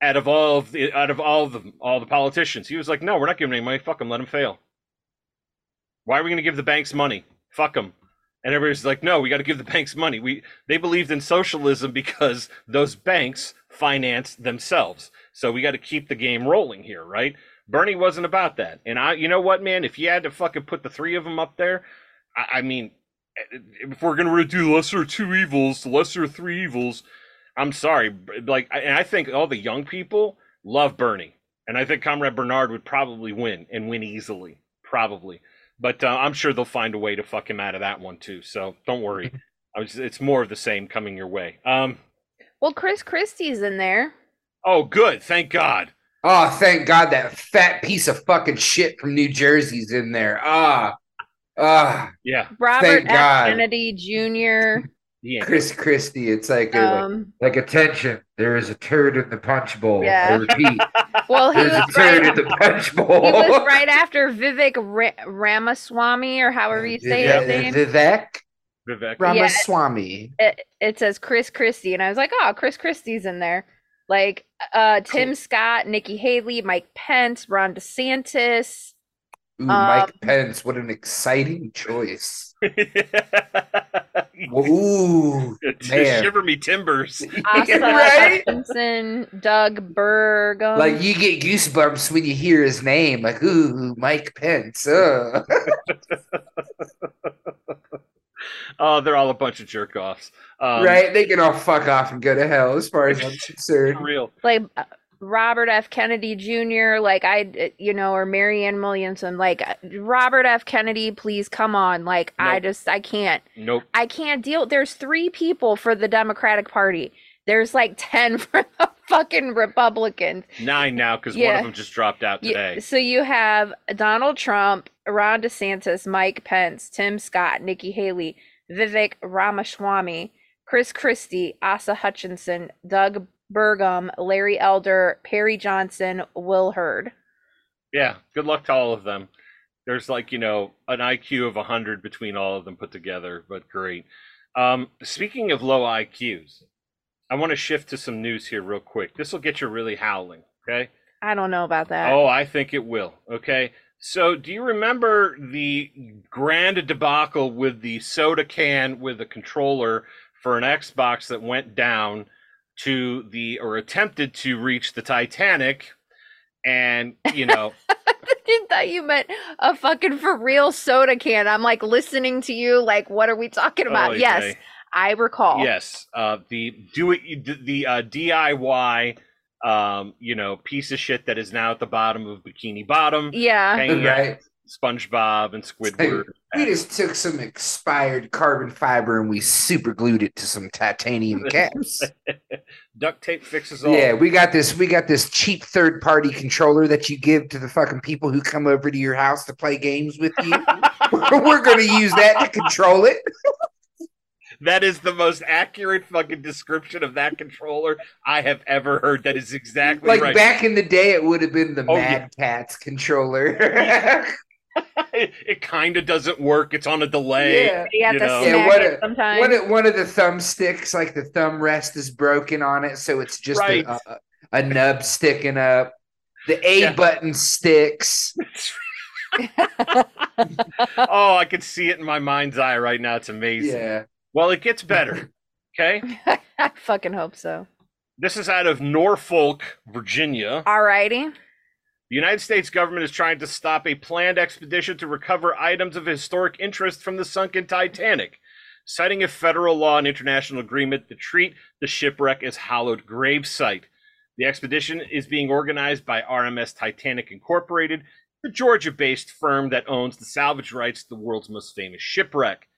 out 0.00 0.16
of 0.16 0.26
all 0.26 0.58
of 0.58 0.72
the 0.72 0.92
out 0.92 1.10
of 1.10 1.20
all 1.20 1.44
of 1.44 1.52
the 1.52 1.72
all 1.80 2.00
the 2.00 2.06
politicians. 2.06 2.68
He 2.68 2.76
was 2.76 2.88
like, 2.88 3.02
"No, 3.02 3.18
we're 3.18 3.26
not 3.26 3.38
giving 3.38 3.54
any 3.54 3.64
money. 3.64 3.78
Fuck 3.78 4.00
him, 4.00 4.08
let 4.08 4.20
him 4.20 4.26
fail." 4.26 4.58
Why 6.04 6.18
are 6.18 6.22
we 6.22 6.30
going 6.30 6.38
to 6.38 6.42
give 6.42 6.56
the 6.56 6.62
banks 6.62 6.94
money? 6.94 7.24
Fuck 7.50 7.74
them. 7.74 7.92
And 8.48 8.54
everybody's 8.54 8.86
like, 8.86 9.02
"No, 9.02 9.20
we 9.20 9.28
got 9.28 9.36
to 9.36 9.42
give 9.42 9.58
the 9.58 9.64
banks 9.64 9.94
money." 9.94 10.20
We 10.20 10.42
they 10.68 10.78
believed 10.78 11.10
in 11.10 11.20
socialism 11.20 11.92
because 11.92 12.48
those 12.66 12.94
banks 12.96 13.52
finance 13.68 14.34
themselves. 14.36 15.10
So 15.34 15.52
we 15.52 15.60
got 15.60 15.72
to 15.72 15.78
keep 15.78 16.08
the 16.08 16.14
game 16.14 16.48
rolling 16.48 16.82
here, 16.82 17.04
right? 17.04 17.36
Bernie 17.68 17.94
wasn't 17.94 18.24
about 18.24 18.56
that. 18.56 18.80
And 18.86 18.98
I, 18.98 19.12
you 19.12 19.28
know 19.28 19.42
what, 19.42 19.62
man? 19.62 19.84
If 19.84 19.98
you 19.98 20.08
had 20.08 20.22
to 20.22 20.30
fucking 20.30 20.62
put 20.62 20.82
the 20.82 20.88
three 20.88 21.14
of 21.14 21.24
them 21.24 21.38
up 21.38 21.58
there, 21.58 21.84
I, 22.34 22.60
I 22.60 22.62
mean, 22.62 22.92
eh, 23.52 23.58
if 23.82 24.00
we're 24.00 24.16
gonna 24.16 24.42
do 24.46 24.74
lesser 24.74 25.04
two 25.04 25.34
evils, 25.34 25.84
lesser 25.84 26.26
three 26.26 26.64
evils, 26.64 27.02
I'm 27.54 27.72
sorry. 27.72 28.16
Like, 28.46 28.68
and 28.70 28.94
I 28.94 29.02
think 29.02 29.28
all 29.28 29.46
the 29.46 29.58
young 29.58 29.84
people 29.84 30.38
love 30.64 30.96
Bernie, 30.96 31.36
and 31.66 31.76
I 31.76 31.84
think 31.84 32.02
Comrade 32.02 32.34
Bernard 32.34 32.70
would 32.70 32.86
probably 32.86 33.32
win 33.32 33.66
and 33.70 33.90
win 33.90 34.02
easily, 34.02 34.56
probably. 34.82 35.42
But 35.80 36.02
uh, 36.02 36.08
I'm 36.08 36.32
sure 36.32 36.52
they'll 36.52 36.64
find 36.64 36.94
a 36.94 36.98
way 36.98 37.14
to 37.14 37.22
fuck 37.22 37.48
him 37.48 37.60
out 37.60 37.74
of 37.74 37.80
that 37.80 38.00
one 38.00 38.18
too. 38.18 38.42
So 38.42 38.74
don't 38.86 39.02
worry. 39.02 39.32
I 39.76 39.80
was, 39.80 39.98
it's 39.98 40.20
more 40.20 40.42
of 40.42 40.48
the 40.48 40.56
same 40.56 40.88
coming 40.88 41.16
your 41.16 41.28
way. 41.28 41.58
Um. 41.64 41.98
well 42.60 42.72
chris 42.72 43.02
christie's 43.02 43.62
in 43.62 43.76
there 43.78 44.12
Oh, 44.64 44.82
good. 44.82 45.22
Thank 45.22 45.50
God. 45.50 45.92
Oh, 46.24 46.50
thank 46.50 46.84
God 46.86 47.10
that 47.10 47.32
fat 47.38 47.80
piece 47.82 48.08
of 48.08 48.22
fucking 48.24 48.56
shit 48.56 48.98
from 49.00 49.14
New 49.14 49.28
Jersey's 49.28 49.92
in 49.92 50.10
there. 50.10 50.40
Ah, 50.42 50.94
ah, 51.56 52.10
Yeah. 52.24 52.48
robert 52.58 52.86
Thank 52.86 53.06
F. 53.08 53.12
God. 53.14 53.48
kennedy 53.50 53.92
jr 53.92 54.88
Yeah. 55.22 55.44
Chris 55.44 55.72
Christie. 55.72 56.30
It's 56.30 56.48
like, 56.48 56.74
a, 56.74 57.02
um 57.02 57.32
like 57.40 57.56
attention. 57.56 58.20
There 58.36 58.56
is 58.56 58.70
a 58.70 58.74
turd 58.76 59.16
in 59.16 59.28
the 59.30 59.36
punch 59.36 59.80
bowl. 59.80 60.04
Yeah. 60.04 60.28
I 60.30 60.34
repeat, 60.36 60.80
well 61.28 61.50
he 61.50 61.60
there's 61.60 61.72
a 61.72 61.80
was 61.86 61.94
turd 61.94 62.22
right 62.26 62.38
in 62.38 62.44
the 62.44 62.56
punch 62.56 62.94
bowl. 62.94 63.26
he 63.26 63.32
was 63.50 63.62
right 63.66 63.88
after 63.88 64.30
vivek 64.30 64.74
Ra- 64.76 65.24
ramaswamy 65.26 66.40
or 66.40 66.52
however 66.52 66.86
you 66.86 67.00
say 67.00 67.24
Yeah, 67.24 67.40
his 67.40 67.48
name 67.48 67.74
Vivek 67.74 68.26
Vivek. 68.88 69.16
Ramaswamy. 69.18 70.32
it, 70.38 70.60
it 70.80 70.98
says 70.98 71.18
Chris 71.18 71.50
Christie, 71.50 71.92
and 71.94 72.02
I 72.02 72.08
was 72.08 72.16
like, 72.16 72.30
oh, 72.40 72.54
Chris 72.56 72.76
Christie's 72.78 73.26
in 73.26 73.38
there. 73.40 73.66
Like 74.08 74.46
uh 74.72 75.00
Tim 75.00 75.34
Scott, 75.34 75.86
Nikki 75.86 76.16
Haley, 76.16 76.62
Mike 76.62 76.94
Pence, 76.94 77.48
Ron 77.50 77.74
DeSantis. 77.74 78.92
Ooh, 79.60 79.64
Um, 79.64 79.68
Mike 79.68 80.14
Pence. 80.22 80.64
What 80.64 80.76
an 80.78 80.88
exciting 80.90 81.72
choice. 81.74 82.47
Ooh, 84.52 85.56
man. 85.90 86.22
Shiver 86.22 86.42
me 86.42 86.56
timbers. 86.56 87.22
Asa 87.52 87.78
right? 87.80 88.42
Hutchinson, 88.46 89.26
Doug 89.40 89.94
Burgum. 89.94 90.78
Like 90.78 91.02
you 91.02 91.14
get 91.14 91.40
goosebumps 91.42 92.10
when 92.10 92.24
you 92.24 92.34
hear 92.34 92.62
his 92.62 92.82
name. 92.82 93.22
Like, 93.22 93.42
ooh, 93.42 93.94
Mike 93.96 94.34
Pence. 94.34 94.86
Uh. 94.86 95.44
Oh, 98.80 99.00
they're 99.00 99.16
all 99.16 99.28
a 99.28 99.34
bunch 99.34 99.58
of 99.58 99.66
jerk 99.66 99.96
offs. 99.96 100.30
Um, 100.60 100.84
right? 100.84 101.12
They 101.12 101.24
can 101.24 101.40
all 101.40 101.52
fuck 101.52 101.88
off 101.88 102.12
and 102.12 102.22
go 102.22 102.36
to 102.36 102.46
hell, 102.46 102.76
as 102.76 102.88
far 102.88 103.08
as 103.08 103.20
I'm 103.20 103.36
concerned. 103.44 104.00
real. 104.00 104.30
like 104.44 104.62
Robert 105.20 105.68
F. 105.68 105.90
Kennedy 105.90 106.34
Jr., 106.36 107.00
like 107.00 107.24
I, 107.24 107.72
you 107.78 107.92
know, 107.92 108.12
or 108.12 108.24
Marianne 108.24 108.80
Williamson, 108.80 109.36
like 109.38 109.62
Robert 109.98 110.46
F. 110.46 110.64
Kennedy, 110.64 111.10
please 111.10 111.48
come 111.48 111.74
on. 111.74 112.04
Like 112.04 112.34
I 112.38 112.60
just, 112.60 112.88
I 112.88 113.00
can't. 113.00 113.42
Nope. 113.56 113.84
I 113.94 114.06
can't 114.06 114.44
deal. 114.44 114.66
There's 114.66 114.94
three 114.94 115.28
people 115.30 115.76
for 115.76 115.94
the 115.94 116.08
Democratic 116.08 116.70
Party. 116.70 117.12
There's 117.46 117.74
like 117.74 117.94
10 117.98 118.38
for 118.38 118.64
the 118.78 118.90
fucking 119.08 119.54
Republicans. 119.54 120.44
Nine 120.60 120.94
now 120.94 121.16
because 121.16 121.36
one 121.36 121.56
of 121.56 121.64
them 121.64 121.72
just 121.72 121.92
dropped 121.92 122.22
out 122.22 122.42
today. 122.42 122.78
so 122.80 122.96
you 122.96 123.24
have 123.24 123.72
Donald 123.96 124.36
Trump, 124.36 124.90
Ron 125.06 125.42
DeSantis, 125.42 126.06
Mike 126.06 126.44
Pence, 126.44 126.88
Tim 126.90 127.18
Scott, 127.18 127.62
Nikki 127.62 127.90
Haley, 127.90 128.36
Vivek 128.70 129.14
Ramaswamy, 129.22 130.32
Chris 130.66 130.92
Christie, 130.92 131.56
Asa 131.62 131.94
Hutchinson, 131.94 132.70
Doug 132.86 133.26
Burgum, 133.52 134.10
Larry 134.18 134.58
Elder, 134.58 135.18
Perry 135.24 135.56
Johnson, 135.56 136.22
Will 136.34 136.72
Hurd. 136.72 137.12
Yeah. 137.92 138.16
Good 138.34 138.44
luck 138.44 138.64
to 138.64 138.72
all 138.72 138.92
of 138.92 139.04
them. 139.04 139.28
There's 139.86 140.08
like, 140.08 140.32
you 140.32 140.38
know, 140.38 140.72
an 140.86 140.98
IQ 140.98 141.48
of 141.48 141.56
100 141.56 142.02
between 142.02 142.36
all 142.36 142.56
of 142.56 142.64
them 142.64 142.76
put 142.76 142.90
together, 142.90 143.44
but 143.48 143.68
great. 143.68 144.04
Um, 144.54 144.88
speaking 145.02 145.50
of 145.50 145.62
low 145.62 145.82
IQs, 145.82 146.62
I 147.30 147.36
want 147.36 147.50
to 147.50 147.56
shift 147.56 147.88
to 147.90 147.96
some 147.96 148.20
news 148.20 148.46
here 148.48 148.62
real 148.62 148.80
quick. 148.80 149.16
This 149.16 149.32
will 149.32 149.40
get 149.40 149.60
you 149.60 149.68
really 149.68 149.96
howling, 149.96 150.42
okay? 150.68 150.90
I 151.22 151.34
don't 151.34 151.50
know 151.50 151.64
about 151.64 151.88
that. 151.88 152.12
Oh, 152.12 152.26
I 152.26 152.44
think 152.44 152.74
it 152.74 152.84
will. 152.84 153.14
Okay. 153.30 153.72
So, 153.98 154.36
do 154.36 154.52
you 154.52 154.62
remember 154.62 155.36
the 155.40 155.90
grand 156.30 156.86
debacle 156.86 157.50
with 157.50 157.80
the 157.80 157.98
soda 158.00 158.44
can 158.44 159.00
with 159.00 159.18
the 159.18 159.26
controller 159.26 160.04
for 160.42 160.56
an 160.56 160.64
Xbox 160.64 161.26
that 161.28 161.42
went 161.42 161.74
down 161.74 162.26
to 162.78 163.24
the 163.30 163.58
or 163.60 163.76
attempted 163.76 164.34
to 164.34 164.58
reach 164.58 164.92
the 164.94 165.02
Titanic? 165.02 165.90
And, 166.64 167.14
you 167.34 167.46
know, 167.46 167.72
I 167.88 168.66
thought 168.68 168.88
you 168.88 169.02
meant 169.02 169.28
a 169.58 169.74
fucking 169.76 170.18
for 170.18 170.36
real 170.36 170.72
soda 170.72 171.16
can. 171.16 171.46
I'm 171.46 171.62
like 171.62 171.82
listening 171.82 172.40
to 172.42 172.52
you, 172.52 172.82
like, 172.82 173.08
what 173.08 173.28
are 173.28 173.36
we 173.36 173.48
talking 173.48 173.86
about? 173.86 174.10
oh, 174.12 174.14
yes. 174.14 174.54
I 174.92 175.12
recall. 175.12 175.62
Yes, 175.62 176.06
uh, 176.14 176.38
the 176.48 176.74
do 176.94 177.12
it 177.12 177.20
the 177.64 177.86
uh, 177.86 178.02
DIY, 178.02 179.18
um, 179.64 180.14
you 180.18 180.34
know, 180.34 180.56
piece 180.56 180.92
of 180.92 180.98
shit 180.98 181.26
that 181.26 181.36
is 181.38 181.52
now 181.52 181.72
at 181.72 181.78
the 181.78 181.86
bottom 181.86 182.26
of 182.26 182.42
Bikini 182.42 182.86
Bottom, 182.86 183.30
Yeah. 183.34 183.76
hanging 183.76 184.06
out 184.06 184.38
SpongeBob 184.66 185.52
and 185.54 185.62
Squidward. 185.62 186.24
We 186.56 186.64
just 186.64 186.90
took 186.92 187.14
some 187.14 187.40
expired 187.40 188.30
carbon 188.30 188.70
fiber 188.70 189.20
and 189.20 189.28
we 189.28 189.40
super 189.40 189.92
glued 189.92 190.22
it 190.22 190.34
to 190.36 190.46
some 190.46 190.70
titanium 190.72 191.44
caps. 191.50 192.00
Duct 192.96 193.22
tape 193.22 193.44
fixes 193.44 193.84
all. 193.84 193.92
Yeah, 193.92 194.14
we 194.14 194.30
got 194.30 194.50
this. 194.50 194.76
We 194.76 194.86
got 194.86 195.06
this 195.06 195.28
cheap 195.28 195.62
third 195.62 196.00
party 196.00 196.30
controller 196.30 196.88
that 196.88 197.10
you 197.10 197.18
give 197.18 197.50
to 197.50 197.58
the 197.58 197.68
fucking 197.68 198.00
people 198.00 198.32
who 198.32 198.40
come 198.40 198.66
over 198.66 198.90
to 198.90 198.98
your 198.98 199.14
house 199.14 199.44
to 199.44 199.54
play 199.54 199.76
games 199.76 200.18
with 200.18 200.32
you. 200.42 200.50
We're 201.12 201.62
going 201.62 201.86
to 201.86 201.98
use 201.98 202.12
that 202.14 202.40
to 202.40 202.48
control 202.48 203.04
it. 203.04 203.18
That 204.60 204.82
is 204.82 204.98
the 204.98 205.14
most 205.14 205.42
accurate 205.46 206.04
fucking 206.06 206.42
description 206.42 207.04
of 207.04 207.14
that 207.14 207.38
controller 207.38 207.96
I 208.26 208.40
have 208.40 208.60
ever 208.66 208.98
heard. 208.98 209.22
That 209.22 209.36
is 209.36 209.52
exactly 209.52 210.08
Like 210.08 210.20
right. 210.20 210.34
back 210.34 210.64
in 210.64 210.74
the 210.74 210.82
day, 210.82 211.12
it 211.12 211.22
would 211.22 211.42
have 211.42 211.52
been 211.52 211.74
the 211.74 211.84
Oh, 211.86 211.94
Mad 211.94 212.30
Catz 212.36 212.76
controller. 212.76 214.26
it, 215.12 215.32
it 215.46 215.60
kind 215.60 215.96
of 215.96 216.06
doesn't 216.06 216.40
work. 216.40 216.74
It's 216.74 216.86
on 216.86 217.02
a 217.02 217.06
delay. 217.06 217.66
Yeah. 217.66 217.84
You 217.92 218.04
have 218.04 218.14
You 218.14 218.18
to. 218.20 218.24
Yeah, 218.26 218.42
smack 218.42 218.68
what 218.68 218.82
it 218.82 218.98
sometimes. 219.00 219.40
One 219.40 219.52
of, 219.52 219.70
one 219.70 219.86
of 219.86 219.94
the 219.96 220.04
thumbsticks, 220.04 220.94
like 220.94 221.14
the 221.14 221.24
thumb 221.24 221.60
rest, 221.60 221.96
is 221.96 222.10
broken 222.10 222.62
on 222.62 222.84
it, 222.84 222.98
so 222.98 223.20
it's 223.20 223.38
just 223.40 223.60
Right. 223.60 223.84
a, 223.86 223.98
a, 224.06 224.18
a 224.52 224.62
nub 224.62 225.02
sticking 225.02 225.56
up. 225.56 225.94
The 226.46 226.66
A 226.66 226.80
Yeah. 226.80 226.92
button 226.94 227.34
sticks. 227.34 228.34
oh, 230.98 231.36
I 231.36 231.44
could 231.48 231.62
see 231.62 231.90
it 231.90 231.98
in 231.98 232.04
my 232.04 232.18
mind's 232.18 232.58
eye 232.58 232.78
right 232.78 233.00
now. 233.00 233.16
It's 233.16 233.28
amazing. 233.28 233.80
Yeah. 233.80 234.04
Well, 234.32 234.50
it 234.50 234.60
gets 234.62 234.82
better. 234.82 235.30
Okay. 235.80 236.02
I 236.58 236.72
fucking 236.74 237.12
hope 237.12 237.36
so. 237.36 237.68
This 238.18 238.36
is 238.36 238.48
out 238.48 238.66
of 238.66 238.80
Norfolk, 238.80 239.62
Virginia. 239.86 240.64
Alrighty. 240.66 241.32
The 242.10 242.16
United 242.16 242.40
States 242.40 242.70
government 242.70 243.04
is 243.04 243.10
trying 243.10 243.38
to 243.40 243.46
stop 243.46 243.86
a 243.86 243.94
planned 243.94 244.38
expedition 244.38 244.96
to 244.96 245.06
recover 245.06 245.54
items 245.56 245.94
of 245.94 246.06
historic 246.06 246.56
interest 246.58 247.02
from 247.02 247.18
the 247.18 247.24
sunken 247.24 247.66
Titanic, 247.66 248.38
citing 248.86 249.22
a 249.22 249.28
federal 249.28 249.76
law 249.76 249.98
and 249.98 250.06
international 250.06 250.60
agreement 250.60 251.08
that 251.08 251.18
treat 251.18 251.54
the 251.82 251.86
shipwreck 251.86 252.42
as 252.42 252.56
hallowed 252.56 253.04
gravesite. 253.04 253.84
The 254.38 254.46
expedition 254.46 255.02
is 255.02 255.26
being 255.26 255.50
organized 255.50 256.06
by 256.06 256.22
RMS 256.22 256.74
Titanic 256.74 257.30
Incorporated, 257.30 258.04
the 258.42 258.48
Georgia-based 258.48 259.30
firm 259.30 259.68
that 259.68 259.86
owns 259.86 260.16
the 260.16 260.24
salvage 260.24 260.72
rights 260.72 261.02
to 261.02 261.10
the 261.10 261.20
world's 261.20 261.50
most 261.50 261.74
famous 261.74 262.00
shipwreck. 262.00 262.68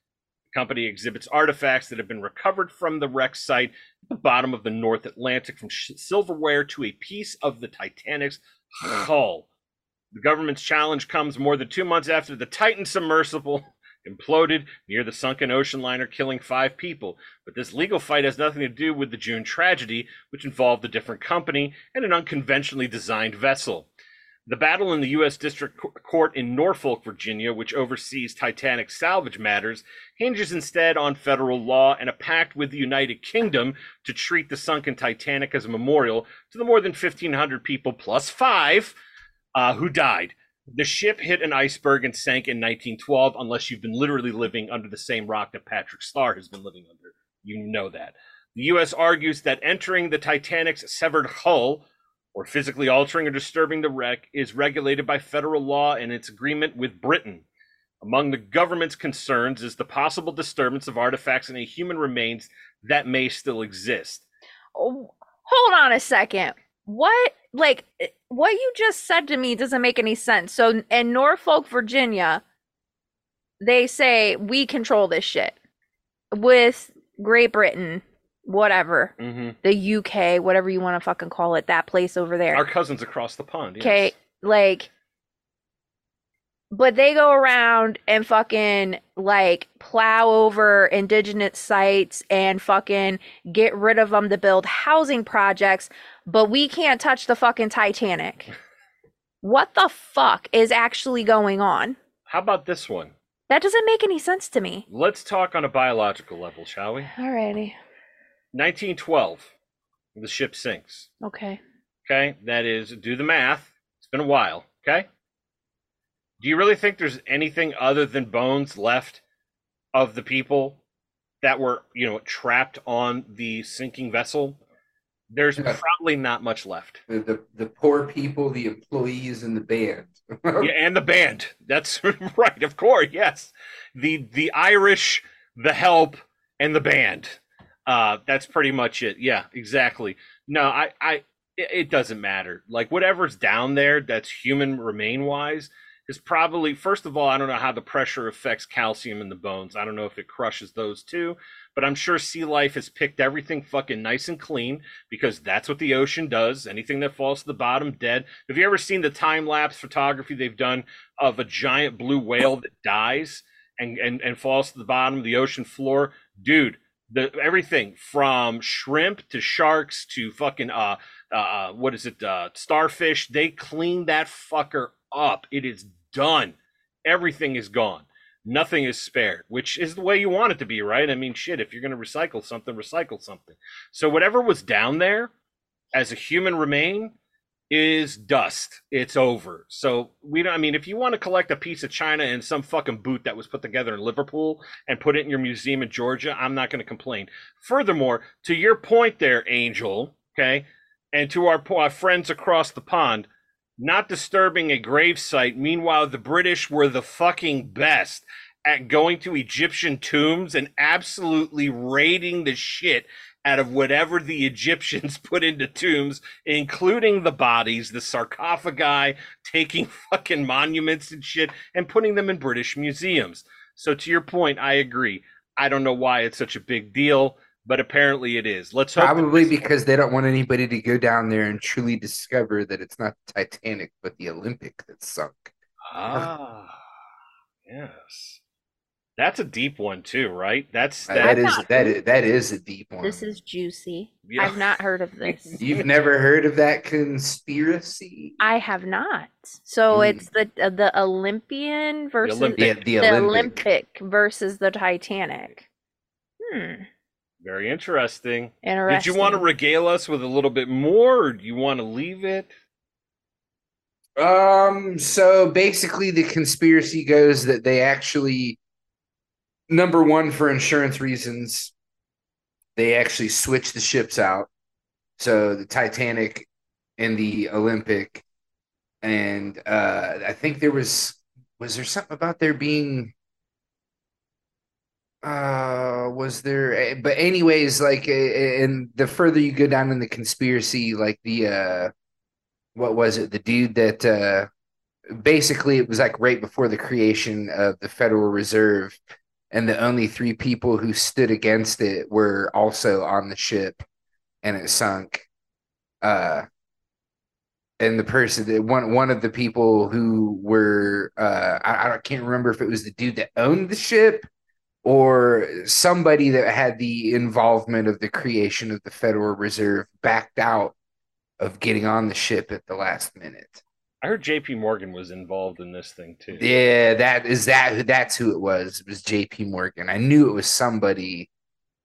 Company 0.52 0.86
exhibits 0.86 1.28
artifacts 1.28 1.88
that 1.88 1.98
have 1.98 2.08
been 2.08 2.22
recovered 2.22 2.72
from 2.72 2.98
the 2.98 3.08
wreck 3.08 3.36
site 3.36 3.70
at 4.02 4.08
the 4.08 4.16
bottom 4.16 4.52
of 4.52 4.64
the 4.64 4.70
North 4.70 5.06
Atlantic, 5.06 5.58
from 5.58 5.68
silverware 5.70 6.64
to 6.64 6.84
a 6.84 6.92
piece 6.92 7.36
of 7.42 7.60
the 7.60 7.68
Titanic's 7.68 8.40
hull. 8.82 9.48
The 10.12 10.20
government's 10.20 10.62
challenge 10.62 11.06
comes 11.06 11.38
more 11.38 11.56
than 11.56 11.68
two 11.68 11.84
months 11.84 12.08
after 12.08 12.34
the 12.34 12.46
Titan 12.46 12.84
submersible 12.84 13.64
imploded 14.08 14.64
near 14.88 15.04
the 15.04 15.12
sunken 15.12 15.52
ocean 15.52 15.80
liner, 15.80 16.06
killing 16.06 16.40
five 16.40 16.76
people. 16.76 17.16
But 17.44 17.54
this 17.54 17.72
legal 17.72 18.00
fight 18.00 18.24
has 18.24 18.38
nothing 18.38 18.60
to 18.60 18.68
do 18.68 18.92
with 18.92 19.12
the 19.12 19.16
June 19.16 19.44
tragedy, 19.44 20.08
which 20.30 20.44
involved 20.44 20.84
a 20.84 20.88
different 20.88 21.20
company 21.20 21.74
and 21.94 22.04
an 22.04 22.12
unconventionally 22.12 22.88
designed 22.88 23.36
vessel. 23.36 23.88
The 24.46 24.56
battle 24.56 24.92
in 24.92 25.00
the 25.00 25.08
U.S. 25.10 25.36
District 25.36 25.78
Court 26.02 26.34
in 26.34 26.56
Norfolk, 26.56 27.04
Virginia, 27.04 27.52
which 27.52 27.74
oversees 27.74 28.34
Titanic 28.34 28.90
salvage 28.90 29.38
matters, 29.38 29.84
hinges 30.18 30.50
instead 30.50 30.96
on 30.96 31.14
federal 31.14 31.64
law 31.64 31.94
and 32.00 32.08
a 32.08 32.14
pact 32.14 32.56
with 32.56 32.70
the 32.70 32.78
United 32.78 33.22
Kingdom 33.22 33.74
to 34.04 34.12
treat 34.12 34.48
the 34.48 34.56
sunken 34.56 34.96
Titanic 34.96 35.54
as 35.54 35.66
a 35.66 35.68
memorial 35.68 36.26
to 36.50 36.58
the 36.58 36.64
more 36.64 36.80
than 36.80 36.92
1,500 36.92 37.62
people 37.62 37.92
plus 37.92 38.30
five 38.30 38.94
uh, 39.54 39.74
who 39.74 39.88
died. 39.88 40.34
The 40.72 40.84
ship 40.84 41.20
hit 41.20 41.42
an 41.42 41.52
iceberg 41.52 42.04
and 42.04 42.16
sank 42.16 42.48
in 42.48 42.58
1912, 42.58 43.34
unless 43.38 43.70
you've 43.70 43.82
been 43.82 43.98
literally 43.98 44.32
living 44.32 44.70
under 44.70 44.88
the 44.88 44.96
same 44.96 45.26
rock 45.26 45.52
that 45.52 45.66
Patrick 45.66 46.02
Star 46.02 46.34
has 46.34 46.48
been 46.48 46.62
living 46.62 46.86
under. 46.88 47.14
You 47.42 47.58
know 47.66 47.90
that. 47.90 48.14
The 48.56 48.62
U.S. 48.64 48.92
argues 48.92 49.42
that 49.42 49.60
entering 49.62 50.10
the 50.10 50.18
Titanic's 50.18 50.96
severed 50.96 51.26
hull 51.26 51.84
or 52.34 52.44
physically 52.44 52.88
altering 52.88 53.26
or 53.26 53.30
disturbing 53.30 53.80
the 53.82 53.90
wreck 53.90 54.28
is 54.32 54.54
regulated 54.54 55.06
by 55.06 55.18
federal 55.18 55.62
law 55.64 55.94
and 55.94 56.12
its 56.12 56.28
agreement 56.28 56.76
with 56.76 57.00
Britain. 57.00 57.44
Among 58.02 58.30
the 58.30 58.38
government's 58.38 58.96
concerns 58.96 59.62
is 59.62 59.76
the 59.76 59.84
possible 59.84 60.32
disturbance 60.32 60.88
of 60.88 60.96
artifacts 60.96 61.48
and 61.48 61.58
human 61.58 61.98
remains 61.98 62.48
that 62.82 63.06
may 63.06 63.28
still 63.28 63.62
exist. 63.62 64.24
Oh, 64.74 65.14
hold 65.42 65.74
on 65.74 65.92
a 65.92 66.00
second. 66.00 66.54
What, 66.84 67.34
like, 67.52 67.84
what 68.28 68.52
you 68.52 68.72
just 68.76 69.06
said 69.06 69.28
to 69.28 69.36
me 69.36 69.54
doesn't 69.54 69.82
make 69.82 69.98
any 69.98 70.14
sense. 70.14 70.52
So, 70.52 70.82
in 70.90 71.12
Norfolk, 71.12 71.68
Virginia, 71.68 72.42
they 73.60 73.86
say 73.86 74.36
we 74.36 74.66
control 74.66 75.06
this 75.06 75.24
shit 75.24 75.58
with 76.34 76.90
Great 77.22 77.52
Britain, 77.52 78.02
whatever, 78.50 79.14
Mm-hmm. 79.18 79.50
the 79.62 79.96
UK, 79.96 80.42
whatever 80.42 80.68
you 80.70 80.80
want 80.80 81.00
to 81.00 81.04
fucking 81.04 81.30
call 81.30 81.54
it, 81.54 81.66
that 81.68 81.86
place 81.86 82.16
over 82.16 82.36
there. 82.36 82.56
Our 82.56 82.64
cousins 82.64 83.02
across 83.02 83.36
the 83.36 83.44
pond. 83.44 83.76
yes. 83.76 83.84
Okay, 83.84 84.12
like, 84.42 84.90
but 86.70 86.94
they 86.94 87.14
go 87.14 87.32
around 87.32 87.98
and 88.06 88.26
fucking 88.26 88.98
like 89.16 89.68
plow 89.80 90.28
over 90.28 90.86
indigenous 90.86 91.58
sites 91.58 92.22
and 92.30 92.62
fucking 92.62 93.18
get 93.52 93.74
rid 93.76 93.98
of 93.98 94.10
them 94.10 94.28
to 94.28 94.38
build 94.38 94.66
housing 94.66 95.24
projects, 95.24 95.88
but 96.26 96.48
we 96.50 96.68
can't 96.68 97.00
touch 97.00 97.26
the 97.26 97.36
fucking 97.36 97.68
Titanic. 97.70 98.50
What 99.42 99.72
the 99.72 99.88
fuck 99.90 100.50
is 100.52 100.70
actually 100.70 101.24
going 101.24 101.62
on? 101.62 101.96
How 102.24 102.40
about 102.40 102.66
this 102.66 102.90
one? 102.90 103.12
That 103.48 103.62
doesn't 103.62 103.86
make 103.86 104.04
any 104.04 104.18
sense 104.18 104.50
to 104.50 104.60
me. 104.60 104.86
Let's 104.90 105.24
talk 105.24 105.54
on 105.54 105.64
a 105.64 105.68
biological 105.70 106.38
level, 106.38 106.66
shall 106.66 106.92
we? 106.92 107.04
Alrighty. 107.16 107.72
1912, 108.52 109.40
the 110.16 110.28
ship 110.28 110.54
sinks. 110.54 111.08
Okay. 111.24 111.60
Okay, 112.10 112.36
that 112.44 112.64
is, 112.64 112.90
do 112.96 113.14
the 113.16 113.22
math. 113.24 113.70
It's 113.98 114.08
been 114.08 114.20
a 114.20 114.26
while. 114.26 114.64
Okay. 114.86 115.06
Do 116.40 116.48
you 116.48 116.56
really 116.56 116.74
think 116.74 116.98
there's 116.98 117.20
anything 117.26 117.74
other 117.78 118.06
than 118.06 118.24
bones 118.30 118.76
left 118.78 119.20
of 119.94 120.14
the 120.14 120.22
people 120.22 120.82
that 121.42 121.60
were, 121.60 121.82
you 121.94 122.06
know, 122.08 122.18
trapped 122.20 122.78
on 122.86 123.24
the 123.28 123.62
sinking 123.62 124.10
vessel? 124.10 124.58
There's 125.28 125.58
Yeah. 125.58 125.76
probably 125.78 126.16
not 126.16 126.42
much 126.42 126.66
left. 126.66 127.02
The, 127.08 127.20
the 127.20 127.44
the 127.54 127.66
poor 127.66 128.06
people, 128.08 128.50
the 128.50 128.66
employees, 128.66 129.44
and 129.44 129.56
the 129.56 129.60
band. 129.60 130.06
yeah, 130.44 130.72
and 130.76 130.96
the 130.96 131.00
band. 131.00 131.46
That's 131.64 132.02
right, 132.36 132.62
of 132.64 132.76
course. 132.76 133.08
Yes, 133.12 133.52
the 133.94 134.26
the 134.32 134.50
Irish, 134.52 135.22
the 135.56 135.72
help, 135.72 136.16
and 136.58 136.74
the 136.74 136.80
band. 136.80 137.28
Uh, 137.86 138.18
that's 138.26 138.46
pretty 138.46 138.72
much 138.72 139.02
it. 139.02 139.16
Yeah, 139.18 139.44
exactly. 139.52 140.16
No, 140.46 140.62
I, 140.62 140.90
I, 141.00 141.24
it, 141.56 141.90
doesn't 141.90 142.20
matter. 142.20 142.62
Like 142.68 142.90
whatever's 142.90 143.36
down 143.36 143.74
there, 143.74 144.00
that's 144.00 144.30
human 144.30 144.80
remain 144.80 145.24
wise, 145.24 145.70
is 146.08 146.18
probably 146.18 146.74
first 146.74 147.06
of 147.06 147.16
all, 147.16 147.28
I 147.28 147.38
don't 147.38 147.48
know 147.48 147.54
how 147.54 147.72
the 147.72 147.80
pressure 147.80 148.28
affects 148.28 148.66
calcium 148.66 149.20
in 149.20 149.28
the 149.28 149.34
bones. 149.34 149.76
I 149.76 149.84
don't 149.84 149.96
know 149.96 150.06
if 150.06 150.18
it 150.18 150.28
crushes 150.28 150.72
those 150.72 151.02
too, 151.02 151.36
but 151.74 151.84
I'm 151.84 151.94
sure 151.94 152.18
sea 152.18 152.44
life 152.44 152.74
has 152.74 152.88
picked 152.88 153.20
everything 153.20 153.62
fucking 153.62 154.02
nice 154.02 154.28
and 154.28 154.38
clean 154.38 154.82
because 155.10 155.40
that's 155.40 155.68
what 155.68 155.78
the 155.78 155.94
ocean 155.94 156.28
does. 156.28 156.66
Anything 156.66 157.00
that 157.00 157.14
falls 157.14 157.40
to 157.40 157.46
the 157.46 157.54
bottom, 157.54 157.92
dead. 157.92 158.24
Have 158.48 158.58
you 158.58 158.66
ever 158.66 158.78
seen 158.78 159.00
the 159.00 159.10
time 159.10 159.46
lapse 159.46 159.76
photography 159.76 160.34
they've 160.34 160.56
done 160.56 160.84
of 161.18 161.38
a 161.38 161.44
giant 161.44 161.96
blue 161.96 162.18
whale 162.18 162.56
that 162.56 162.82
dies 162.84 163.42
and, 163.78 163.98
and, 163.98 164.20
and 164.20 164.38
falls 164.38 164.72
to 164.72 164.78
the 164.78 164.84
bottom 164.84 165.18
of 165.18 165.24
the 165.24 165.36
ocean 165.36 165.64
floor? 165.64 166.12
Dude, 166.42 166.76
the 167.10 167.32
everything 167.42 167.94
from 167.96 168.60
shrimp 168.60 169.28
to 169.28 169.40
sharks 169.40 170.06
to 170.06 170.30
fucking 170.32 170.70
uh 170.70 170.96
uh 171.32 171.72
what 171.72 171.94
is 171.94 172.06
it 172.06 172.22
uh 172.22 172.48
starfish 172.54 173.28
they 173.28 173.48
clean 173.48 174.06
that 174.06 174.26
fucker 174.26 174.88
up. 175.12 175.46
It 175.50 175.64
is 175.64 175.86
done. 176.12 176.54
Everything 177.04 177.56
is 177.56 177.68
gone. 177.68 178.04
Nothing 178.44 178.84
is 178.84 179.00
spared 179.00 179.44
which 179.48 179.78
is 179.78 179.94
the 179.94 180.00
way 180.00 180.18
you 180.18 180.28
want 180.30 180.52
it 180.52 180.58
to 180.58 180.66
be 180.66 180.82
right? 180.82 181.10
I 181.10 181.14
mean 181.14 181.34
shit 181.34 181.60
if 181.60 181.72
you're 181.72 181.82
going 181.82 181.90
to 181.90 181.96
recycle 181.96 182.44
something 182.44 182.74
recycle 182.74 183.20
something. 183.20 183.56
So 183.92 184.08
whatever 184.08 184.40
was 184.40 184.62
down 184.62 184.98
there 184.98 185.30
as 185.92 186.12
a 186.12 186.16
human 186.16 186.56
remain 186.56 187.12
is 187.70 188.16
dust. 188.16 188.82
It's 188.90 189.16
over. 189.16 189.64
So 189.68 190.10
we 190.22 190.42
don't 190.42 190.52
i 190.52 190.58
mean 190.58 190.74
if 190.74 190.88
you 190.88 190.96
want 190.96 191.12
to 191.12 191.18
collect 191.18 191.50
a 191.50 191.56
piece 191.56 191.82
of 191.82 191.90
china 191.90 192.24
in 192.24 192.42
some 192.42 192.62
fucking 192.62 192.98
boot 192.98 193.22
that 193.24 193.36
was 193.36 193.46
put 193.46 193.62
together 193.62 193.94
in 193.94 194.00
liverpool 194.00 194.60
and 194.88 195.00
put 195.00 195.16
it 195.16 195.24
in 195.24 195.30
your 195.30 195.38
museum 195.38 195.82
in 195.82 195.90
georgia 195.90 196.36
i'm 196.38 196.54
not 196.54 196.70
going 196.70 196.80
to 196.80 196.84
complain. 196.84 197.28
Furthermore 197.62 198.22
to 198.44 198.54
your 198.54 198.76
point 198.76 199.18
there 199.18 199.44
angel 199.48 200.14
okay 200.36 200.66
and 201.12 201.30
to 201.30 201.46
our, 201.46 201.62
our 201.76 201.90
friends 201.90 202.30
across 202.30 202.70
the 202.70 202.80
pond 202.80 203.26
not 203.78 204.08
disturbing 204.08 204.70
a 204.70 204.78
grave 204.78 205.18
site 205.18 205.56
meanwhile 205.56 206.06
the 206.06 206.18
british 206.18 206.70
were 206.70 206.88
the 206.88 207.02
fucking 207.02 207.68
best 207.68 208.24
at 208.66 208.88
going 208.88 209.18
to 209.18 209.36
egyptian 209.36 209.96
tombs 209.96 210.54
and 210.54 210.70
absolutely 210.76 211.68
raiding 211.68 212.44
the 212.44 212.54
shit 212.54 213.06
out 213.44 213.58
of 213.58 213.72
whatever 213.72 214.20
the 214.20 214.46
Egyptians 214.46 215.18
put 215.18 215.44
into 215.44 215.66
tombs, 215.66 216.20
including 216.44 217.22
the 217.22 217.32
bodies, 217.32 217.90
the 217.90 218.00
sarcophagi, 218.00 219.18
taking 219.44 219.86
fucking 220.10 220.46
monuments 220.46 221.10
and 221.10 221.24
shit, 221.24 221.50
and 221.74 221.88
putting 221.88 222.14
them 222.14 222.30
in 222.30 222.38
British 222.38 222.76
museums. 222.76 223.44
So, 223.74 223.94
to 223.94 224.10
your 224.10 224.20
point, 224.20 224.58
I 224.58 224.74
agree. 224.74 225.24
I 225.56 225.68
don't 225.68 225.84
know 225.84 225.94
why 225.94 226.20
it's 226.20 226.38
such 226.38 226.56
a 226.56 226.60
big 226.60 226.92
deal, 226.92 227.38
but 227.66 227.80
apparently 227.80 228.36
it 228.36 228.46
is. 228.46 228.74
Let's 228.74 228.94
hope. 228.94 229.04
Probably 229.04 229.44
because 229.44 229.84
they 229.84 229.96
don't 229.96 230.12
want 230.12 230.26
anybody 230.26 230.66
to 230.68 230.82
go 230.82 230.98
down 230.98 231.28
there 231.28 231.44
and 231.44 231.60
truly 231.60 231.96
discover 231.96 232.64
that 232.64 232.80
it's 232.80 232.98
not 232.98 233.14
the 233.26 233.32
Titanic, 233.32 233.92
but 234.02 234.16
the 234.18 234.30
Olympic 234.30 234.82
that 234.88 235.02
sunk. 235.02 235.32
Ah, 235.92 236.68
yes. 237.66 238.40
That's 239.20 239.38
a 239.38 239.44
deep 239.44 239.78
one 239.78 240.02
too, 240.02 240.28
right? 240.30 240.66
That's 240.72 241.06
that, 241.06 241.36
that 241.36 241.38
is 241.38 241.54
that 241.68 241.86
is 241.86 242.04
that 242.04 242.24
is 242.24 242.52
a 242.52 242.58
deep 242.58 242.90
one. 242.90 243.02
This 243.02 243.22
is 243.22 243.42
juicy. 243.42 244.12
Yeah. 244.26 244.46
I've 244.46 244.56
not 244.56 244.80
heard 244.80 245.02
of 245.02 245.14
this. 245.14 245.56
You've 245.60 245.84
never 245.84 246.18
heard 246.18 246.46
of 246.46 246.56
that 246.56 246.84
conspiracy? 246.84 248.32
I 248.40 248.58
have 248.58 248.86
not. 248.86 249.28
So 249.62 249.96
Hmm. 249.96 250.04
it's 250.04 250.30
the 250.30 250.50
uh, 250.58 250.70
the 250.70 250.98
Olympian 250.98 252.08
versus 252.08 252.38
Olympic. 252.38 252.66
Yeah, 252.66 252.72
the, 252.72 252.82
the 252.82 252.98
Olympic. 253.00 253.66
Olympic 253.66 253.98
versus 254.00 254.56
the 254.56 254.70
Titanic. 254.70 255.68
Hmm. 256.50 256.84
Very 257.42 257.68
interesting. 257.70 258.52
Interesting. 258.62 258.98
Did 259.00 259.04
you 259.04 259.20
want 259.20 259.32
to 259.32 259.38
regale 259.38 259.86
us 259.86 260.08
with 260.08 260.22
a 260.22 260.26
little 260.26 260.48
bit 260.48 260.70
more, 260.70 261.24
or 261.24 261.32
do 261.34 261.44
you 261.44 261.56
want 261.56 261.76
to 261.76 261.84
leave 261.84 262.24
it? 262.24 262.50
Um, 264.18 264.98
so 264.98 265.50
basically 265.50 266.10
the 266.10 266.24
conspiracy 266.24 267.04
goes 267.04 267.44
that 267.44 267.64
they 267.64 267.82
actually 267.82 268.58
number 269.70 270.02
one 270.02 270.30
for 270.30 270.50
insurance 270.50 271.00
reasons, 271.00 271.72
they 272.76 272.94
actually 272.94 273.28
switched 273.28 273.74
the 273.74 273.80
ships 273.80 274.18
out. 274.18 274.48
So 275.18 275.54
the 275.56 275.66
Titanic 275.66 276.48
and 276.98 277.18
the 277.18 277.50
Olympic. 277.50 278.24
And 279.02 279.60
uh 279.66 280.20
I 280.26 280.34
think 280.34 280.60
there 280.60 280.72
was 280.72 281.14
was 281.60 281.76
there 281.76 281.84
something 281.86 282.14
about 282.14 282.38
there 282.40 282.54
being 282.54 283.14
uh 285.22 286.08
was 286.12 286.40
there 286.42 286.74
eh, 286.74 286.94
but 286.94 287.12
anyways 287.18 287.80
like 287.80 288.08
eh, 288.08 288.62
and 288.64 288.88
the 288.94 289.06
further 289.06 289.38
you 289.38 289.52
go 289.52 289.66
down 289.66 289.90
in 289.90 289.98
the 290.00 290.08
conspiracy 290.08 290.94
like 290.94 291.20
the 291.24 291.46
uh 291.46 291.90
what 292.74 292.96
was 292.96 293.18
it? 293.18 293.30
The 293.32 293.38
dude 293.40 293.74
that 293.76 294.04
uh 294.04 294.48
basically 295.22 295.78
it 295.78 295.88
was 295.88 295.98
like 296.00 296.20
right 296.20 296.40
before 296.40 296.68
the 296.68 296.78
creation 296.78 297.50
of 297.50 297.78
the 297.80 297.88
Federal 297.88 298.30
Reserve 298.30 298.98
and 299.50 299.68
the 299.68 299.78
only 299.78 300.06
three 300.06 300.32
people 300.32 300.76
who 300.78 300.92
stood 300.92 301.30
against 301.30 301.80
it 301.80 302.10
were 302.10 302.50
also 302.54 303.02
on 303.02 303.28
the 303.28 303.36
ship 303.36 303.82
and 304.42 304.56
it 304.56 304.70
sunk 304.70 305.26
uh 306.02 306.42
and 307.78 307.98
the 307.98 308.04
person 308.04 308.44
that 308.46 308.62
one 308.62 308.92
one 308.92 309.10
of 309.10 309.22
the 309.22 309.30
people 309.30 309.88
who 309.88 310.38
were 310.42 311.12
uh 311.16 311.58
I, 311.64 311.94
I 311.94 311.98
can't 311.98 312.22
remember 312.22 312.50
if 312.50 312.60
it 312.60 312.68
was 312.68 312.84
the 312.84 312.92
dude 312.92 313.16
that 313.16 313.30
owned 313.36 313.70
the 313.70 313.76
ship 313.76 314.24
or 314.82 315.46
somebody 315.66 316.30
that 316.30 316.54
had 316.54 316.78
the 316.78 317.14
involvement 317.14 317.88
of 317.88 318.00
the 318.00 318.08
creation 318.08 318.70
of 318.70 318.80
the 318.82 318.90
Federal 318.90 319.36
Reserve 319.36 319.86
backed 320.02 320.38
out 320.38 320.74
of 321.38 321.60
getting 321.60 321.86
on 321.86 322.08
the 322.08 322.14
ship 322.14 322.50
at 322.50 322.64
the 322.66 322.74
last 322.74 323.16
minute. 323.16 323.62
I 324.02 324.06
heard 324.08 324.22
J.P. 324.22 324.54
Morgan 324.54 324.92
was 324.92 325.10
involved 325.10 325.60
in 325.60 325.72
this 325.72 325.92
thing 325.92 326.16
too. 326.18 326.38
Yeah, 326.40 326.94
that 326.94 327.26
is 327.26 327.44
that. 327.44 327.86
That's 327.86 328.16
who 328.16 328.32
it 328.32 328.40
was. 328.40 328.80
It 328.80 328.86
was 328.88 329.02
J.P. 329.02 329.44
Morgan. 329.44 329.90
I 329.90 329.98
knew 329.98 330.28
it 330.30 330.32
was 330.32 330.46
somebody. 330.46 331.28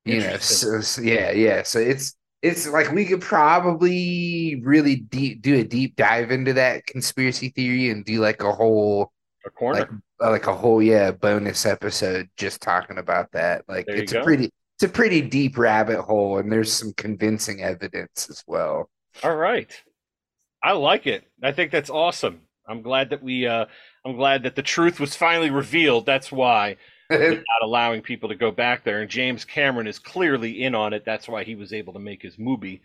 You 0.05 0.19
know, 0.21 0.37
so, 0.37 0.81
so- 0.81 1.01
yeah, 1.01 1.31
yeah. 1.31 1.63
So 1.63 1.79
it's 1.79 2.15
it's 2.41 2.67
like 2.67 2.91
we 2.91 3.05
could 3.05 3.21
probably 3.21 4.61
really 4.63 4.97
deep 4.97 5.41
do 5.41 5.55
a 5.55 5.63
deep 5.63 5.95
dive 5.95 6.31
into 6.31 6.53
that 6.53 6.85
conspiracy 6.85 7.49
theory 7.49 7.89
and 7.89 8.05
do 8.05 8.19
like 8.19 8.43
a 8.43 8.51
whole 8.51 9.11
A 9.45 9.49
corner. 9.49 9.79
like 9.79 9.89
uh, 10.21 10.29
like 10.31 10.47
a 10.47 10.55
whole 10.55 10.81
yeah 10.81 11.11
bonus 11.11 11.65
episode 11.65 12.29
just 12.37 12.61
talking 12.61 12.97
about 12.99 13.31
that. 13.31 13.63
Like 13.67 13.87
There 13.87 13.97
it's 13.97 14.13
a 14.13 14.21
pretty 14.21 14.51
it's 14.75 14.83
a 14.83 14.89
pretty 14.89 15.21
deep 15.21 15.57
rabbit 15.57 16.01
hole, 16.01 16.37
and 16.37 16.51
there's 16.51 16.71
some 16.71 16.93
convincing 16.93 17.61
evidence 17.63 18.29
as 18.29 18.43
well. 18.45 18.89
All 19.23 19.35
right. 19.35 19.71
I 20.65 20.71
like 20.73 21.05
it. 21.07 21.23
I 21.43 21.51
think 21.51 21.71
that's 21.71 21.89
awesome. 21.89 22.41
I'm 22.67 22.81
glad 22.81 23.11
that 23.11 23.21
we 23.21 23.45
uh 23.47 23.65
I'm 24.05 24.15
glad 24.15 24.43
that 24.43 24.55
the 24.55 24.63
truth 24.63 24.99
was 24.99 25.15
finally 25.15 25.51
revealed. 25.51 26.05
That's 26.05 26.31
why 26.31 26.77
not 27.11 27.37
allowing 27.61 28.01
people 28.01 28.29
to 28.29 28.35
go 28.35 28.49
back 28.51 28.83
there. 28.83 29.01
And 29.01 29.09
James 29.09 29.45
Cameron 29.45 29.85
is 29.87 29.99
clearly 29.99 30.63
in 30.63 30.73
on 30.73 30.93
it. 30.93 31.03
That's 31.05 31.27
why 31.27 31.43
he 31.43 31.53
was 31.55 31.71
able 31.71 31.93
to 31.93 31.99
make 31.99 32.21
his 32.23 32.39
movie. 32.39 32.81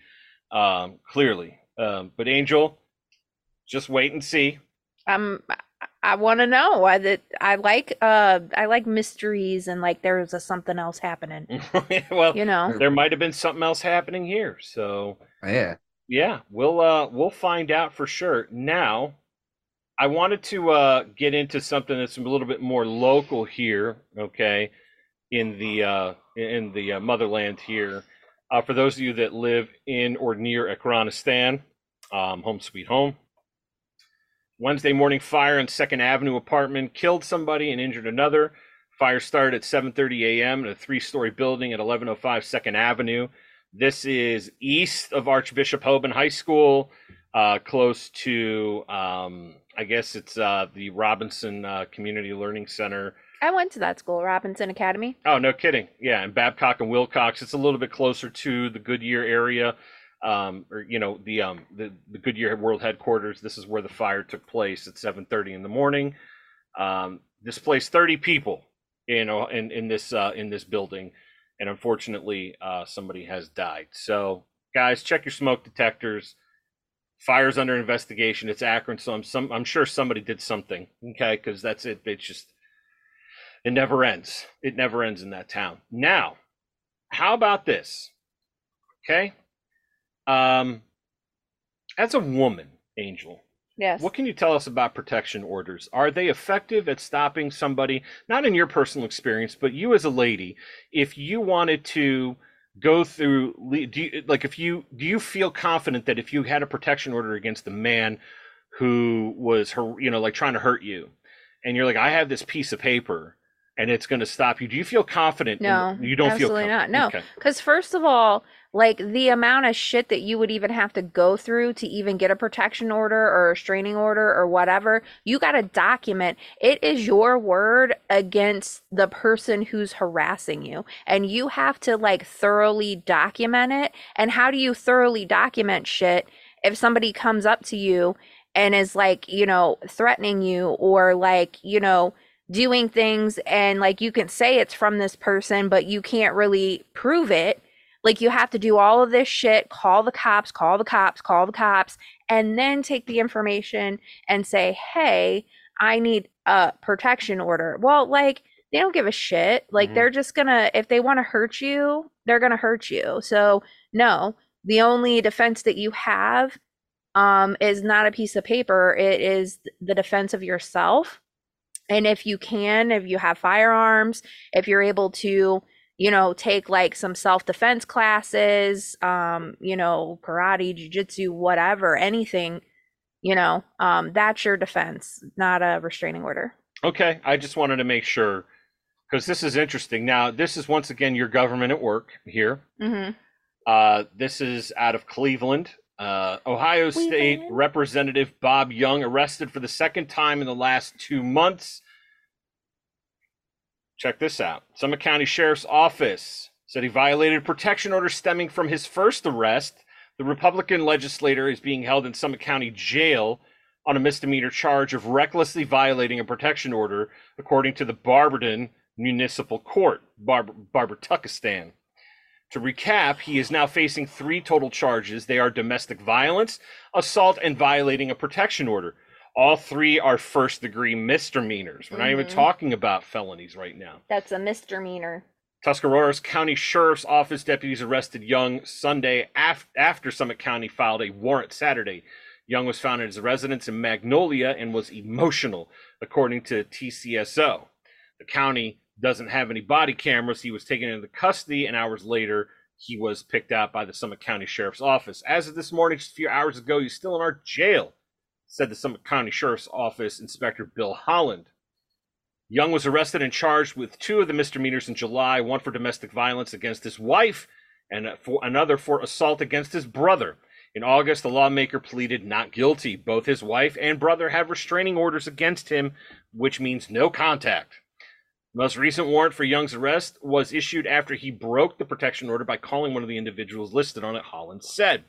Um, 0.53 0.99
clearly. 1.11 1.59
Um, 1.79 2.11
but 2.17 2.29
Angel, 2.29 2.79
just 3.67 3.89
wait 3.89 4.13
and 4.13 4.23
see. 4.23 4.59
Um, 5.07 5.43
I- 5.49 5.57
I 6.03 6.15
want 6.17 6.41
to 6.41 6.47
know. 6.47 6.85
I 6.85 6.97
that 6.99 7.21
I 7.43 7.57
like 7.57 7.97
uh 8.01 8.41
I 8.55 8.65
like 8.67 8.87
mysteries 8.87 9.69
and 9.69 9.81
like 9.83 10.01
there's 10.03 10.33
a 10.35 10.41
something 10.41 10.79
else 10.79 10.99
happening. 10.99 11.47
well, 12.11 12.35
You 12.37 12.47
know. 12.47 12.75
there 12.79 12.91
might 12.91 13.13
have 13.13 13.19
been 13.19 13.33
something 13.35 13.63
else 13.63 13.83
happening 13.83 14.25
here. 14.27 14.57
So 14.61 15.19
yeah. 15.45 15.77
Yeah, 16.11 16.41
we'll 16.51 16.81
uh 16.81 17.07
we'll 17.07 17.31
find 17.31 17.71
out 17.71 17.95
for 17.95 18.05
sure. 18.05 18.49
Now, 18.51 19.15
I 19.97 20.09
wanted 20.09 20.43
to 20.45 20.71
uh 20.71 21.05
get 21.17 21.35
into 21.35 21.61
something 21.61 21.97
that's 21.97 22.19
a 22.19 22.21
little 22.23 22.49
bit 22.49 22.61
more 22.61 22.85
local 22.85 23.45
here, 23.45 23.97
okay, 24.19 24.73
in 25.31 25.57
the 25.57 25.85
uh 25.85 26.15
in 26.37 26.73
the 26.73 26.95
uh, 26.95 27.01
motherland 27.01 27.61
here. 27.61 28.03
Uh, 28.51 28.61
for 28.61 28.75
those 28.75 28.97
of 28.97 29.03
you 29.03 29.13
that 29.13 29.33
live 29.33 29.69
in 29.87 30.17
or 30.17 30.35
near 30.35 30.75
Akranistan, 30.75 31.61
um, 32.13 32.43
home 32.43 32.59
sweet 32.59 32.89
home. 32.89 33.17
Wednesday 34.59 34.93
morning 34.93 35.21
fire 35.21 35.61
on 35.61 35.69
Second 35.69 36.01
Avenue 36.01 36.35
apartment 36.35 36.93
killed 36.93 37.23
somebody 37.23 37.71
and 37.71 37.81
injured 37.81 38.09
another. 38.09 38.51
Fire 38.99 39.21
started 39.21 39.55
at 39.55 39.63
7:30 39.63 40.41
a.m. 40.41 40.65
in 40.65 40.73
a 40.73 40.75
three-story 40.75 41.31
building 41.31 41.73
at 41.73 41.79
1105 41.79 42.45
Second 42.45 42.75
Avenue. 42.75 43.29
This 43.73 44.05
is 44.05 44.51
east 44.61 45.13
of 45.13 45.29
Archbishop 45.29 45.83
Hoban 45.83 46.11
High 46.13 46.29
School, 46.29 46.91
uh, 47.33 47.61
close 47.61 48.09
to, 48.11 48.85
um, 48.89 49.55
I 49.79 49.85
guess 49.85 50.17
it's 50.17 50.37
uh, 50.37 50.67
the 50.75 50.91
Robinson 50.91 51.65
uh, 51.65 51.85
Community 51.93 52.33
Learning 52.33 52.67
Center. 52.67 53.15
I 53.41 53.53
went 53.53 53.71
to 53.73 53.79
that 53.79 54.01
school, 54.01 54.25
Robinson 54.25 54.71
Academy. 54.71 55.19
Oh, 55.25 55.39
no 55.39 55.53
kidding. 55.53 55.87
Yeah, 56.01 56.23
and 56.23 56.35
Babcock 56.35 56.81
and 56.81 56.91
Wilcox. 56.91 57.43
It's 57.43 57.53
a 57.53 57.59
little 57.59 57.79
bit 57.79 57.93
closer 57.93 58.29
to 58.29 58.71
the 58.71 58.81
Goodyear 58.81 59.23
area, 59.23 59.77
um, 60.23 60.67
or 60.71 60.83
you 60.83 60.99
know 60.99 61.21
the 61.25 61.43
um, 61.43 61.61
the, 61.75 61.93
the 62.11 62.19
Goodyear 62.19 62.57
World 62.57 62.83
Headquarters. 62.83 63.41
This 63.41 63.57
is 63.57 63.69
where 63.69 63.83
the 63.83 63.89
fire 63.89 64.25
took 64.25 64.47
place 64.49 64.89
at 64.89 64.95
7:30 64.95 65.55
in 65.55 65.63
the 65.63 65.69
morning. 65.69 66.17
Um, 66.77 67.21
displaced 67.43 67.93
30 67.93 68.19
people, 68.19 68.63
know, 69.25 69.47
in 69.47 69.71
in 69.71 69.89
this 69.89 70.13
uh, 70.13 70.33
in 70.35 70.51
this 70.51 70.65
building, 70.65 71.13
and 71.61 71.69
unfortunately, 71.69 72.57
uh, 72.61 72.87
somebody 72.87 73.27
has 73.27 73.49
died. 73.49 73.89
So, 73.93 74.45
guys, 74.75 75.03
check 75.03 75.27
your 75.27 75.33
smoke 75.33 75.63
detectors. 75.63 76.35
Fire's 77.19 77.59
under 77.59 77.77
investigation. 77.77 78.49
It's 78.49 78.63
Akron, 78.63 78.97
so 78.97 79.13
I'm 79.13 79.23
some 79.23 79.53
I'm 79.53 79.65
sure 79.65 79.85
somebody 79.85 80.23
did 80.23 80.41
something. 80.41 80.87
Okay, 81.11 81.37
because 81.37 81.61
that's 81.61 81.85
it. 81.85 82.01
It's 82.07 82.25
just 82.25 82.47
it 83.63 83.73
never 83.73 84.03
ends. 84.03 84.47
It 84.63 84.75
never 84.75 85.05
ends 85.05 85.21
in 85.21 85.31
that 85.31 85.51
town. 85.51 85.79
Now, 85.91 86.37
how 87.11 87.35
about 87.35 87.67
this? 87.67 88.11
Okay. 89.05 89.35
Um, 90.27 90.83
as 91.99 92.15
a 92.15 92.21
woman, 92.21 92.69
Angel, 92.99 93.43
Yes. 93.81 94.01
what 94.01 94.15
can 94.15 94.27
you 94.27 94.33
tell 94.35 94.53
us 94.55 94.67
about 94.67 94.95
protection 94.95 95.43
orders? 95.43 95.89
Are 95.93 96.11
they 96.11 96.29
effective 96.29 96.89
at 96.89 97.01
stopping 97.01 97.51
somebody, 97.51 98.03
not 98.29 98.45
in 98.45 98.55
your 98.55 98.67
personal 98.67 99.07
experience, 99.07 99.57
but 99.59 99.73
you 99.73 99.95
as 99.95 100.05
a 100.05 100.11
lady, 100.11 100.57
if 100.93 101.17
you 101.17 101.41
wanted 101.41 101.85
to 101.87 102.37
go 102.79 103.03
through 103.05 103.53
do 103.91 104.01
you 104.01 104.23
like 104.29 104.45
if 104.45 104.59
you 104.59 104.85
do 104.97 105.05
you 105.05 105.19
feel 105.19 105.51
confident 105.51 106.07
that 106.07 106.19
if 106.21 106.33
you 106.33 106.45
had 106.45 106.63
a 106.63 106.67
protection 106.67 107.13
order 107.13 107.35
against 107.35 107.65
the 107.65 107.71
man 107.71 108.17
who 108.79 109.35
was 109.37 109.73
her 109.73 109.95
you 110.01 110.11
know 110.11 110.21
like 110.21 110.35
trying 110.35 110.53
to 110.53 110.61
hurt 110.61 110.83
you 110.83 111.09
and 111.65 111.77
you're 111.77 111.85
like 111.85 111.97
I 111.97 112.11
have 112.11 112.29
this 112.29 112.43
piece 112.45 112.73
of 112.73 112.79
paper 112.79 113.37
and 113.77 113.91
it's 113.91 114.07
going 114.07 114.21
to 114.21 114.27
stop 114.27 114.61
you 114.61 114.69
do 114.69 114.77
you 114.77 114.85
feel 114.85 115.03
confident 115.03 115.61
in- 115.61 115.67
No, 115.67 115.99
you 116.01 116.15
don't 116.17 116.29
feel 116.39 116.47
absolutely 116.47 116.69
not. 116.69 116.91
confident? 116.91 116.93
No. 116.93 117.07
okay. 117.09 117.23
Because 117.35 117.61
first 117.61 117.93
of 117.93 118.05
all, 118.05 118.45
like 118.73 118.99
the 118.99 119.29
amount 119.29 119.67
of 119.67 119.75
shit 119.75 120.09
that 120.09 120.21
you 120.21 120.39
would 120.39 120.51
even 120.51 120.71
have 120.71 120.93
to 120.93 121.03
go 121.03 121.37
through 121.37 121.73
to 121.75 121.87
even 121.87 122.17
get 122.17 122.31
a 122.31 122.37
protection 122.37 122.93
order 122.93 123.17
or 123.17 123.47
a 123.47 123.49
restraining 123.51 123.97
order 123.97 124.33
or 124.33 124.47
whatever, 124.47 125.03
you 125.25 125.39
got 125.39 125.53
to 125.53 125.63
document. 125.63 126.39
It 126.61 126.83
is 126.83 127.07
your 127.07 127.39
word 127.39 127.97
against 128.09 128.83
the 128.93 129.09
person 129.09 129.63
who's 129.63 129.95
harassing 129.95 130.65
you, 130.65 130.85
and 131.07 131.29
you 131.29 131.49
have 131.49 131.81
to 131.81 131.97
like 131.97 132.25
thoroughly 132.25 132.97
document 132.97 133.73
it. 133.73 133.93
And 134.15 134.31
how 134.31 134.51
do 134.51 134.57
you 134.57 134.75
thoroughly 134.75 135.25
document 135.25 135.87
shit 135.87 136.29
if 136.63 136.77
somebody 136.77 137.13
comes 137.13 137.47
up 137.47 137.65
to 137.67 137.77
you 137.77 138.15
and 138.55 138.75
is 138.75 138.95
like, 138.95 139.29
you 139.29 139.47
know, 139.47 139.79
threatening 139.89 140.43
you 140.43 140.69
or 140.69 141.15
like, 141.15 141.59
you 141.63 141.81
know, 141.81 142.15
doing 142.51 142.89
things 142.89 143.39
and 143.47 143.79
like 143.81 144.01
you 144.01 144.11
can 144.11 144.29
say 144.29 144.59
it's 144.59 144.75
from 144.75 144.99
this 144.99 145.17
person, 145.17 145.69
but 145.69 145.87
you 145.87 146.03
can't 146.03 146.35
really 146.35 146.85
prove 146.95 147.31
it. 147.31 147.63
Like 148.03 148.21
you 148.21 148.31
have 148.31 148.51
to 148.51 148.59
do 148.59 148.79
all 148.79 149.03
of 149.03 149.11
this 149.11 149.29
shit, 149.29 149.69
call 149.69 150.03
the 150.03 150.13
cops, 150.13 150.51
call 150.53 150.79
the 150.79 150.85
cops, 150.85 151.21
call 151.21 151.47
the 151.47 151.53
cops, 151.53 151.99
and 152.29 152.59
then 152.59 152.83
take 152.83 153.07
the 153.07 153.19
information 153.21 153.99
and 154.29 154.47
say, 154.47 154.79
hey, 154.95 155.47
I 155.81 155.99
need 155.99 156.29
a 156.47 156.73
protection 156.83 157.41
order. 157.41 157.79
Well, 157.81 158.07
like 158.07 158.43
they 158.73 158.79
don't 158.79 158.95
give 158.95 159.07
a 159.07 159.13
shit. 159.13 159.67
Like 159.73 159.91
Mhm. 159.91 159.95
they're 159.95 160.11
just 160.11 160.35
gonna, 160.35 160.71
if 160.75 160.89
they 160.89 161.01
want 161.01 161.19
to 161.19 161.23
hurt 161.25 161.61
you, 161.61 162.11
they're 162.27 162.39
gonna 162.39 162.57
hurt 162.57 162.91
you. 162.91 163.21
So, 163.23 163.63
no, 163.93 164.37
the 164.65 164.81
only 164.81 165.21
defense 165.21 165.63
that 165.63 165.77
you 165.77 165.91
have 165.93 166.59
um, 167.15 167.57
is 167.61 167.83
not 167.83 168.07
a 168.07 168.13
piece 168.13 168.37
of 168.37 168.45
paper, 168.45 168.95
it 168.97 169.21
is 169.21 169.59
the 169.81 169.95
defense 169.95 170.33
of 170.35 170.43
yourself 170.45 171.21
and 171.89 172.07
if 172.07 172.27
you 172.27 172.39
can 172.39 172.91
if 172.93 173.07
you 173.07 173.19
have 173.19 173.39
firearms 173.39 174.23
if 174.53 174.69
you're 174.69 174.83
able 174.83 175.11
to 175.11 175.63
you 176.01 176.11
know, 176.11 176.33
take 176.33 176.71
like 176.71 176.95
some 176.95 177.15
self-defense 177.15 177.85
classes, 177.85 178.97
um, 179.03 179.55
you 179.61 179.77
know, 179.77 180.19
karate, 180.23 180.75
jujitsu, 180.75 181.29
whatever, 181.29 181.95
anything, 181.95 182.63
you 183.21 183.35
know, 183.35 183.63
um, 183.81 184.11
that's 184.15 184.43
your 184.43 184.57
defense, 184.57 185.23
not 185.37 185.61
a 185.61 185.79
restraining 185.83 186.23
order. 186.23 186.55
Okay, 186.83 187.21
I 187.23 187.37
just 187.37 187.55
wanted 187.55 187.77
to 187.77 187.85
make 187.85 188.05
sure 188.05 188.47
because 189.11 189.27
this 189.27 189.43
is 189.43 189.57
interesting. 189.57 190.07
Now, 190.07 190.31
this 190.31 190.57
is 190.57 190.67
once 190.67 190.89
again 190.89 191.15
your 191.15 191.29
government 191.29 191.71
at 191.71 191.83
work 191.83 192.13
here. 192.25 192.63
Mm-hmm. 192.81 193.11
Uh, 193.67 194.05
this 194.17 194.41
is 194.41 194.73
out 194.79 194.95
of 194.95 195.07
Cleveland. 195.07 195.69
Uh, 195.99 196.39
Ohio 196.47 196.89
State 196.89 197.41
Cleveland. 197.41 197.55
Representative 197.55 198.33
Bob 198.41 198.73
Young 198.73 199.05
arrested 199.05 199.51
for 199.51 199.61
the 199.61 199.69
second 199.69 200.09
time 200.09 200.41
in 200.41 200.47
the 200.47 200.55
last 200.55 200.99
two 200.99 201.23
months. 201.23 201.83
Check 204.01 204.19
this 204.19 204.41
out. 204.41 204.63
Summit 204.75 204.99
County 204.99 205.27
Sheriff's 205.27 205.67
Office 205.69 206.49
said 206.67 206.83
he 206.83 206.89
violated 206.89 207.45
protection 207.45 207.93
order 207.93 208.09
stemming 208.09 208.49
from 208.49 208.69
his 208.69 208.87
first 208.87 209.27
arrest. 209.27 209.85
The 210.17 210.25
Republican 210.25 210.87
legislator 210.87 211.51
is 211.51 211.61
being 211.61 211.83
held 211.83 212.07
in 212.07 212.15
Summit 212.15 212.41
County 212.41 212.71
Jail 212.71 213.41
on 213.87 213.99
a 213.99 214.01
misdemeanor 214.01 214.49
charge 214.49 214.95
of 214.95 215.09
recklessly 215.09 215.65
violating 215.65 216.19
a 216.19 216.25
protection 216.25 216.73
order, 216.73 217.11
according 217.39 217.75
to 217.75 217.85
the 217.85 217.93
Barberton 217.93 218.71
Municipal 218.97 219.59
Court, 219.59 220.01
Bar- 220.17 220.47
Barbertuckistan. 220.75 221.73
To 222.53 222.61
recap, 222.61 223.19
he 223.21 223.39
is 223.39 223.51
now 223.51 223.67
facing 223.67 224.07
three 224.07 224.41
total 224.41 224.71
charges. 224.71 225.27
They 225.27 225.39
are 225.39 225.51
domestic 225.51 226.01
violence, 226.01 226.59
assault, 226.95 227.39
and 227.45 227.55
violating 227.55 228.11
a 228.11 228.15
protection 228.15 228.67
order. 228.67 228.95
All 229.37 229.57
three 229.57 229.99
are 230.01 230.19
first 230.19 230.61
degree 230.61 230.95
misdemeanors. 230.95 231.89
We're 231.91 231.99
not 231.99 232.11
even 232.11 232.27
Mhm. 232.27 232.31
talking 232.35 232.73
about 232.73 233.05
felonies 233.05 233.57
right 233.57 233.77
now. 233.77 234.03
That's 234.09 234.33
a 234.33 234.39
misdemeanor. 234.39 235.25
Tuscarawas 235.65 236.21
County 236.21 236.55
Sheriff's 236.55 237.05
Office 237.05 237.45
deputies 237.45 237.83
arrested 237.83 238.23
Young 238.23 238.65
Sunday 238.65 239.29
af- 239.37 239.69
after 239.77 240.11
Summit 240.11 240.39
County 240.39 240.69
filed 240.69 241.03
a 241.03 241.11
warrant 241.11 241.53
Saturday. 241.53 242.03
Young 242.47 242.67
was 242.67 242.81
found 242.81 243.03
at 243.03 243.07
his 243.09 243.21
residence 243.21 243.69
in 243.69 243.81
Magnolia 243.81 244.55
and 244.59 244.75
was 244.75 244.91
emotional, 244.91 245.71
according 246.01 246.43
to 246.45 246.65
TCSO. 246.65 247.69
The 248.19 248.25
county 248.25 248.81
doesn't 248.99 249.29
have 249.29 249.51
any 249.51 249.61
body 249.61 249.93
cameras. 249.95 250.43
He 250.43 250.51
was 250.51 250.65
taken 250.65 250.89
into 250.89 251.07
custody, 251.09 251.67
and 251.67 251.77
hours 251.77 252.05
later, 252.05 252.51
he 252.77 252.97
was 252.97 253.23
picked 253.23 253.53
out 253.53 253.73
by 253.73 253.85
the 253.85 253.95
Summit 253.95 254.21
County 254.21 254.47
Sheriff's 254.47 254.81
Office. 254.81 255.23
As 255.27 255.47
of 255.47 255.55
this 255.55 255.71
morning, 255.73 255.99
just 255.99 256.13
a 256.13 256.15
few 256.15 256.29
hours 256.29 256.59
ago, 256.59 256.81
he's 256.81 256.97
still 256.97 257.15
in 257.15 257.21
our 257.23 257.41
jail, 257.45 257.95
said 258.51 258.69
the 258.69 258.75
Summit 258.75 259.05
County 259.05 259.31
Sheriff's 259.31 259.69
Office 259.73 260.19
Inspector 260.19 260.73
Bill 260.75 260.93
Holland. 260.93 261.47
Young 262.49 262.73
was 262.73 262.85
arrested 262.85 263.23
and 263.23 263.33
charged 263.33 263.77
with 263.77 263.97
two 264.01 264.21
of 264.21 264.27
the 264.27 264.35
misdemeanors 264.35 264.89
in 264.89 264.97
July, 264.97 265.41
one 265.41 265.61
for 265.61 265.71
domestic 265.71 266.11
violence 266.11 266.53
against 266.53 266.83
his 266.83 266.99
wife 266.99 267.47
and 267.93 268.09
for 268.21 268.41
another 268.43 268.77
for 268.77 269.01
assault 269.01 269.41
against 269.41 269.73
his 269.73 269.87
brother. 269.87 270.37
In 270.75 270.83
August, 270.83 271.23
the 271.23 271.31
lawmaker 271.31 271.79
pleaded 271.79 272.25
not 272.25 272.51
guilty. 272.51 272.97
Both 272.97 273.27
his 273.27 273.41
wife 273.41 273.79
and 273.81 274.01
brother 274.01 274.31
have 274.31 274.51
restraining 274.51 274.97
orders 274.97 275.29
against 275.29 275.69
him, 275.69 275.93
which 276.33 276.59
means 276.59 276.91
no 276.91 277.09
contact. 277.09 277.75
The 278.53 278.63
most 278.63 278.77
recent 278.77 279.07
warrant 279.07 279.35
for 279.35 279.45
Young's 279.45 279.75
arrest 279.75 280.19
was 280.23 280.53
issued 280.53 280.89
after 280.89 281.15
he 281.15 281.31
broke 281.31 281.79
the 281.79 281.85
protection 281.85 282.29
order 282.29 282.45
by 282.45 282.57
calling 282.57 282.95
one 282.95 283.05
of 283.05 283.09
the 283.09 283.19
individuals 283.19 283.73
listed 283.73 284.03
on 284.03 284.17
it, 284.17 284.25
Holland 284.25 284.65
said. 284.65 285.05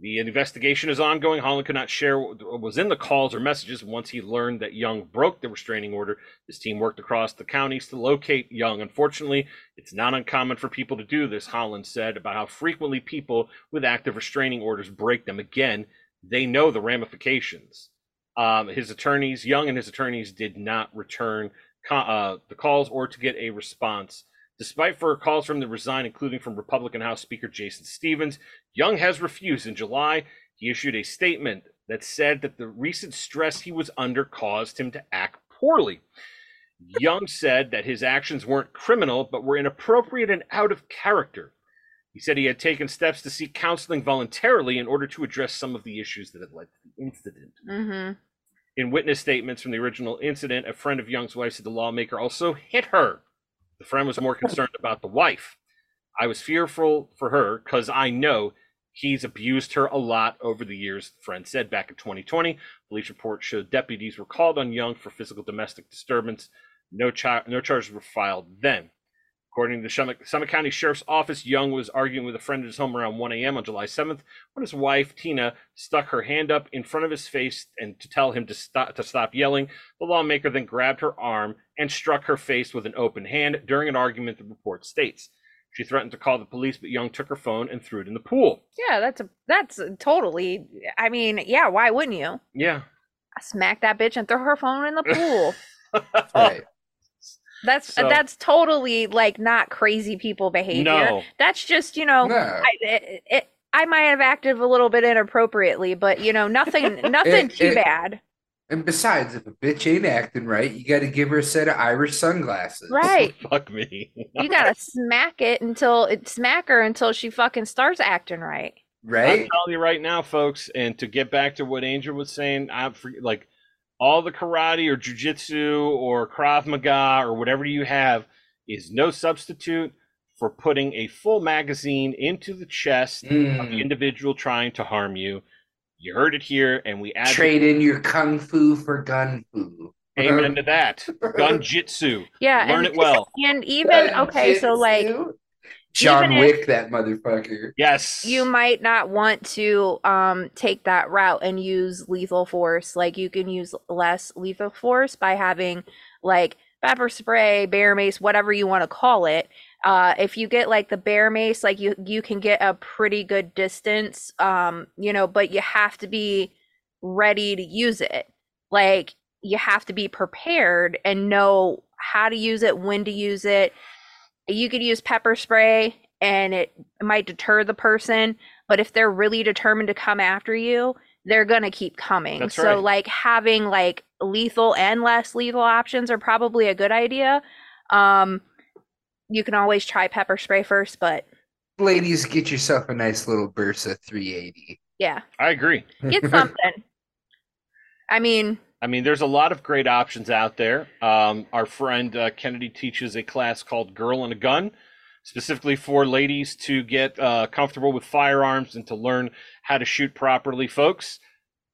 The 0.00 0.18
investigation 0.18 0.88
is 0.88 0.98
ongoing. 0.98 1.42
Holland 1.42 1.66
could 1.66 1.74
not 1.74 1.90
share 1.90 2.18
what 2.18 2.60
was 2.60 2.78
in 2.78 2.88
the 2.88 2.96
calls 2.96 3.34
or 3.34 3.40
messages. 3.40 3.84
Once 3.84 4.08
he 4.08 4.22
learned 4.22 4.60
that 4.60 4.74
Young 4.74 5.04
broke 5.04 5.40
the 5.40 5.50
restraining 5.50 5.92
order, 5.92 6.18
his 6.46 6.58
team 6.58 6.78
worked 6.78 6.98
across 6.98 7.34
the 7.34 7.44
counties 7.44 7.88
to 7.88 7.96
locate 7.96 8.50
Young. 8.50 8.80
Unfortunately, 8.80 9.46
it's 9.76 9.92
not 9.92 10.14
uncommon 10.14 10.56
for 10.56 10.68
people 10.68 10.96
to 10.96 11.04
do 11.04 11.28
this, 11.28 11.46
Holland 11.46 11.86
said 11.86 12.16
about 12.16 12.34
how 12.34 12.46
frequently 12.46 13.00
people 13.00 13.50
with 13.70 13.84
active 13.84 14.16
restraining 14.16 14.62
orders 14.62 14.88
break 14.88 15.26
them. 15.26 15.38
Again, 15.38 15.86
they 16.22 16.46
know 16.46 16.70
the 16.70 16.80
ramifications. 16.80 17.90
Um, 18.36 18.68
his 18.68 18.90
attorneys, 18.90 19.44
Young 19.44 19.68
and 19.68 19.76
his 19.76 19.88
attorneys, 19.88 20.32
did 20.32 20.56
not 20.56 20.94
return 20.96 21.50
co- 21.86 21.96
uh, 21.96 22.38
the 22.48 22.54
calls 22.54 22.88
or 22.88 23.06
to 23.06 23.20
get 23.20 23.36
a 23.36 23.50
response. 23.50 24.24
Despite 24.62 24.96
for 24.96 25.16
calls 25.16 25.44
from 25.44 25.58
the 25.58 25.66
resign, 25.66 26.06
including 26.06 26.38
from 26.38 26.54
Republican 26.54 27.00
House 27.00 27.20
Speaker 27.20 27.48
Jason 27.48 27.84
Stephens, 27.84 28.38
Young 28.74 28.96
has 28.98 29.20
refused. 29.20 29.66
In 29.66 29.74
July, 29.74 30.22
he 30.54 30.70
issued 30.70 30.94
a 30.94 31.02
statement 31.02 31.64
that 31.88 32.04
said 32.04 32.42
that 32.42 32.58
the 32.58 32.68
recent 32.68 33.12
stress 33.12 33.62
he 33.62 33.72
was 33.72 33.90
under 33.98 34.24
caused 34.24 34.78
him 34.78 34.92
to 34.92 35.02
act 35.10 35.40
poorly. 35.50 36.00
Young 37.00 37.26
said 37.26 37.72
that 37.72 37.86
his 37.86 38.04
actions 38.04 38.46
weren't 38.46 38.72
criminal, 38.72 39.28
but 39.32 39.42
were 39.42 39.56
inappropriate 39.58 40.30
and 40.30 40.44
out 40.52 40.70
of 40.70 40.88
character. 40.88 41.54
He 42.12 42.20
said 42.20 42.36
he 42.36 42.44
had 42.44 42.60
taken 42.60 42.86
steps 42.86 43.20
to 43.22 43.30
seek 43.30 43.54
counseling 43.54 44.04
voluntarily 44.04 44.78
in 44.78 44.86
order 44.86 45.08
to 45.08 45.24
address 45.24 45.52
some 45.52 45.74
of 45.74 45.82
the 45.82 45.98
issues 45.98 46.30
that 46.30 46.40
had 46.40 46.52
led 46.52 46.68
to 46.68 46.78
the 46.84 47.02
incident. 47.02 47.54
Mm-hmm. 47.68 48.12
In 48.76 48.92
witness 48.92 49.18
statements 49.18 49.60
from 49.60 49.72
the 49.72 49.78
original 49.78 50.20
incident, 50.22 50.68
a 50.68 50.72
friend 50.72 51.00
of 51.00 51.10
Young's 51.10 51.34
wife 51.34 51.54
said 51.54 51.66
the 51.66 51.70
lawmaker 51.70 52.20
also 52.20 52.52
hit 52.52 52.84
her. 52.86 53.22
The 53.82 53.88
friend 53.88 54.06
was 54.06 54.20
more 54.20 54.36
concerned 54.36 54.76
about 54.78 55.02
the 55.02 55.08
wife. 55.08 55.56
I 56.18 56.28
was 56.28 56.40
fearful 56.40 57.10
for 57.18 57.30
her 57.30 57.58
because 57.58 57.88
I 57.88 58.10
know 58.10 58.52
he's 58.92 59.24
abused 59.24 59.72
her 59.72 59.86
a 59.86 59.96
lot 59.96 60.36
over 60.40 60.64
the 60.64 60.76
years, 60.76 61.10
the 61.10 61.22
friend 61.24 61.44
said 61.44 61.68
back 61.68 61.90
in 61.90 61.96
2020. 61.96 62.58
Police 62.88 63.08
reports 63.08 63.44
showed 63.44 63.70
deputies 63.70 64.18
were 64.18 64.24
called 64.24 64.56
on 64.56 64.72
Young 64.72 64.94
for 64.94 65.10
physical 65.10 65.42
domestic 65.42 65.90
disturbance. 65.90 66.48
No, 66.92 67.10
chi- 67.10 67.42
no 67.48 67.60
charges 67.60 67.90
were 67.92 68.00
filed 68.00 68.46
then. 68.62 68.90
According 69.52 69.80
to 69.80 69.82
the 69.82 69.90
Summit, 69.92 70.16
Summit 70.24 70.48
County 70.48 70.70
Sheriff's 70.70 71.02
Office, 71.06 71.44
Young 71.44 71.72
was 71.72 71.90
arguing 71.90 72.24
with 72.24 72.34
a 72.34 72.38
friend 72.38 72.62
at 72.62 72.68
his 72.68 72.78
home 72.78 72.96
around 72.96 73.18
1 73.18 73.32
a.m. 73.32 73.58
on 73.58 73.64
July 73.64 73.84
7th 73.84 74.20
when 74.54 74.62
his 74.62 74.72
wife, 74.72 75.14
Tina, 75.14 75.52
stuck 75.74 76.06
her 76.06 76.22
hand 76.22 76.50
up 76.50 76.68
in 76.72 76.82
front 76.82 77.04
of 77.04 77.10
his 77.10 77.28
face 77.28 77.66
and 77.78 78.00
to 78.00 78.08
tell 78.08 78.32
him 78.32 78.46
to 78.46 78.54
stop, 78.54 78.94
to 78.94 79.02
stop 79.02 79.34
yelling. 79.34 79.68
The 80.00 80.06
lawmaker 80.06 80.48
then 80.48 80.64
grabbed 80.64 81.00
her 81.00 81.18
arm 81.20 81.56
and 81.78 81.90
struck 81.90 82.24
her 82.24 82.38
face 82.38 82.72
with 82.72 82.86
an 82.86 82.94
open 82.96 83.26
hand 83.26 83.60
during 83.66 83.90
an 83.90 83.96
argument, 83.96 84.38
the 84.38 84.44
report 84.44 84.86
states. 84.86 85.28
She 85.72 85.84
threatened 85.84 86.12
to 86.12 86.16
call 86.18 86.38
the 86.38 86.46
police, 86.46 86.78
but 86.78 86.88
Young 86.88 87.10
took 87.10 87.28
her 87.28 87.36
phone 87.36 87.68
and 87.70 87.82
threw 87.82 88.00
it 88.00 88.08
in 88.08 88.14
the 88.14 88.20
pool. 88.20 88.64
Yeah, 88.88 89.00
that's 89.00 89.20
a 89.20 89.28
that's 89.48 89.78
a 89.78 89.96
totally. 89.96 90.64
I 90.96 91.10
mean, 91.10 91.42
yeah, 91.46 91.68
why 91.68 91.90
wouldn't 91.90 92.16
you 92.16 92.40
Yeah. 92.54 92.82
smack 93.42 93.82
that 93.82 93.98
bitch 93.98 94.16
and 94.16 94.26
throw 94.26 94.38
her 94.38 94.56
phone 94.56 94.86
in 94.86 94.94
the 94.94 95.02
pool? 95.02 95.54
Right. 96.34 96.62
That's 97.64 97.92
So- 97.94 98.08
that's 98.08 98.36
totally 98.36 99.06
like 99.06 99.38
not 99.38 99.70
crazy 99.70 100.16
people 100.16 100.50
behavior. 100.50 100.84
No. 100.84 101.22
That's 101.38 101.64
just 101.64 101.96
you 101.96 102.06
know, 102.06 102.26
No. 102.26 102.36
I 102.36 102.70
it, 102.80 103.22
it, 103.26 103.48
I 103.72 103.84
might 103.86 104.02
have 104.02 104.20
acted 104.20 104.58
a 104.58 104.66
little 104.66 104.88
bit 104.90 105.04
inappropriately, 105.04 105.94
but 105.94 106.20
you 106.20 106.32
know, 106.32 106.48
nothing 106.48 107.00
nothing 107.10 107.46
It- 107.46 107.56
too 107.56 107.66
it- 107.66 107.74
bad. 107.76 108.20
And 108.70 108.86
besides, 108.86 109.34
if 109.34 109.46
a 109.46 109.50
bitch 109.50 109.86
ain't 109.92 110.06
acting 110.06 110.46
right, 110.46 110.70
you 110.72 110.82
got 110.86 111.00
to 111.00 111.06
give 111.06 111.28
her 111.28 111.38
a 111.40 111.42
set 111.42 111.68
of 111.68 111.76
Irish 111.76 112.16
sunglasses. 112.16 112.90
Right. 112.90 113.34
Fuck 113.50 113.70
me. 113.70 114.10
You 114.34 114.48
gotta 114.48 114.74
smack 114.74 115.42
it 115.42 115.60
until 115.60 116.06
it 116.06 116.26
smack 116.26 116.68
her 116.68 116.80
until 116.80 117.12
she 117.12 117.28
fucking 117.28 117.66
starts 117.66 118.00
acting 118.00 118.40
right. 118.40 118.72
Right. 119.04 119.22
I'm 119.24 119.38
Right? 119.40 119.48
telling 119.52 119.72
you 119.72 119.78
right 119.78 120.00
now, 120.00 120.22
folks, 120.22 120.70
and 120.74 120.96
to 121.00 121.06
get 121.06 121.30
back 121.30 121.56
to 121.56 121.66
what 121.66 121.84
Angel 121.84 122.14
was 122.14 122.32
saying, 122.32 122.70
I'm 122.72 122.94
like 123.20 123.46
all 124.00 124.22
the 124.22 124.32
karate 124.32 124.88
or 124.88 124.96
jujitsu 124.96 125.88
or 125.90 126.28
Krav 126.28 126.66
Maga 126.66 127.22
or 127.24 127.34
whatever 127.34 127.64
you 127.64 127.84
have 127.84 128.24
is 128.68 128.90
no 128.92 129.10
substitute 129.10 129.92
for 130.38 130.50
putting 130.50 130.92
a 130.94 131.06
full 131.06 131.40
magazine 131.40 132.14
into 132.18 132.54
the 132.54 132.66
chest 132.66 133.22
of 133.24 133.30
the 133.30 133.34
Mm. 133.36 133.80
individual 133.80 134.34
trying 134.34 134.72
to 134.72 134.84
harm 134.84 135.14
you. 135.16 135.42
You 135.98 136.14
heard 136.14 136.34
it 136.34 136.42
here, 136.42 136.82
and 136.84 137.00
we 137.00 137.12
add 137.14 137.28
Trade 137.28 137.62
in 137.62 137.80
your 137.80 138.00
kung 138.00 138.40
fu 138.40 138.74
for 138.74 139.02
gun 139.02 139.44
fu. 139.52 139.94
amen 140.18 140.56
to 140.56 140.62
that. 140.62 141.06
Gun 141.36 141.62
jitsu. 141.62 142.24
Yeah, 142.40 142.66
Learn 142.68 142.86
and, 142.86 142.94
it 142.94 142.96
well. 142.96 143.28
and 143.36 143.64
even 143.64 144.10
okay, 144.14 144.58
so 144.58 144.72
like 144.72 145.06
John 145.92 146.32
even 146.32 146.36
if- 146.38 146.56
Wick, 146.58 146.66
that 146.66 146.90
motherfucker. 146.90 147.72
Yes. 147.76 148.24
you 148.24 148.44
might 148.44 148.80
not 148.82 149.10
want 149.10 149.44
to 149.50 149.98
um 150.04 150.50
take 150.54 150.84
that 150.84 151.10
route 151.10 151.40
and 151.42 151.62
use 151.62 152.08
lethal 152.08 152.46
force 152.46 152.96
like 152.96 153.16
you 153.16 153.28
can 153.30 153.48
use 153.48 153.74
less 153.88 154.32
lethal 154.36 154.70
force 154.70 155.16
by 155.16 155.34
having 155.34 155.84
like 156.22 156.56
pepper 156.82 157.08
spray 157.08 157.66
bear 157.66 157.94
mace 157.94 158.20
whatever 158.20 158.52
you 158.52 158.66
want 158.66 158.82
to 158.82 158.88
call 158.88 159.26
it 159.26 159.48
uh 159.84 160.14
if 160.18 160.36
you 160.36 160.48
get 160.48 160.68
like 160.68 160.88
the 160.88 160.96
bear 160.96 161.30
mace 161.30 161.62
like 161.62 161.78
you 161.78 161.94
you 162.04 162.20
can 162.22 162.40
get 162.40 162.60
a 162.60 162.74
pretty 162.74 163.22
good 163.22 163.54
distance 163.54 164.32
um 164.40 164.86
you 164.96 165.12
know 165.12 165.26
but 165.26 165.50
you 165.52 165.60
have 165.60 165.96
to 165.98 166.08
be 166.08 166.52
ready 167.02 167.54
to 167.54 167.62
use 167.62 168.00
it 168.00 168.26
like 168.70 169.14
you 169.42 169.58
have 169.58 169.84
to 169.84 169.92
be 169.92 170.08
prepared 170.08 170.98
and 171.04 171.28
know 171.28 171.82
how 171.96 172.28
to 172.28 172.36
use 172.36 172.62
it 172.62 172.78
when 172.78 173.04
to 173.04 173.12
use 173.12 173.44
it 173.44 173.72
you 174.48 174.68
could 174.68 174.82
use 174.82 175.00
pepper 175.00 175.34
spray 175.36 175.94
and 176.20 176.54
it 176.54 176.72
might 177.02 177.26
deter 177.26 177.64
the 177.64 177.74
person 177.74 178.36
but 178.68 178.80
if 178.80 178.92
they're 178.92 179.10
really 179.10 179.42
determined 179.42 179.88
to 179.88 179.94
come 179.94 180.20
after 180.20 180.54
you 180.54 180.94
they're 181.24 181.44
gonna 181.44 181.70
keep 181.70 181.96
coming 181.96 182.40
That's 182.40 182.54
so 182.56 182.74
right. 182.74 182.78
like 182.78 183.06
having 183.06 183.66
like 183.66 184.02
lethal 184.20 184.74
and 184.76 185.02
less 185.02 185.34
lethal 185.34 185.60
options 185.60 186.10
are 186.10 186.18
probably 186.18 186.68
a 186.68 186.74
good 186.74 186.92
idea 186.92 187.42
um 187.90 188.40
you 189.32 189.42
can 189.44 189.54
always 189.54 189.84
try 189.84 190.08
pepper 190.08 190.36
spray 190.36 190.62
first, 190.62 190.98
but 191.00 191.26
Ladies, 191.78 192.26
get 192.26 192.50
yourself 192.50 192.88
a 192.90 192.94
nice 192.94 193.26
little 193.26 193.50
Bersa 193.50 193.98
380. 194.06 194.78
yeah, 194.98 195.22
I 195.38 195.50
agree. 195.50 195.84
get 196.10 196.22
something. 196.30 196.72
I 198.10 198.18
mean, 198.20 198.58
I 198.82 198.88
mean, 198.88 199.04
there's 199.04 199.20
a 199.20 199.26
lot 199.26 199.52
of 199.52 199.62
great 199.62 199.86
options 199.86 200.28
out 200.28 200.56
there. 200.56 200.88
Um, 201.00 201.46
our 201.52 201.66
friend 201.66 202.14
uh, 202.16 202.30
Kennedy 202.30 202.68
teaches 202.68 203.14
a 203.14 203.22
class 203.22 203.62
called 203.62 203.94
Girl 203.94 204.24
and 204.24 204.32
a 204.32 204.36
Gun, 204.36 204.72
specifically 205.22 205.76
for 205.76 206.04
ladies 206.04 206.56
to 206.56 206.82
get 206.82 207.16
uh, 207.16 207.46
comfortable 207.46 207.92
with 207.92 208.02
firearms 208.02 208.74
and 208.74 208.84
to 208.88 208.96
learn 208.96 209.30
how 209.62 209.78
to 209.78 209.84
shoot 209.84 210.16
properly, 210.16 210.66
folks. 210.66 211.20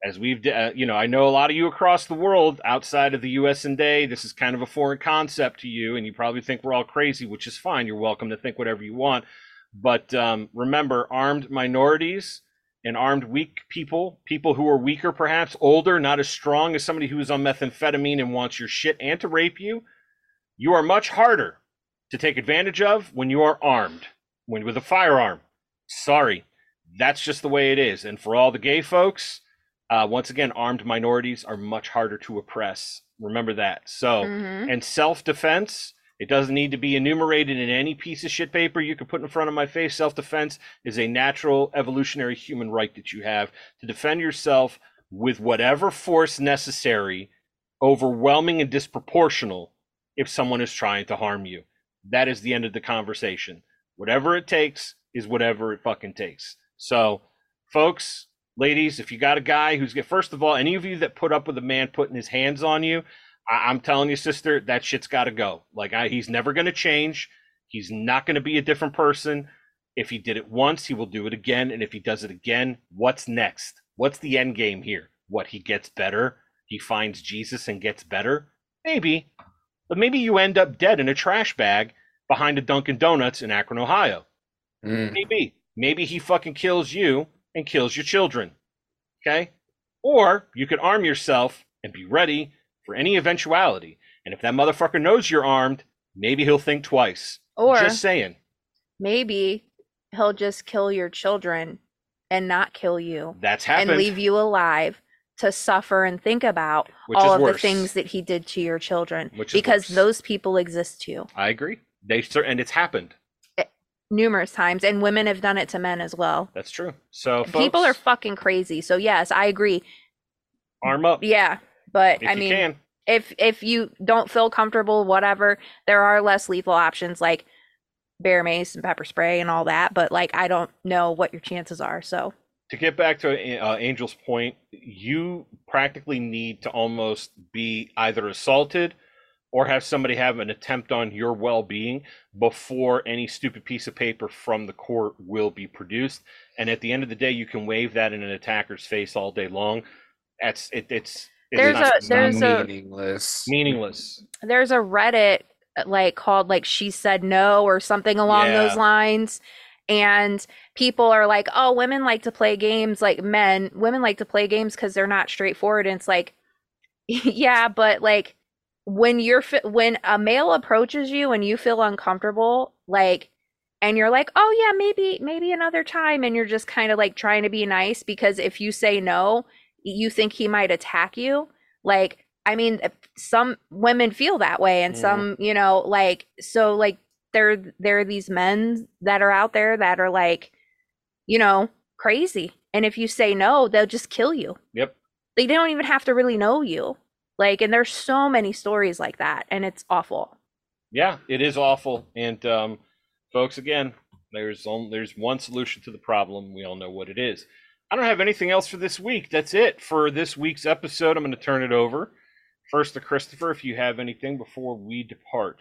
As 0.05 0.19
we've, 0.19 0.47
uh, 0.47 0.73
you 0.75 0.85
know, 0.85 0.97
I 0.97 1.07
know 1.07 1.27
a 1.27 1.31
lot 1.31 1.49
of 1.49 1.57
you 1.57 1.67
across 1.67 2.05
the 2.05 2.15
world 2.15 2.61
outside 2.63 3.15
of 3.15 3.23
the 3.23 3.31
U.S. 3.31 3.65
and 3.65 3.79
day, 3.79 4.05
This 4.05 4.27
is 4.27 4.35
kind 4.35 4.55
of 4.55 4.61
a 4.61 4.67
foreign 4.67 4.99
concept 4.99 5.61
to 5.61 5.67
you, 5.69 5.97
and 5.97 6.05
you 6.05 6.13
probably 6.13 6.43
think 6.43 6.63
we're 6.63 6.75
all 6.75 6.85
crazy, 6.85 7.25
which 7.25 7.47
is 7.47 7.57
fine. 7.57 7.87
You're 7.87 7.97
welcome 7.97 8.29
to 8.29 8.37
think 8.37 8.59
whatever 8.59 8.83
you 8.85 8.95
want, 8.95 9.25
but 9.73 10.13
um, 10.13 10.51
remember, 10.53 11.09
armed 11.11 11.51
minorities 11.51 12.43
and 12.89 12.97
armed 12.97 13.25
weak 13.25 13.59
people, 13.69 14.19
people 14.25 14.55
who 14.55 14.67
are 14.67 14.79
weaker, 14.79 15.13
perhaps 15.13 15.55
older, 15.61 16.01
not 16.01 16.19
as 16.19 16.27
strong 16.27 16.75
as 16.75 16.83
somebody 16.83 17.07
who 17.07 17.21
is 17.21 17.31
on 17.31 17.43
methamphetamine 17.43 18.19
and 18.19 18.33
wants 18.33 18.59
your 18.59 18.69
shit 18.69 18.97
and 18.99 19.21
to 19.21 19.29
rape 19.29 19.61
you, 19.61 19.85
you 20.57 20.73
are 20.73 20.83
much 20.83 21.11
harder 21.11 21.59
to 22.11 22.17
take 22.17 22.39
advantage 22.39 22.81
of 22.81 23.15
when 23.15 23.29
you 23.29 23.43
are 23.43 23.59
armed, 23.63 24.07
when 24.47 24.65
with 24.65 24.79
a 24.79 24.81
firearm. 24.81 25.41
Sorry, 25.87 26.47
that's 26.99 27.21
just 27.21 27.43
the 27.43 27.49
way 27.51 27.73
it 27.73 27.79
is. 27.79 28.07
And 28.07 28.19
for 28.19 28.35
all 28.35 28.51
the 28.51 28.59
gay 28.59 28.81
folks, 28.81 29.43
uh, 29.91 30.07
once 30.09 30.31
again, 30.31 30.51
armed 30.53 30.87
minorities 30.87 31.45
are 31.45 31.59
much 31.59 31.91
harder 31.91 32.17
to 32.17 32.39
oppress. 32.39 33.03
Remember 33.21 33.53
that. 33.53 33.83
So, 33.85 34.25
mhm. 34.25 34.73
and 34.73 34.83
self 34.83 35.23
defense, 35.23 35.93
it 36.19 36.29
doesn't 36.29 36.55
need 36.55 36.73
to 36.73 36.77
be 36.77 36.97
enumerated 36.97 37.57
in 37.59 37.71
any 37.71 37.95
piece 37.95 38.25
of 38.25 38.31
shit 38.31 38.53
paper 38.53 38.81
you 38.81 38.97
can 38.97 39.07
put 39.07 39.21
in 39.21 39.29
front 39.29 39.49
of 39.49 39.55
my 39.55 39.67
face. 39.67 39.95
Self 39.95 40.15
defense 40.15 40.59
is 40.85 40.99
a 40.99 41.07
natural 41.07 41.71
evolutionary 41.75 42.35
human 42.35 42.71
right 42.71 42.95
that 42.97 43.13
you 43.13 43.23
have 43.23 43.53
to 43.81 43.87
defend 43.87 44.21
yourself 44.21 44.81
with 45.11 45.41
whatever 45.41 45.91
force 45.91 46.41
necessary, 46.41 47.31
overwhelming 47.81 48.61
and 48.61 48.71
disproportional 48.71 49.71
if 50.17 50.29
someone 50.29 50.61
is 50.61 50.73
trying 50.73 51.07
to 51.07 51.17
harm 51.17 51.47
you. 51.47 51.63
That 52.11 52.29
is 52.29 52.41
the 52.41 52.53
end 52.53 52.65
of 52.65 52.73
the 52.73 52.81
conversation. 52.81 53.63
Whatever 53.97 54.37
it 54.37 54.47
takes 54.47 54.97
is 55.15 55.27
whatever 55.27 55.73
it 55.73 55.83
fucking 55.83 56.15
takes. 56.15 56.57
So, 56.77 57.23
folks, 57.73 58.27
ladies, 58.57 58.99
if 58.99 59.13
you 59.13 59.19
got 59.19 59.39
a 59.39 59.43
guy 59.43 59.77
who's 59.77 59.95
get 59.95 60.07
first 60.07 60.33
of 60.33 60.43
all, 60.43 60.57
any 60.57 60.75
of 60.75 60.85
you 60.85 60.99
that 60.99 61.17
put 61.17 61.33
up 61.33 61.47
with 61.47 61.59
a 61.59 61.63
man 61.63 61.89
putting 61.89 62.17
his 62.17 62.29
hands 62.29 62.63
on 62.63 62.83
you, 62.83 63.03
I, 63.49 63.69
I'm 63.69 63.81
telling 63.81 64.11
you, 64.11 64.17
sister, 64.17 64.61
that 64.61 64.85
shit's 64.85 65.07
got 65.07 65.25
to 65.25 65.31
go. 65.31 65.63
Like, 65.75 65.93
I, 65.93 66.09
he's 66.09 66.29
never 66.29 66.53
going 66.53 66.67
to 66.67 66.73
change. 66.73 67.29
He's 67.69 67.91
not 67.91 68.27
going 68.27 68.37
to 68.37 68.41
be 68.41 68.59
a 68.59 68.63
different 68.63 68.95
person. 68.95 69.49
If 69.97 70.11
he 70.11 70.19
did 70.19 70.37
it 70.37 70.49
once, 70.49 70.87
he 70.87 70.95
will 70.95 71.07
do 71.07 71.27
it 71.27 71.33
again. 71.33 71.71
And 71.71 71.83
if 71.83 71.93
he 71.93 71.99
does 71.99 72.25
it 72.25 72.31
again, 72.31 72.79
what's 72.95 73.29
next? 73.29 73.81
What's 73.97 74.19
the 74.19 74.39
end 74.39 74.55
game 74.55 74.83
here? 74.83 75.11
What 75.29 75.49
he 75.49 75.59
gets 75.59 75.89
better? 75.89 76.39
He 76.67 76.79
finds 76.79 77.21
Jesus 77.21 77.69
and 77.69 77.81
gets 77.81 78.05
better? 78.05 78.49
Maybe. 78.85 79.33
But 79.89 79.99
maybe 79.99 80.19
you 80.19 80.39
end 80.39 80.57
up 80.57 80.79
dead 80.79 81.01
in 81.01 81.09
a 81.09 81.15
trash 81.15 81.57
bag 81.57 81.95
behind 82.29 82.59
a 82.59 82.63
Dunkin' 82.63 82.99
Donuts 82.99 83.43
in 83.43 83.51
Akron, 83.51 83.79
Ohio. 83.79 84.27
Mm. 84.85 85.13
Maybe. 85.13 85.55
Maybe 85.77 86.05
he 86.05 86.19
fucking 86.19 86.55
kills 86.55 86.93
you 86.93 87.27
and 87.55 87.67
kills 87.67 87.97
your 87.97 88.05
children. 88.05 88.53
Okay? 89.27 89.51
Or 90.03 90.49
you 90.55 90.67
could 90.67 90.79
arm 90.79 91.05
yourself 91.05 91.65
and 91.83 91.93
be 91.93 92.05
ready 92.05 92.53
for 92.89 92.95
any 92.95 93.17
eventuality. 93.19 93.99
And 94.25 94.33
if 94.35 94.41
that 94.41 94.55
motherfucker 94.55 94.99
knows 95.01 95.31
you're 95.31 95.45
armed, 95.45 95.85
maybe 96.17 96.43
he'll 96.45 96.59
think 96.59 96.83
twice. 96.85 97.39
or 97.55 97.77
Just 97.79 98.01
saying. 98.01 98.37
maybe 98.99 99.67
he'll 100.13 100.33
just 100.33 100.65
kill 100.65 100.91
your 100.91 101.11
children 101.11 101.81
and 102.31 102.49
not 102.49 102.73
kill 102.73 102.99
you 102.99 103.37
That's 103.43 103.67
happened. 103.67 103.91
and 103.91 103.99
leave 103.99 104.17
you 104.17 104.35
alive 104.39 105.03
to 105.37 105.53
suffer 105.53 106.05
and 106.07 106.21
think 106.21 106.43
about 106.45 106.89
Which 107.09 107.19
all 107.19 107.35
of 107.35 107.43
worse. 107.43 107.57
the 107.57 107.59
things 107.59 107.93
that 107.93 108.07
he 108.07 108.23
did 108.23 108.47
to 108.49 108.61
your 108.63 108.79
children 108.79 109.31
Which 109.37 109.53
because 109.53 109.89
those 109.89 110.23
people 110.23 110.57
exist 110.57 111.03
too 111.03 111.27
I 111.37 111.51
agree. 111.51 111.81
They 112.03 112.25
and 112.47 112.59
it's 112.59 112.71
happened. 112.71 113.15
Eh, 113.59 113.65
numerous 114.11 114.53
times 114.53 114.83
and 114.83 115.03
women 115.03 115.27
have 115.27 115.43
done 115.43 115.59
it 115.59 115.69
to 115.71 115.79
men 115.79 116.01
as 116.01 116.15
well 116.15 116.49
That's 116.55 116.71
true. 116.71 116.95
So 117.11 117.45
people 117.45 117.83
are 117.85 117.95
fucking 117.95 118.37
crazy 118.37 118.81
so 118.81 118.97
yes 118.97 119.31
i 119.31 119.45
agree 119.45 119.83
arm 120.83 121.05
up. 121.05 121.23
yeah 121.23 121.59
but 121.93 122.23
if 122.23 122.29
i 122.29 122.35
mean 122.35 122.51
can. 122.51 122.77
if 123.07 123.33
if 123.39 123.63
you 123.63 123.91
don't 124.05 124.31
feel 124.31 124.51
comfortable 124.51 125.05
whatever 125.05 125.59
there 125.87 126.03
are 126.03 126.21
less 126.21 126.49
lethal 126.49 126.73
options 126.73 127.21
like 127.21 127.45
bear 128.21 128.43
mace 128.43 128.75
and 128.75 128.83
pepper 128.83 129.05
spray 129.05 129.41
and 129.41 129.51
all 129.51 129.65
that 129.65 129.95
but 129.95 130.11
like 130.11 130.31
i 130.35 130.49
don't 130.49 130.71
know 130.85 131.13
what 131.13 131.33
your 131.33 131.41
chances 131.41 131.81
are 131.81 132.03
so 132.03 132.33
to 132.71 132.77
get 132.77 132.97
back 132.97 133.19
to 133.21 133.59
uh, 133.59 133.77
Angel's 133.77 134.15
point, 134.15 134.55
you 134.71 135.47
practically 135.67 136.21
need 136.21 136.63
to 136.63 136.71
almost 136.71 137.31
be 137.53 137.91
either 137.97 138.29
assaulted 138.29 138.95
or 139.51 139.67
have 139.67 139.83
somebody 139.83 140.15
have 140.17 140.39
an 140.39 140.51
attempt 140.51 140.93
on 140.93 141.11
your 141.11 141.33
well-being 141.33 142.03
before 142.39 143.03
any 143.07 143.27
stupid 143.27 143.65
piece 143.65 143.87
of 143.87 143.95
paper 143.95 144.29
from 144.29 144.67
the 144.67 144.75
court 144.75 145.15
will 145.19 145.51
be 145.51 145.67
produced. 145.67 146.21
And 146.59 146.69
at 146.69 146.83
the 146.83 146.93
end 146.93 147.03
of 147.03 147.09
the 147.09 147.15
day, 147.15 147.31
you 147.31 147.47
can 147.47 147.65
wave 147.65 147.95
that 147.95 148.13
in 148.13 148.23
an 148.23 148.31
attacker's 148.31 148.85
face 148.85 149.17
all 149.17 149.33
day 149.33 149.49
long. 149.49 149.85
That's 150.41 150.69
it. 150.73 150.87
It's 150.91 151.31
There's 151.53 151.77
a- 151.77 152.07
there's 152.09 152.43
a- 152.43 152.65
meaningless. 152.65 153.45
meaningless. 153.49 154.23
there's 154.43 154.71
a 154.71 154.77
reddit 154.77 155.41
like 155.87 156.15
called 156.17 156.49
like 156.49 156.65
she 156.65 156.91
said 156.91 157.23
no 157.23 157.65
or 157.65 157.79
something 157.81 158.19
along 158.19 158.47
Yeah. 158.47 158.65
those 158.67 158.77
lines 158.77 159.41
and 159.89 160.45
people 160.75 161.07
are 161.07 161.27
like 161.27 161.49
oh 161.55 161.73
women 161.73 162.05
like 162.05 162.23
to 162.25 162.33
play 162.33 162.57
games 162.57 163.01
like 163.01 163.23
men 163.23 163.71
women 163.75 164.03
like 164.03 164.19
to 164.19 164.25
play 164.25 164.49
games 164.49 164.75
because 164.75 164.93
they're 164.93 165.07
not 165.07 165.31
straightforward 165.31 165.87
and 165.87 165.97
it's 166.01 166.09
like 166.09 166.35
yeah 167.07 167.69
but 167.69 168.03
like 168.03 168.35
when 168.85 169.21
you're 169.21 169.41
fi- 169.43 169.61
when 169.65 169.99
a 170.05 170.19
male 170.19 170.53
approaches 170.53 171.11
you 171.11 171.31
and 171.33 171.45
you 171.45 171.57
feel 171.57 171.81
uncomfortable 171.81 172.75
like 172.89 173.31
and 173.81 173.97
you're 173.97 174.11
like 174.11 174.31
oh 174.35 174.57
yeah 174.61 174.73
maybe 174.77 175.19
maybe 175.23 175.53
another 175.53 175.85
time 175.85 176.25
and 176.25 176.35
you're 176.35 176.45
just 176.45 176.67
kind 176.67 176.91
of 176.91 176.99
like 176.99 177.15
trying 177.15 177.45
to 177.45 177.49
be 177.51 177.65
nice 177.65 178.03
because 178.03 178.39
if 178.41 178.61
you 178.61 178.73
say 178.73 179.01
no 179.01 179.47
you 179.83 180.11
think 180.11 180.33
he 180.33 180.49
might 180.49 180.71
attack 180.71 181.17
you 181.17 181.49
like 181.85 182.27
i 182.47 182.55
mean 182.57 182.81
some 183.17 183.57
women 183.71 184.11
feel 184.11 184.39
that 184.39 184.61
way 184.61 184.83
and 184.83 184.95
Mhm. 184.95 184.99
some 185.01 185.37
you 185.39 185.55
know 185.55 185.81
like 185.87 186.27
so 186.41 186.75
like 186.75 186.99
there 187.33 187.75
there 187.79 188.01
are 188.01 188.05
these 188.05 188.31
men 188.31 188.89
that 189.01 189.23
are 189.23 189.31
out 189.31 189.53
there 189.53 189.77
that 189.77 190.01
are 190.01 190.11
like 190.11 190.53
you 191.27 191.39
know 191.39 191.69
crazy 191.99 192.53
and 192.73 192.85
if 192.85 192.97
you 192.99 193.09
say 193.09 193.35
no 193.35 193.69
they'll 193.69 193.87
just 193.87 194.11
kill 194.11 194.33
you 194.35 194.57
Yep. 194.75 194.97
they 195.37 195.47
don't 195.47 195.71
even 195.71 195.85
have 195.85 196.05
to 196.05 196.15
really 196.15 196.39
know 196.39 196.63
you 196.63 196.97
like 197.39 197.61
and 197.61 197.73
there's 197.73 197.93
so 197.93 198.29
many 198.29 198.53
stories 198.53 198.99
like 199.01 199.19
that 199.19 199.47
and 199.51 199.65
it's 199.65 199.85
awful 199.91 200.37
Yeah, 200.91 201.19
it 201.29 201.43
is 201.43 201.57
awful. 201.57 202.07
And 202.17 202.45
um, 202.47 202.79
folks, 203.33 203.59
again, 203.59 203.93
there's 204.33 204.67
only, 204.67 204.91
there's 204.91 205.13
one 205.17 205.39
solution 205.39 205.83
to 205.83 205.91
the 205.91 205.99
problem. 205.99 206.55
We 206.55 206.65
all 206.65 206.77
know 206.77 206.91
what 206.91 207.09
it 207.09 207.19
is. 207.19 207.45
I 207.91 207.97
don't 207.97 208.05
have 208.05 208.21
anything 208.21 208.51
else 208.51 208.67
for 208.67 208.77
this 208.77 209.01
week. 209.01 209.31
That's 209.31 209.55
it 209.55 209.81
for 209.81 210.11
this 210.11 210.37
week's 210.37 210.67
episode. 210.67 211.17
I'm 211.17 211.23
going 211.23 211.35
to 211.35 211.41
turn 211.41 211.63
it 211.63 211.73
over 211.73 212.13
first 212.71 212.95
to 212.95 213.01
Christopher. 213.01 213.51
If 213.51 213.65
you 213.65 213.77
have 213.77 213.99
anything 213.99 214.37
before 214.37 214.77
we 214.77 215.03
depart. 215.03 215.61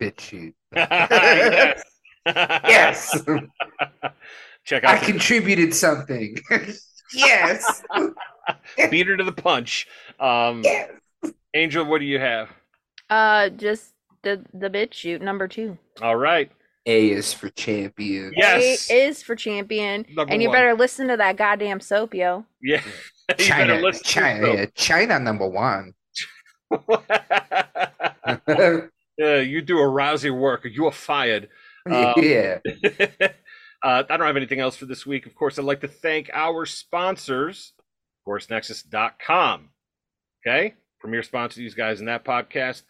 Bitch 0.00 0.20
shoot. 0.20 0.54
yes. 0.74 1.82
Yes, 2.26 3.18
Check 4.64 4.84
out. 4.84 4.94
I 4.94 4.96
out 4.98 5.02
contributed 5.04 5.74
something. 5.74 6.36
yes. 7.14 7.82
beat 8.90 9.06
her 9.06 9.16
to 9.16 9.24
the 9.24 9.32
punch. 9.32 9.86
Um, 10.20 10.60
yes. 10.62 10.90
Angel, 11.54 11.84
what 11.84 11.98
do 11.98 12.04
you 12.04 12.18
have? 12.20 12.50
uh 13.08 13.48
just 13.48 13.92
the 14.22 14.44
the 14.54 14.68
bitch 14.68 14.92
shoot 14.92 15.20
number 15.20 15.48
two 15.48 15.78
All 16.00 16.14
right. 16.14 16.52
A 16.86 17.10
is 17.10 17.32
for 17.32 17.50
champion. 17.50 18.32
Yes. 18.34 18.90
A 18.90 19.08
is 19.08 19.22
for 19.22 19.36
champion 19.36 20.06
Number 20.14 20.32
and 20.32 20.42
you 20.42 20.48
one. 20.48 20.56
better 20.56 20.74
listen 20.74 21.08
to 21.08 21.16
that 21.16 21.36
goddamn 21.36 21.80
soap 21.80 22.14
yo 22.14 22.44
Yeah. 22.62 22.80
China, 23.38 23.74
better 23.74 23.82
listen 23.82 24.02
to 24.02 24.08
China, 24.08 24.54
yeah, 24.54 24.66
China 24.74 25.18
number 25.20 25.46
one. 25.46 25.92
yeah, 29.18 29.40
you 29.40 29.62
do 29.62 29.78
a 29.78 29.82
rousy 29.82 30.36
work. 30.36 30.64
You 30.64 30.86
are 30.86 30.92
fired. 30.92 31.48
Um, 31.86 32.14
yeah. 32.16 32.58
uh, 33.82 33.82
I 33.82 34.02
don't 34.02 34.20
have 34.26 34.36
anything 34.36 34.60
else 34.60 34.76
for 34.76 34.86
this 34.86 35.06
week. 35.06 35.26
Of 35.26 35.34
course, 35.34 35.58
I'd 35.58 35.64
like 35.64 35.80
to 35.80 35.88
thank 35.88 36.30
our 36.32 36.66
sponsors, 36.66 37.72
AgoristNexus.com. 38.26 39.70
Okay, 40.46 40.74
premier 40.98 41.22
sponsor 41.22 41.60
these 41.60 41.74
guys 41.74 42.00
in 42.00 42.06
that 42.06 42.24
podcast. 42.24 42.82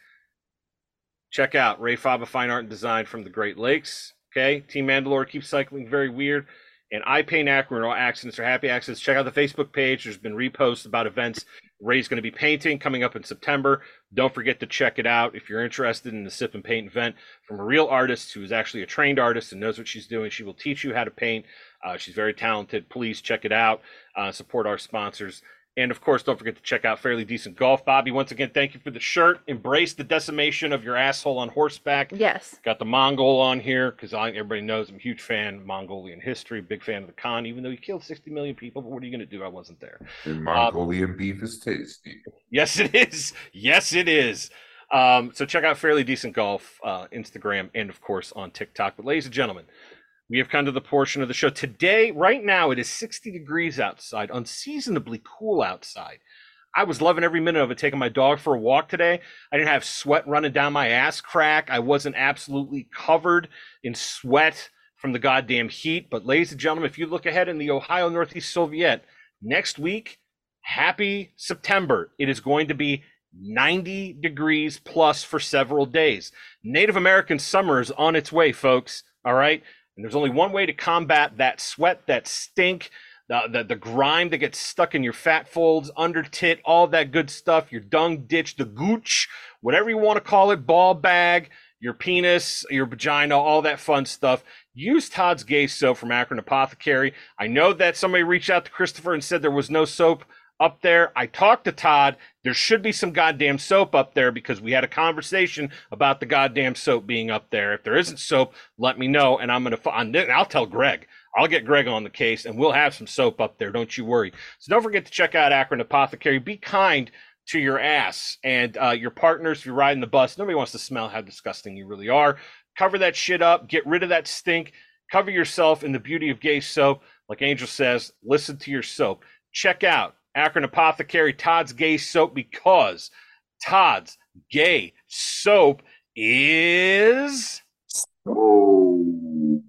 Check 1.30 1.54
out 1.54 1.80
Rae 1.80 1.96
Faba 1.96 2.26
Fine 2.26 2.50
Art 2.50 2.60
and 2.60 2.70
Design 2.70 3.06
from 3.06 3.22
the 3.22 3.30
Great 3.30 3.58
Lakes. 3.58 4.14
Okay, 4.32 4.60
Team 4.60 4.86
Mandalore 4.86 5.28
keeps 5.28 5.48
cycling 5.48 5.88
very 5.88 6.08
weird. 6.08 6.46
And 6.92 7.04
I 7.06 7.22
Paint 7.22 7.48
Akron, 7.48 7.84
all 7.84 7.92
accidents 7.92 8.38
or 8.38 8.44
happy 8.44 8.68
accidents. 8.68 9.00
Check 9.00 9.16
out 9.16 9.24
the 9.24 9.30
Facebook 9.30 9.72
page. 9.72 10.04
There's 10.04 10.16
been 10.16 10.34
reposts 10.34 10.86
about 10.86 11.06
events. 11.06 11.44
Rae's 11.80 12.08
going 12.08 12.16
to 12.16 12.22
be 12.22 12.32
painting 12.32 12.80
coming 12.80 13.04
up 13.04 13.14
in 13.14 13.22
September. 13.22 13.82
Don't 14.12 14.34
forget 14.34 14.58
to 14.60 14.66
check 14.66 14.98
it 14.98 15.06
out 15.06 15.36
if 15.36 15.48
you're 15.48 15.64
interested 15.64 16.12
in 16.12 16.24
the 16.24 16.30
sip 16.30 16.54
and 16.54 16.64
paint 16.64 16.88
event 16.88 17.14
from 17.46 17.60
a 17.60 17.64
real 17.64 17.86
artist 17.86 18.34
who 18.34 18.42
is 18.42 18.50
actually 18.50 18.82
a 18.82 18.86
trained 18.86 19.20
artist 19.20 19.52
and 19.52 19.60
knows 19.60 19.78
what 19.78 19.86
she's 19.86 20.08
doing. 20.08 20.30
She 20.30 20.42
will 20.42 20.54
teach 20.54 20.82
you 20.82 20.92
how 20.92 21.04
to 21.04 21.12
paint. 21.12 21.46
Uh, 21.84 21.96
she's 21.96 22.14
very 22.14 22.34
talented. 22.34 22.88
Please 22.88 23.20
check 23.20 23.44
it 23.44 23.52
out. 23.52 23.82
Uh, 24.16 24.32
support 24.32 24.66
our 24.66 24.78
sponsors. 24.78 25.42
And 25.80 25.90
of 25.90 26.02
course, 26.02 26.22
don't 26.22 26.38
forget 26.38 26.56
to 26.56 26.62
check 26.62 26.84
out 26.84 26.98
Fairly 26.98 27.24
Decent 27.24 27.56
Golf. 27.56 27.86
Bobby, 27.86 28.10
once 28.10 28.30
again, 28.32 28.50
thank 28.52 28.74
you 28.74 28.80
for 28.80 28.90
the 28.90 29.00
shirt. 29.00 29.40
Embrace 29.46 29.94
the 29.94 30.04
decimation 30.04 30.74
of 30.74 30.84
your 30.84 30.94
asshole 30.94 31.38
on 31.38 31.48
horseback. 31.48 32.12
Yes. 32.12 32.58
Got 32.62 32.78
the 32.78 32.84
Mongol 32.84 33.40
on 33.40 33.60
here 33.60 33.90
because 33.90 34.12
everybody 34.12 34.60
knows 34.60 34.90
I'm 34.90 34.96
a 34.96 34.98
huge 34.98 35.22
fan 35.22 35.54
of 35.54 35.64
Mongolian 35.64 36.20
history, 36.20 36.60
big 36.60 36.84
fan 36.84 37.00
of 37.00 37.06
the 37.06 37.14
Khan, 37.14 37.46
even 37.46 37.62
though 37.62 37.70
he 37.70 37.78
killed 37.78 38.04
60 38.04 38.30
million 38.30 38.54
people. 38.54 38.82
But 38.82 38.90
what 38.90 39.02
are 39.02 39.06
you 39.06 39.10
going 39.10 39.26
to 39.26 39.38
do? 39.38 39.42
I 39.42 39.48
wasn't 39.48 39.80
there. 39.80 40.06
And 40.26 40.44
Mongolian 40.44 41.16
beef 41.16 41.42
is 41.42 41.58
tasty. 41.58 42.20
Yes, 42.50 42.78
it 42.78 42.94
is. 42.94 43.32
Yes, 43.54 43.94
it 43.94 44.06
is. 44.06 44.50
Um, 44.92 45.30
so 45.32 45.46
check 45.46 45.64
out 45.64 45.78
Fairly 45.78 46.04
Decent 46.04 46.34
Golf, 46.34 46.78
uh, 46.84 47.06
Instagram, 47.06 47.70
and 47.74 47.88
of 47.88 48.02
course 48.02 48.32
on 48.36 48.50
TikTok. 48.50 48.96
But 48.96 49.06
ladies 49.06 49.24
and 49.24 49.32
gentlemen, 49.32 49.64
we 50.30 50.38
have 50.38 50.48
come 50.48 50.64
to 50.64 50.72
the 50.72 50.80
portion 50.80 51.22
of 51.22 51.28
the 51.28 51.34
show 51.34 51.50
today. 51.50 52.12
Right 52.12 52.42
now, 52.44 52.70
it 52.70 52.78
is 52.78 52.88
60 52.88 53.32
degrees 53.32 53.80
outside, 53.80 54.30
unseasonably 54.32 55.20
cool 55.24 55.60
outside. 55.60 56.20
I 56.74 56.84
was 56.84 57.02
loving 57.02 57.24
every 57.24 57.40
minute 57.40 57.60
of 57.60 57.72
it. 57.72 57.78
Taking 57.78 57.98
my 57.98 58.08
dog 58.08 58.38
for 58.38 58.54
a 58.54 58.60
walk 58.60 58.88
today. 58.88 59.20
I 59.52 59.56
didn't 59.56 59.70
have 59.70 59.84
sweat 59.84 60.28
running 60.28 60.52
down 60.52 60.72
my 60.72 60.88
ass 60.88 61.20
crack. 61.20 61.68
I 61.68 61.80
wasn't 61.80 62.14
absolutely 62.16 62.88
covered 62.94 63.48
in 63.82 63.96
sweat 63.96 64.70
from 64.94 65.12
the 65.12 65.18
goddamn 65.18 65.68
heat. 65.68 66.08
But, 66.08 66.26
ladies 66.26 66.52
and 66.52 66.60
gentlemen, 66.60 66.88
if 66.88 66.96
you 66.96 67.06
look 67.06 67.26
ahead 67.26 67.48
in 67.48 67.58
the 67.58 67.72
Ohio 67.72 68.08
Northeast 68.08 68.52
Soviet 68.52 69.04
next 69.42 69.80
week, 69.80 70.20
happy 70.60 71.32
September. 71.34 72.12
It 72.20 72.28
is 72.28 72.38
going 72.38 72.68
to 72.68 72.74
be 72.74 73.02
90 73.36 74.18
degrees 74.20 74.78
plus 74.78 75.24
for 75.24 75.40
several 75.40 75.86
days. 75.86 76.30
Native 76.62 76.94
American 76.94 77.40
summer 77.40 77.80
is 77.80 77.90
on 77.92 78.14
its 78.14 78.30
way, 78.30 78.52
folks. 78.52 79.02
All 79.24 79.34
right. 79.34 79.62
And 80.00 80.04
there's 80.06 80.16
only 80.16 80.30
one 80.30 80.52
way 80.52 80.64
to 80.64 80.72
combat 80.72 81.36
that 81.36 81.60
sweat, 81.60 82.06
that 82.06 82.26
stink, 82.26 82.90
the, 83.28 83.42
the, 83.52 83.64
the 83.64 83.76
grime 83.76 84.30
that 84.30 84.38
gets 84.38 84.58
stuck 84.58 84.94
in 84.94 85.02
your 85.02 85.12
fat 85.12 85.46
folds, 85.46 85.90
under 85.94 86.22
tit, 86.22 86.58
all 86.64 86.86
that 86.86 87.12
good 87.12 87.28
stuff, 87.28 87.70
your 87.70 87.82
dung 87.82 88.24
ditch, 88.24 88.56
the 88.56 88.64
gooch, 88.64 89.28
whatever 89.60 89.90
you 89.90 89.98
want 89.98 90.16
to 90.16 90.22
call 90.22 90.52
it, 90.52 90.66
ball 90.66 90.94
bag, 90.94 91.50
your 91.80 91.92
penis, 91.92 92.64
your 92.70 92.86
vagina, 92.86 93.36
all 93.36 93.60
that 93.60 93.78
fun 93.78 94.06
stuff. 94.06 94.42
Use 94.72 95.10
Todd's 95.10 95.44
Gay 95.44 95.66
Soap 95.66 95.98
from 95.98 96.12
Akron 96.12 96.40
Apothecary. 96.40 97.12
I 97.38 97.48
know 97.48 97.74
that 97.74 97.94
somebody 97.94 98.22
reached 98.22 98.48
out 98.48 98.64
to 98.64 98.70
Christopher 98.70 99.12
and 99.12 99.22
said 99.22 99.42
there 99.42 99.50
was 99.50 99.68
no 99.68 99.84
soap 99.84 100.24
up 100.60 100.82
there. 100.82 101.10
I 101.16 101.26
talked 101.26 101.64
to 101.64 101.72
Todd. 101.72 102.16
There 102.44 102.54
should 102.54 102.82
be 102.82 102.92
some 102.92 103.12
goddamn 103.12 103.58
soap 103.58 103.94
up 103.94 104.14
there 104.14 104.30
because 104.30 104.60
we 104.60 104.72
had 104.72 104.84
a 104.84 104.88
conversation 104.88 105.70
about 105.90 106.20
the 106.20 106.26
goddamn 106.26 106.74
soap 106.74 107.06
being 107.06 107.30
up 107.30 107.50
there. 107.50 107.72
If 107.72 107.82
there 107.82 107.96
isn't 107.96 108.18
soap, 108.18 108.54
let 108.78 108.98
me 108.98 109.08
know, 109.08 109.38
and 109.38 109.50
I'm 109.50 109.64
gonna. 109.64 109.78
I'll 109.86 110.44
tell 110.44 110.66
Greg. 110.66 111.06
I'll 111.36 111.48
get 111.48 111.64
Greg 111.64 111.88
on 111.88 112.04
the 112.04 112.10
case, 112.10 112.44
and 112.44 112.58
we'll 112.58 112.72
have 112.72 112.94
some 112.94 113.06
soap 113.06 113.40
up 113.40 113.58
there. 113.58 113.70
Don't 113.70 113.96
you 113.96 114.04
worry. 114.04 114.32
So 114.58 114.72
don't 114.72 114.82
forget 114.82 115.06
to 115.06 115.12
check 115.12 115.34
out 115.34 115.52
Akron 115.52 115.80
Apothecary. 115.80 116.38
Be 116.38 116.56
kind 116.56 117.10
to 117.48 117.58
your 117.58 117.78
ass 117.78 118.36
and 118.44 118.76
uh, 118.76 118.90
your 118.90 119.10
partners 119.10 119.60
if 119.60 119.66
you're 119.66 119.74
riding 119.74 120.00
the 120.00 120.06
bus. 120.06 120.36
Nobody 120.36 120.54
wants 120.54 120.72
to 120.72 120.78
smell 120.78 121.08
how 121.08 121.20
disgusting 121.20 121.76
you 121.76 121.86
really 121.86 122.08
are. 122.08 122.36
Cover 122.76 122.98
that 122.98 123.16
shit 123.16 123.42
up. 123.42 123.68
Get 123.68 123.86
rid 123.86 124.02
of 124.02 124.10
that 124.10 124.28
stink. 124.28 124.72
Cover 125.10 125.30
yourself 125.30 125.82
in 125.82 125.92
the 125.92 125.98
beauty 125.98 126.30
of 126.30 126.38
gay 126.38 126.60
soap. 126.60 127.02
Like 127.28 127.42
Angel 127.42 127.66
says, 127.66 128.12
listen 128.22 128.56
to 128.58 128.70
your 128.70 128.82
soap. 128.82 129.24
Check 129.52 129.82
out 129.82 130.14
Akron 130.34 130.64
Apothecary 130.64 131.32
Todd's 131.32 131.72
Gay 131.72 131.96
Soap 131.96 132.34
because 132.34 133.10
Todd's 133.64 134.16
Gay 134.50 134.92
Soap 135.08 135.82
is. 136.16 137.62
Oh, 138.26 139.62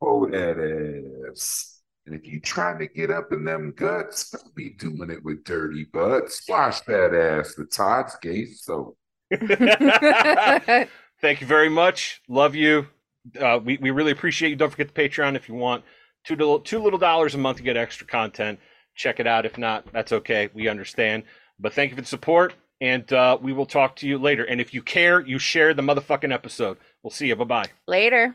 oh, 0.00 0.26
that 0.30 1.30
ass. 1.30 1.80
And 2.06 2.14
if 2.14 2.26
you 2.26 2.40
trying 2.40 2.78
to 2.78 2.86
get 2.86 3.10
up 3.10 3.32
in 3.32 3.44
them 3.44 3.72
guts, 3.76 4.30
don't 4.30 4.54
be 4.54 4.70
doing 4.70 5.10
it 5.10 5.24
with 5.24 5.44
dirty 5.44 5.86
butts. 5.92 6.44
Wash 6.48 6.80
that 6.82 7.14
ass 7.14 7.56
with 7.58 7.70
Todd's 7.70 8.16
Gay 8.22 8.46
Soap. 8.46 8.96
Thank 11.20 11.40
you 11.40 11.46
very 11.46 11.68
much. 11.68 12.22
Love 12.28 12.54
you. 12.54 12.86
Uh, 13.40 13.58
we, 13.62 13.78
we 13.78 13.90
really 13.90 14.12
appreciate 14.12 14.50
you. 14.50 14.56
Don't 14.56 14.70
forget 14.70 14.94
the 14.94 15.08
Patreon 15.08 15.34
if 15.34 15.48
you 15.48 15.56
want. 15.56 15.82
Two, 16.24 16.36
little, 16.36 16.60
two 16.60 16.78
little 16.78 16.98
dollars 16.98 17.34
a 17.34 17.38
month 17.38 17.56
to 17.56 17.62
get 17.62 17.76
extra 17.76 18.06
content 18.06 18.60
check 18.96 19.20
it 19.20 19.26
out. 19.26 19.46
If 19.46 19.58
not, 19.58 19.92
that's 19.92 20.12
okay. 20.12 20.48
We 20.52 20.68
understand. 20.68 21.22
But 21.58 21.72
thank 21.72 21.90
you 21.90 21.96
for 21.96 22.02
the 22.02 22.08
support, 22.08 22.54
and 22.80 23.10
uh, 23.12 23.38
we 23.40 23.52
will 23.52 23.66
talk 23.66 23.96
to 23.96 24.08
you 24.08 24.18
later. 24.18 24.44
And 24.44 24.60
if 24.60 24.74
you 24.74 24.82
care, 24.82 25.20
you 25.20 25.38
share 25.38 25.72
the 25.72 25.82
motherfucking 25.82 26.32
episode. 26.32 26.78
We'll 27.02 27.10
see 27.10 27.28
you. 27.28 27.36
Bye 27.36 27.44
bye. 27.44 27.66
Later. 27.86 28.34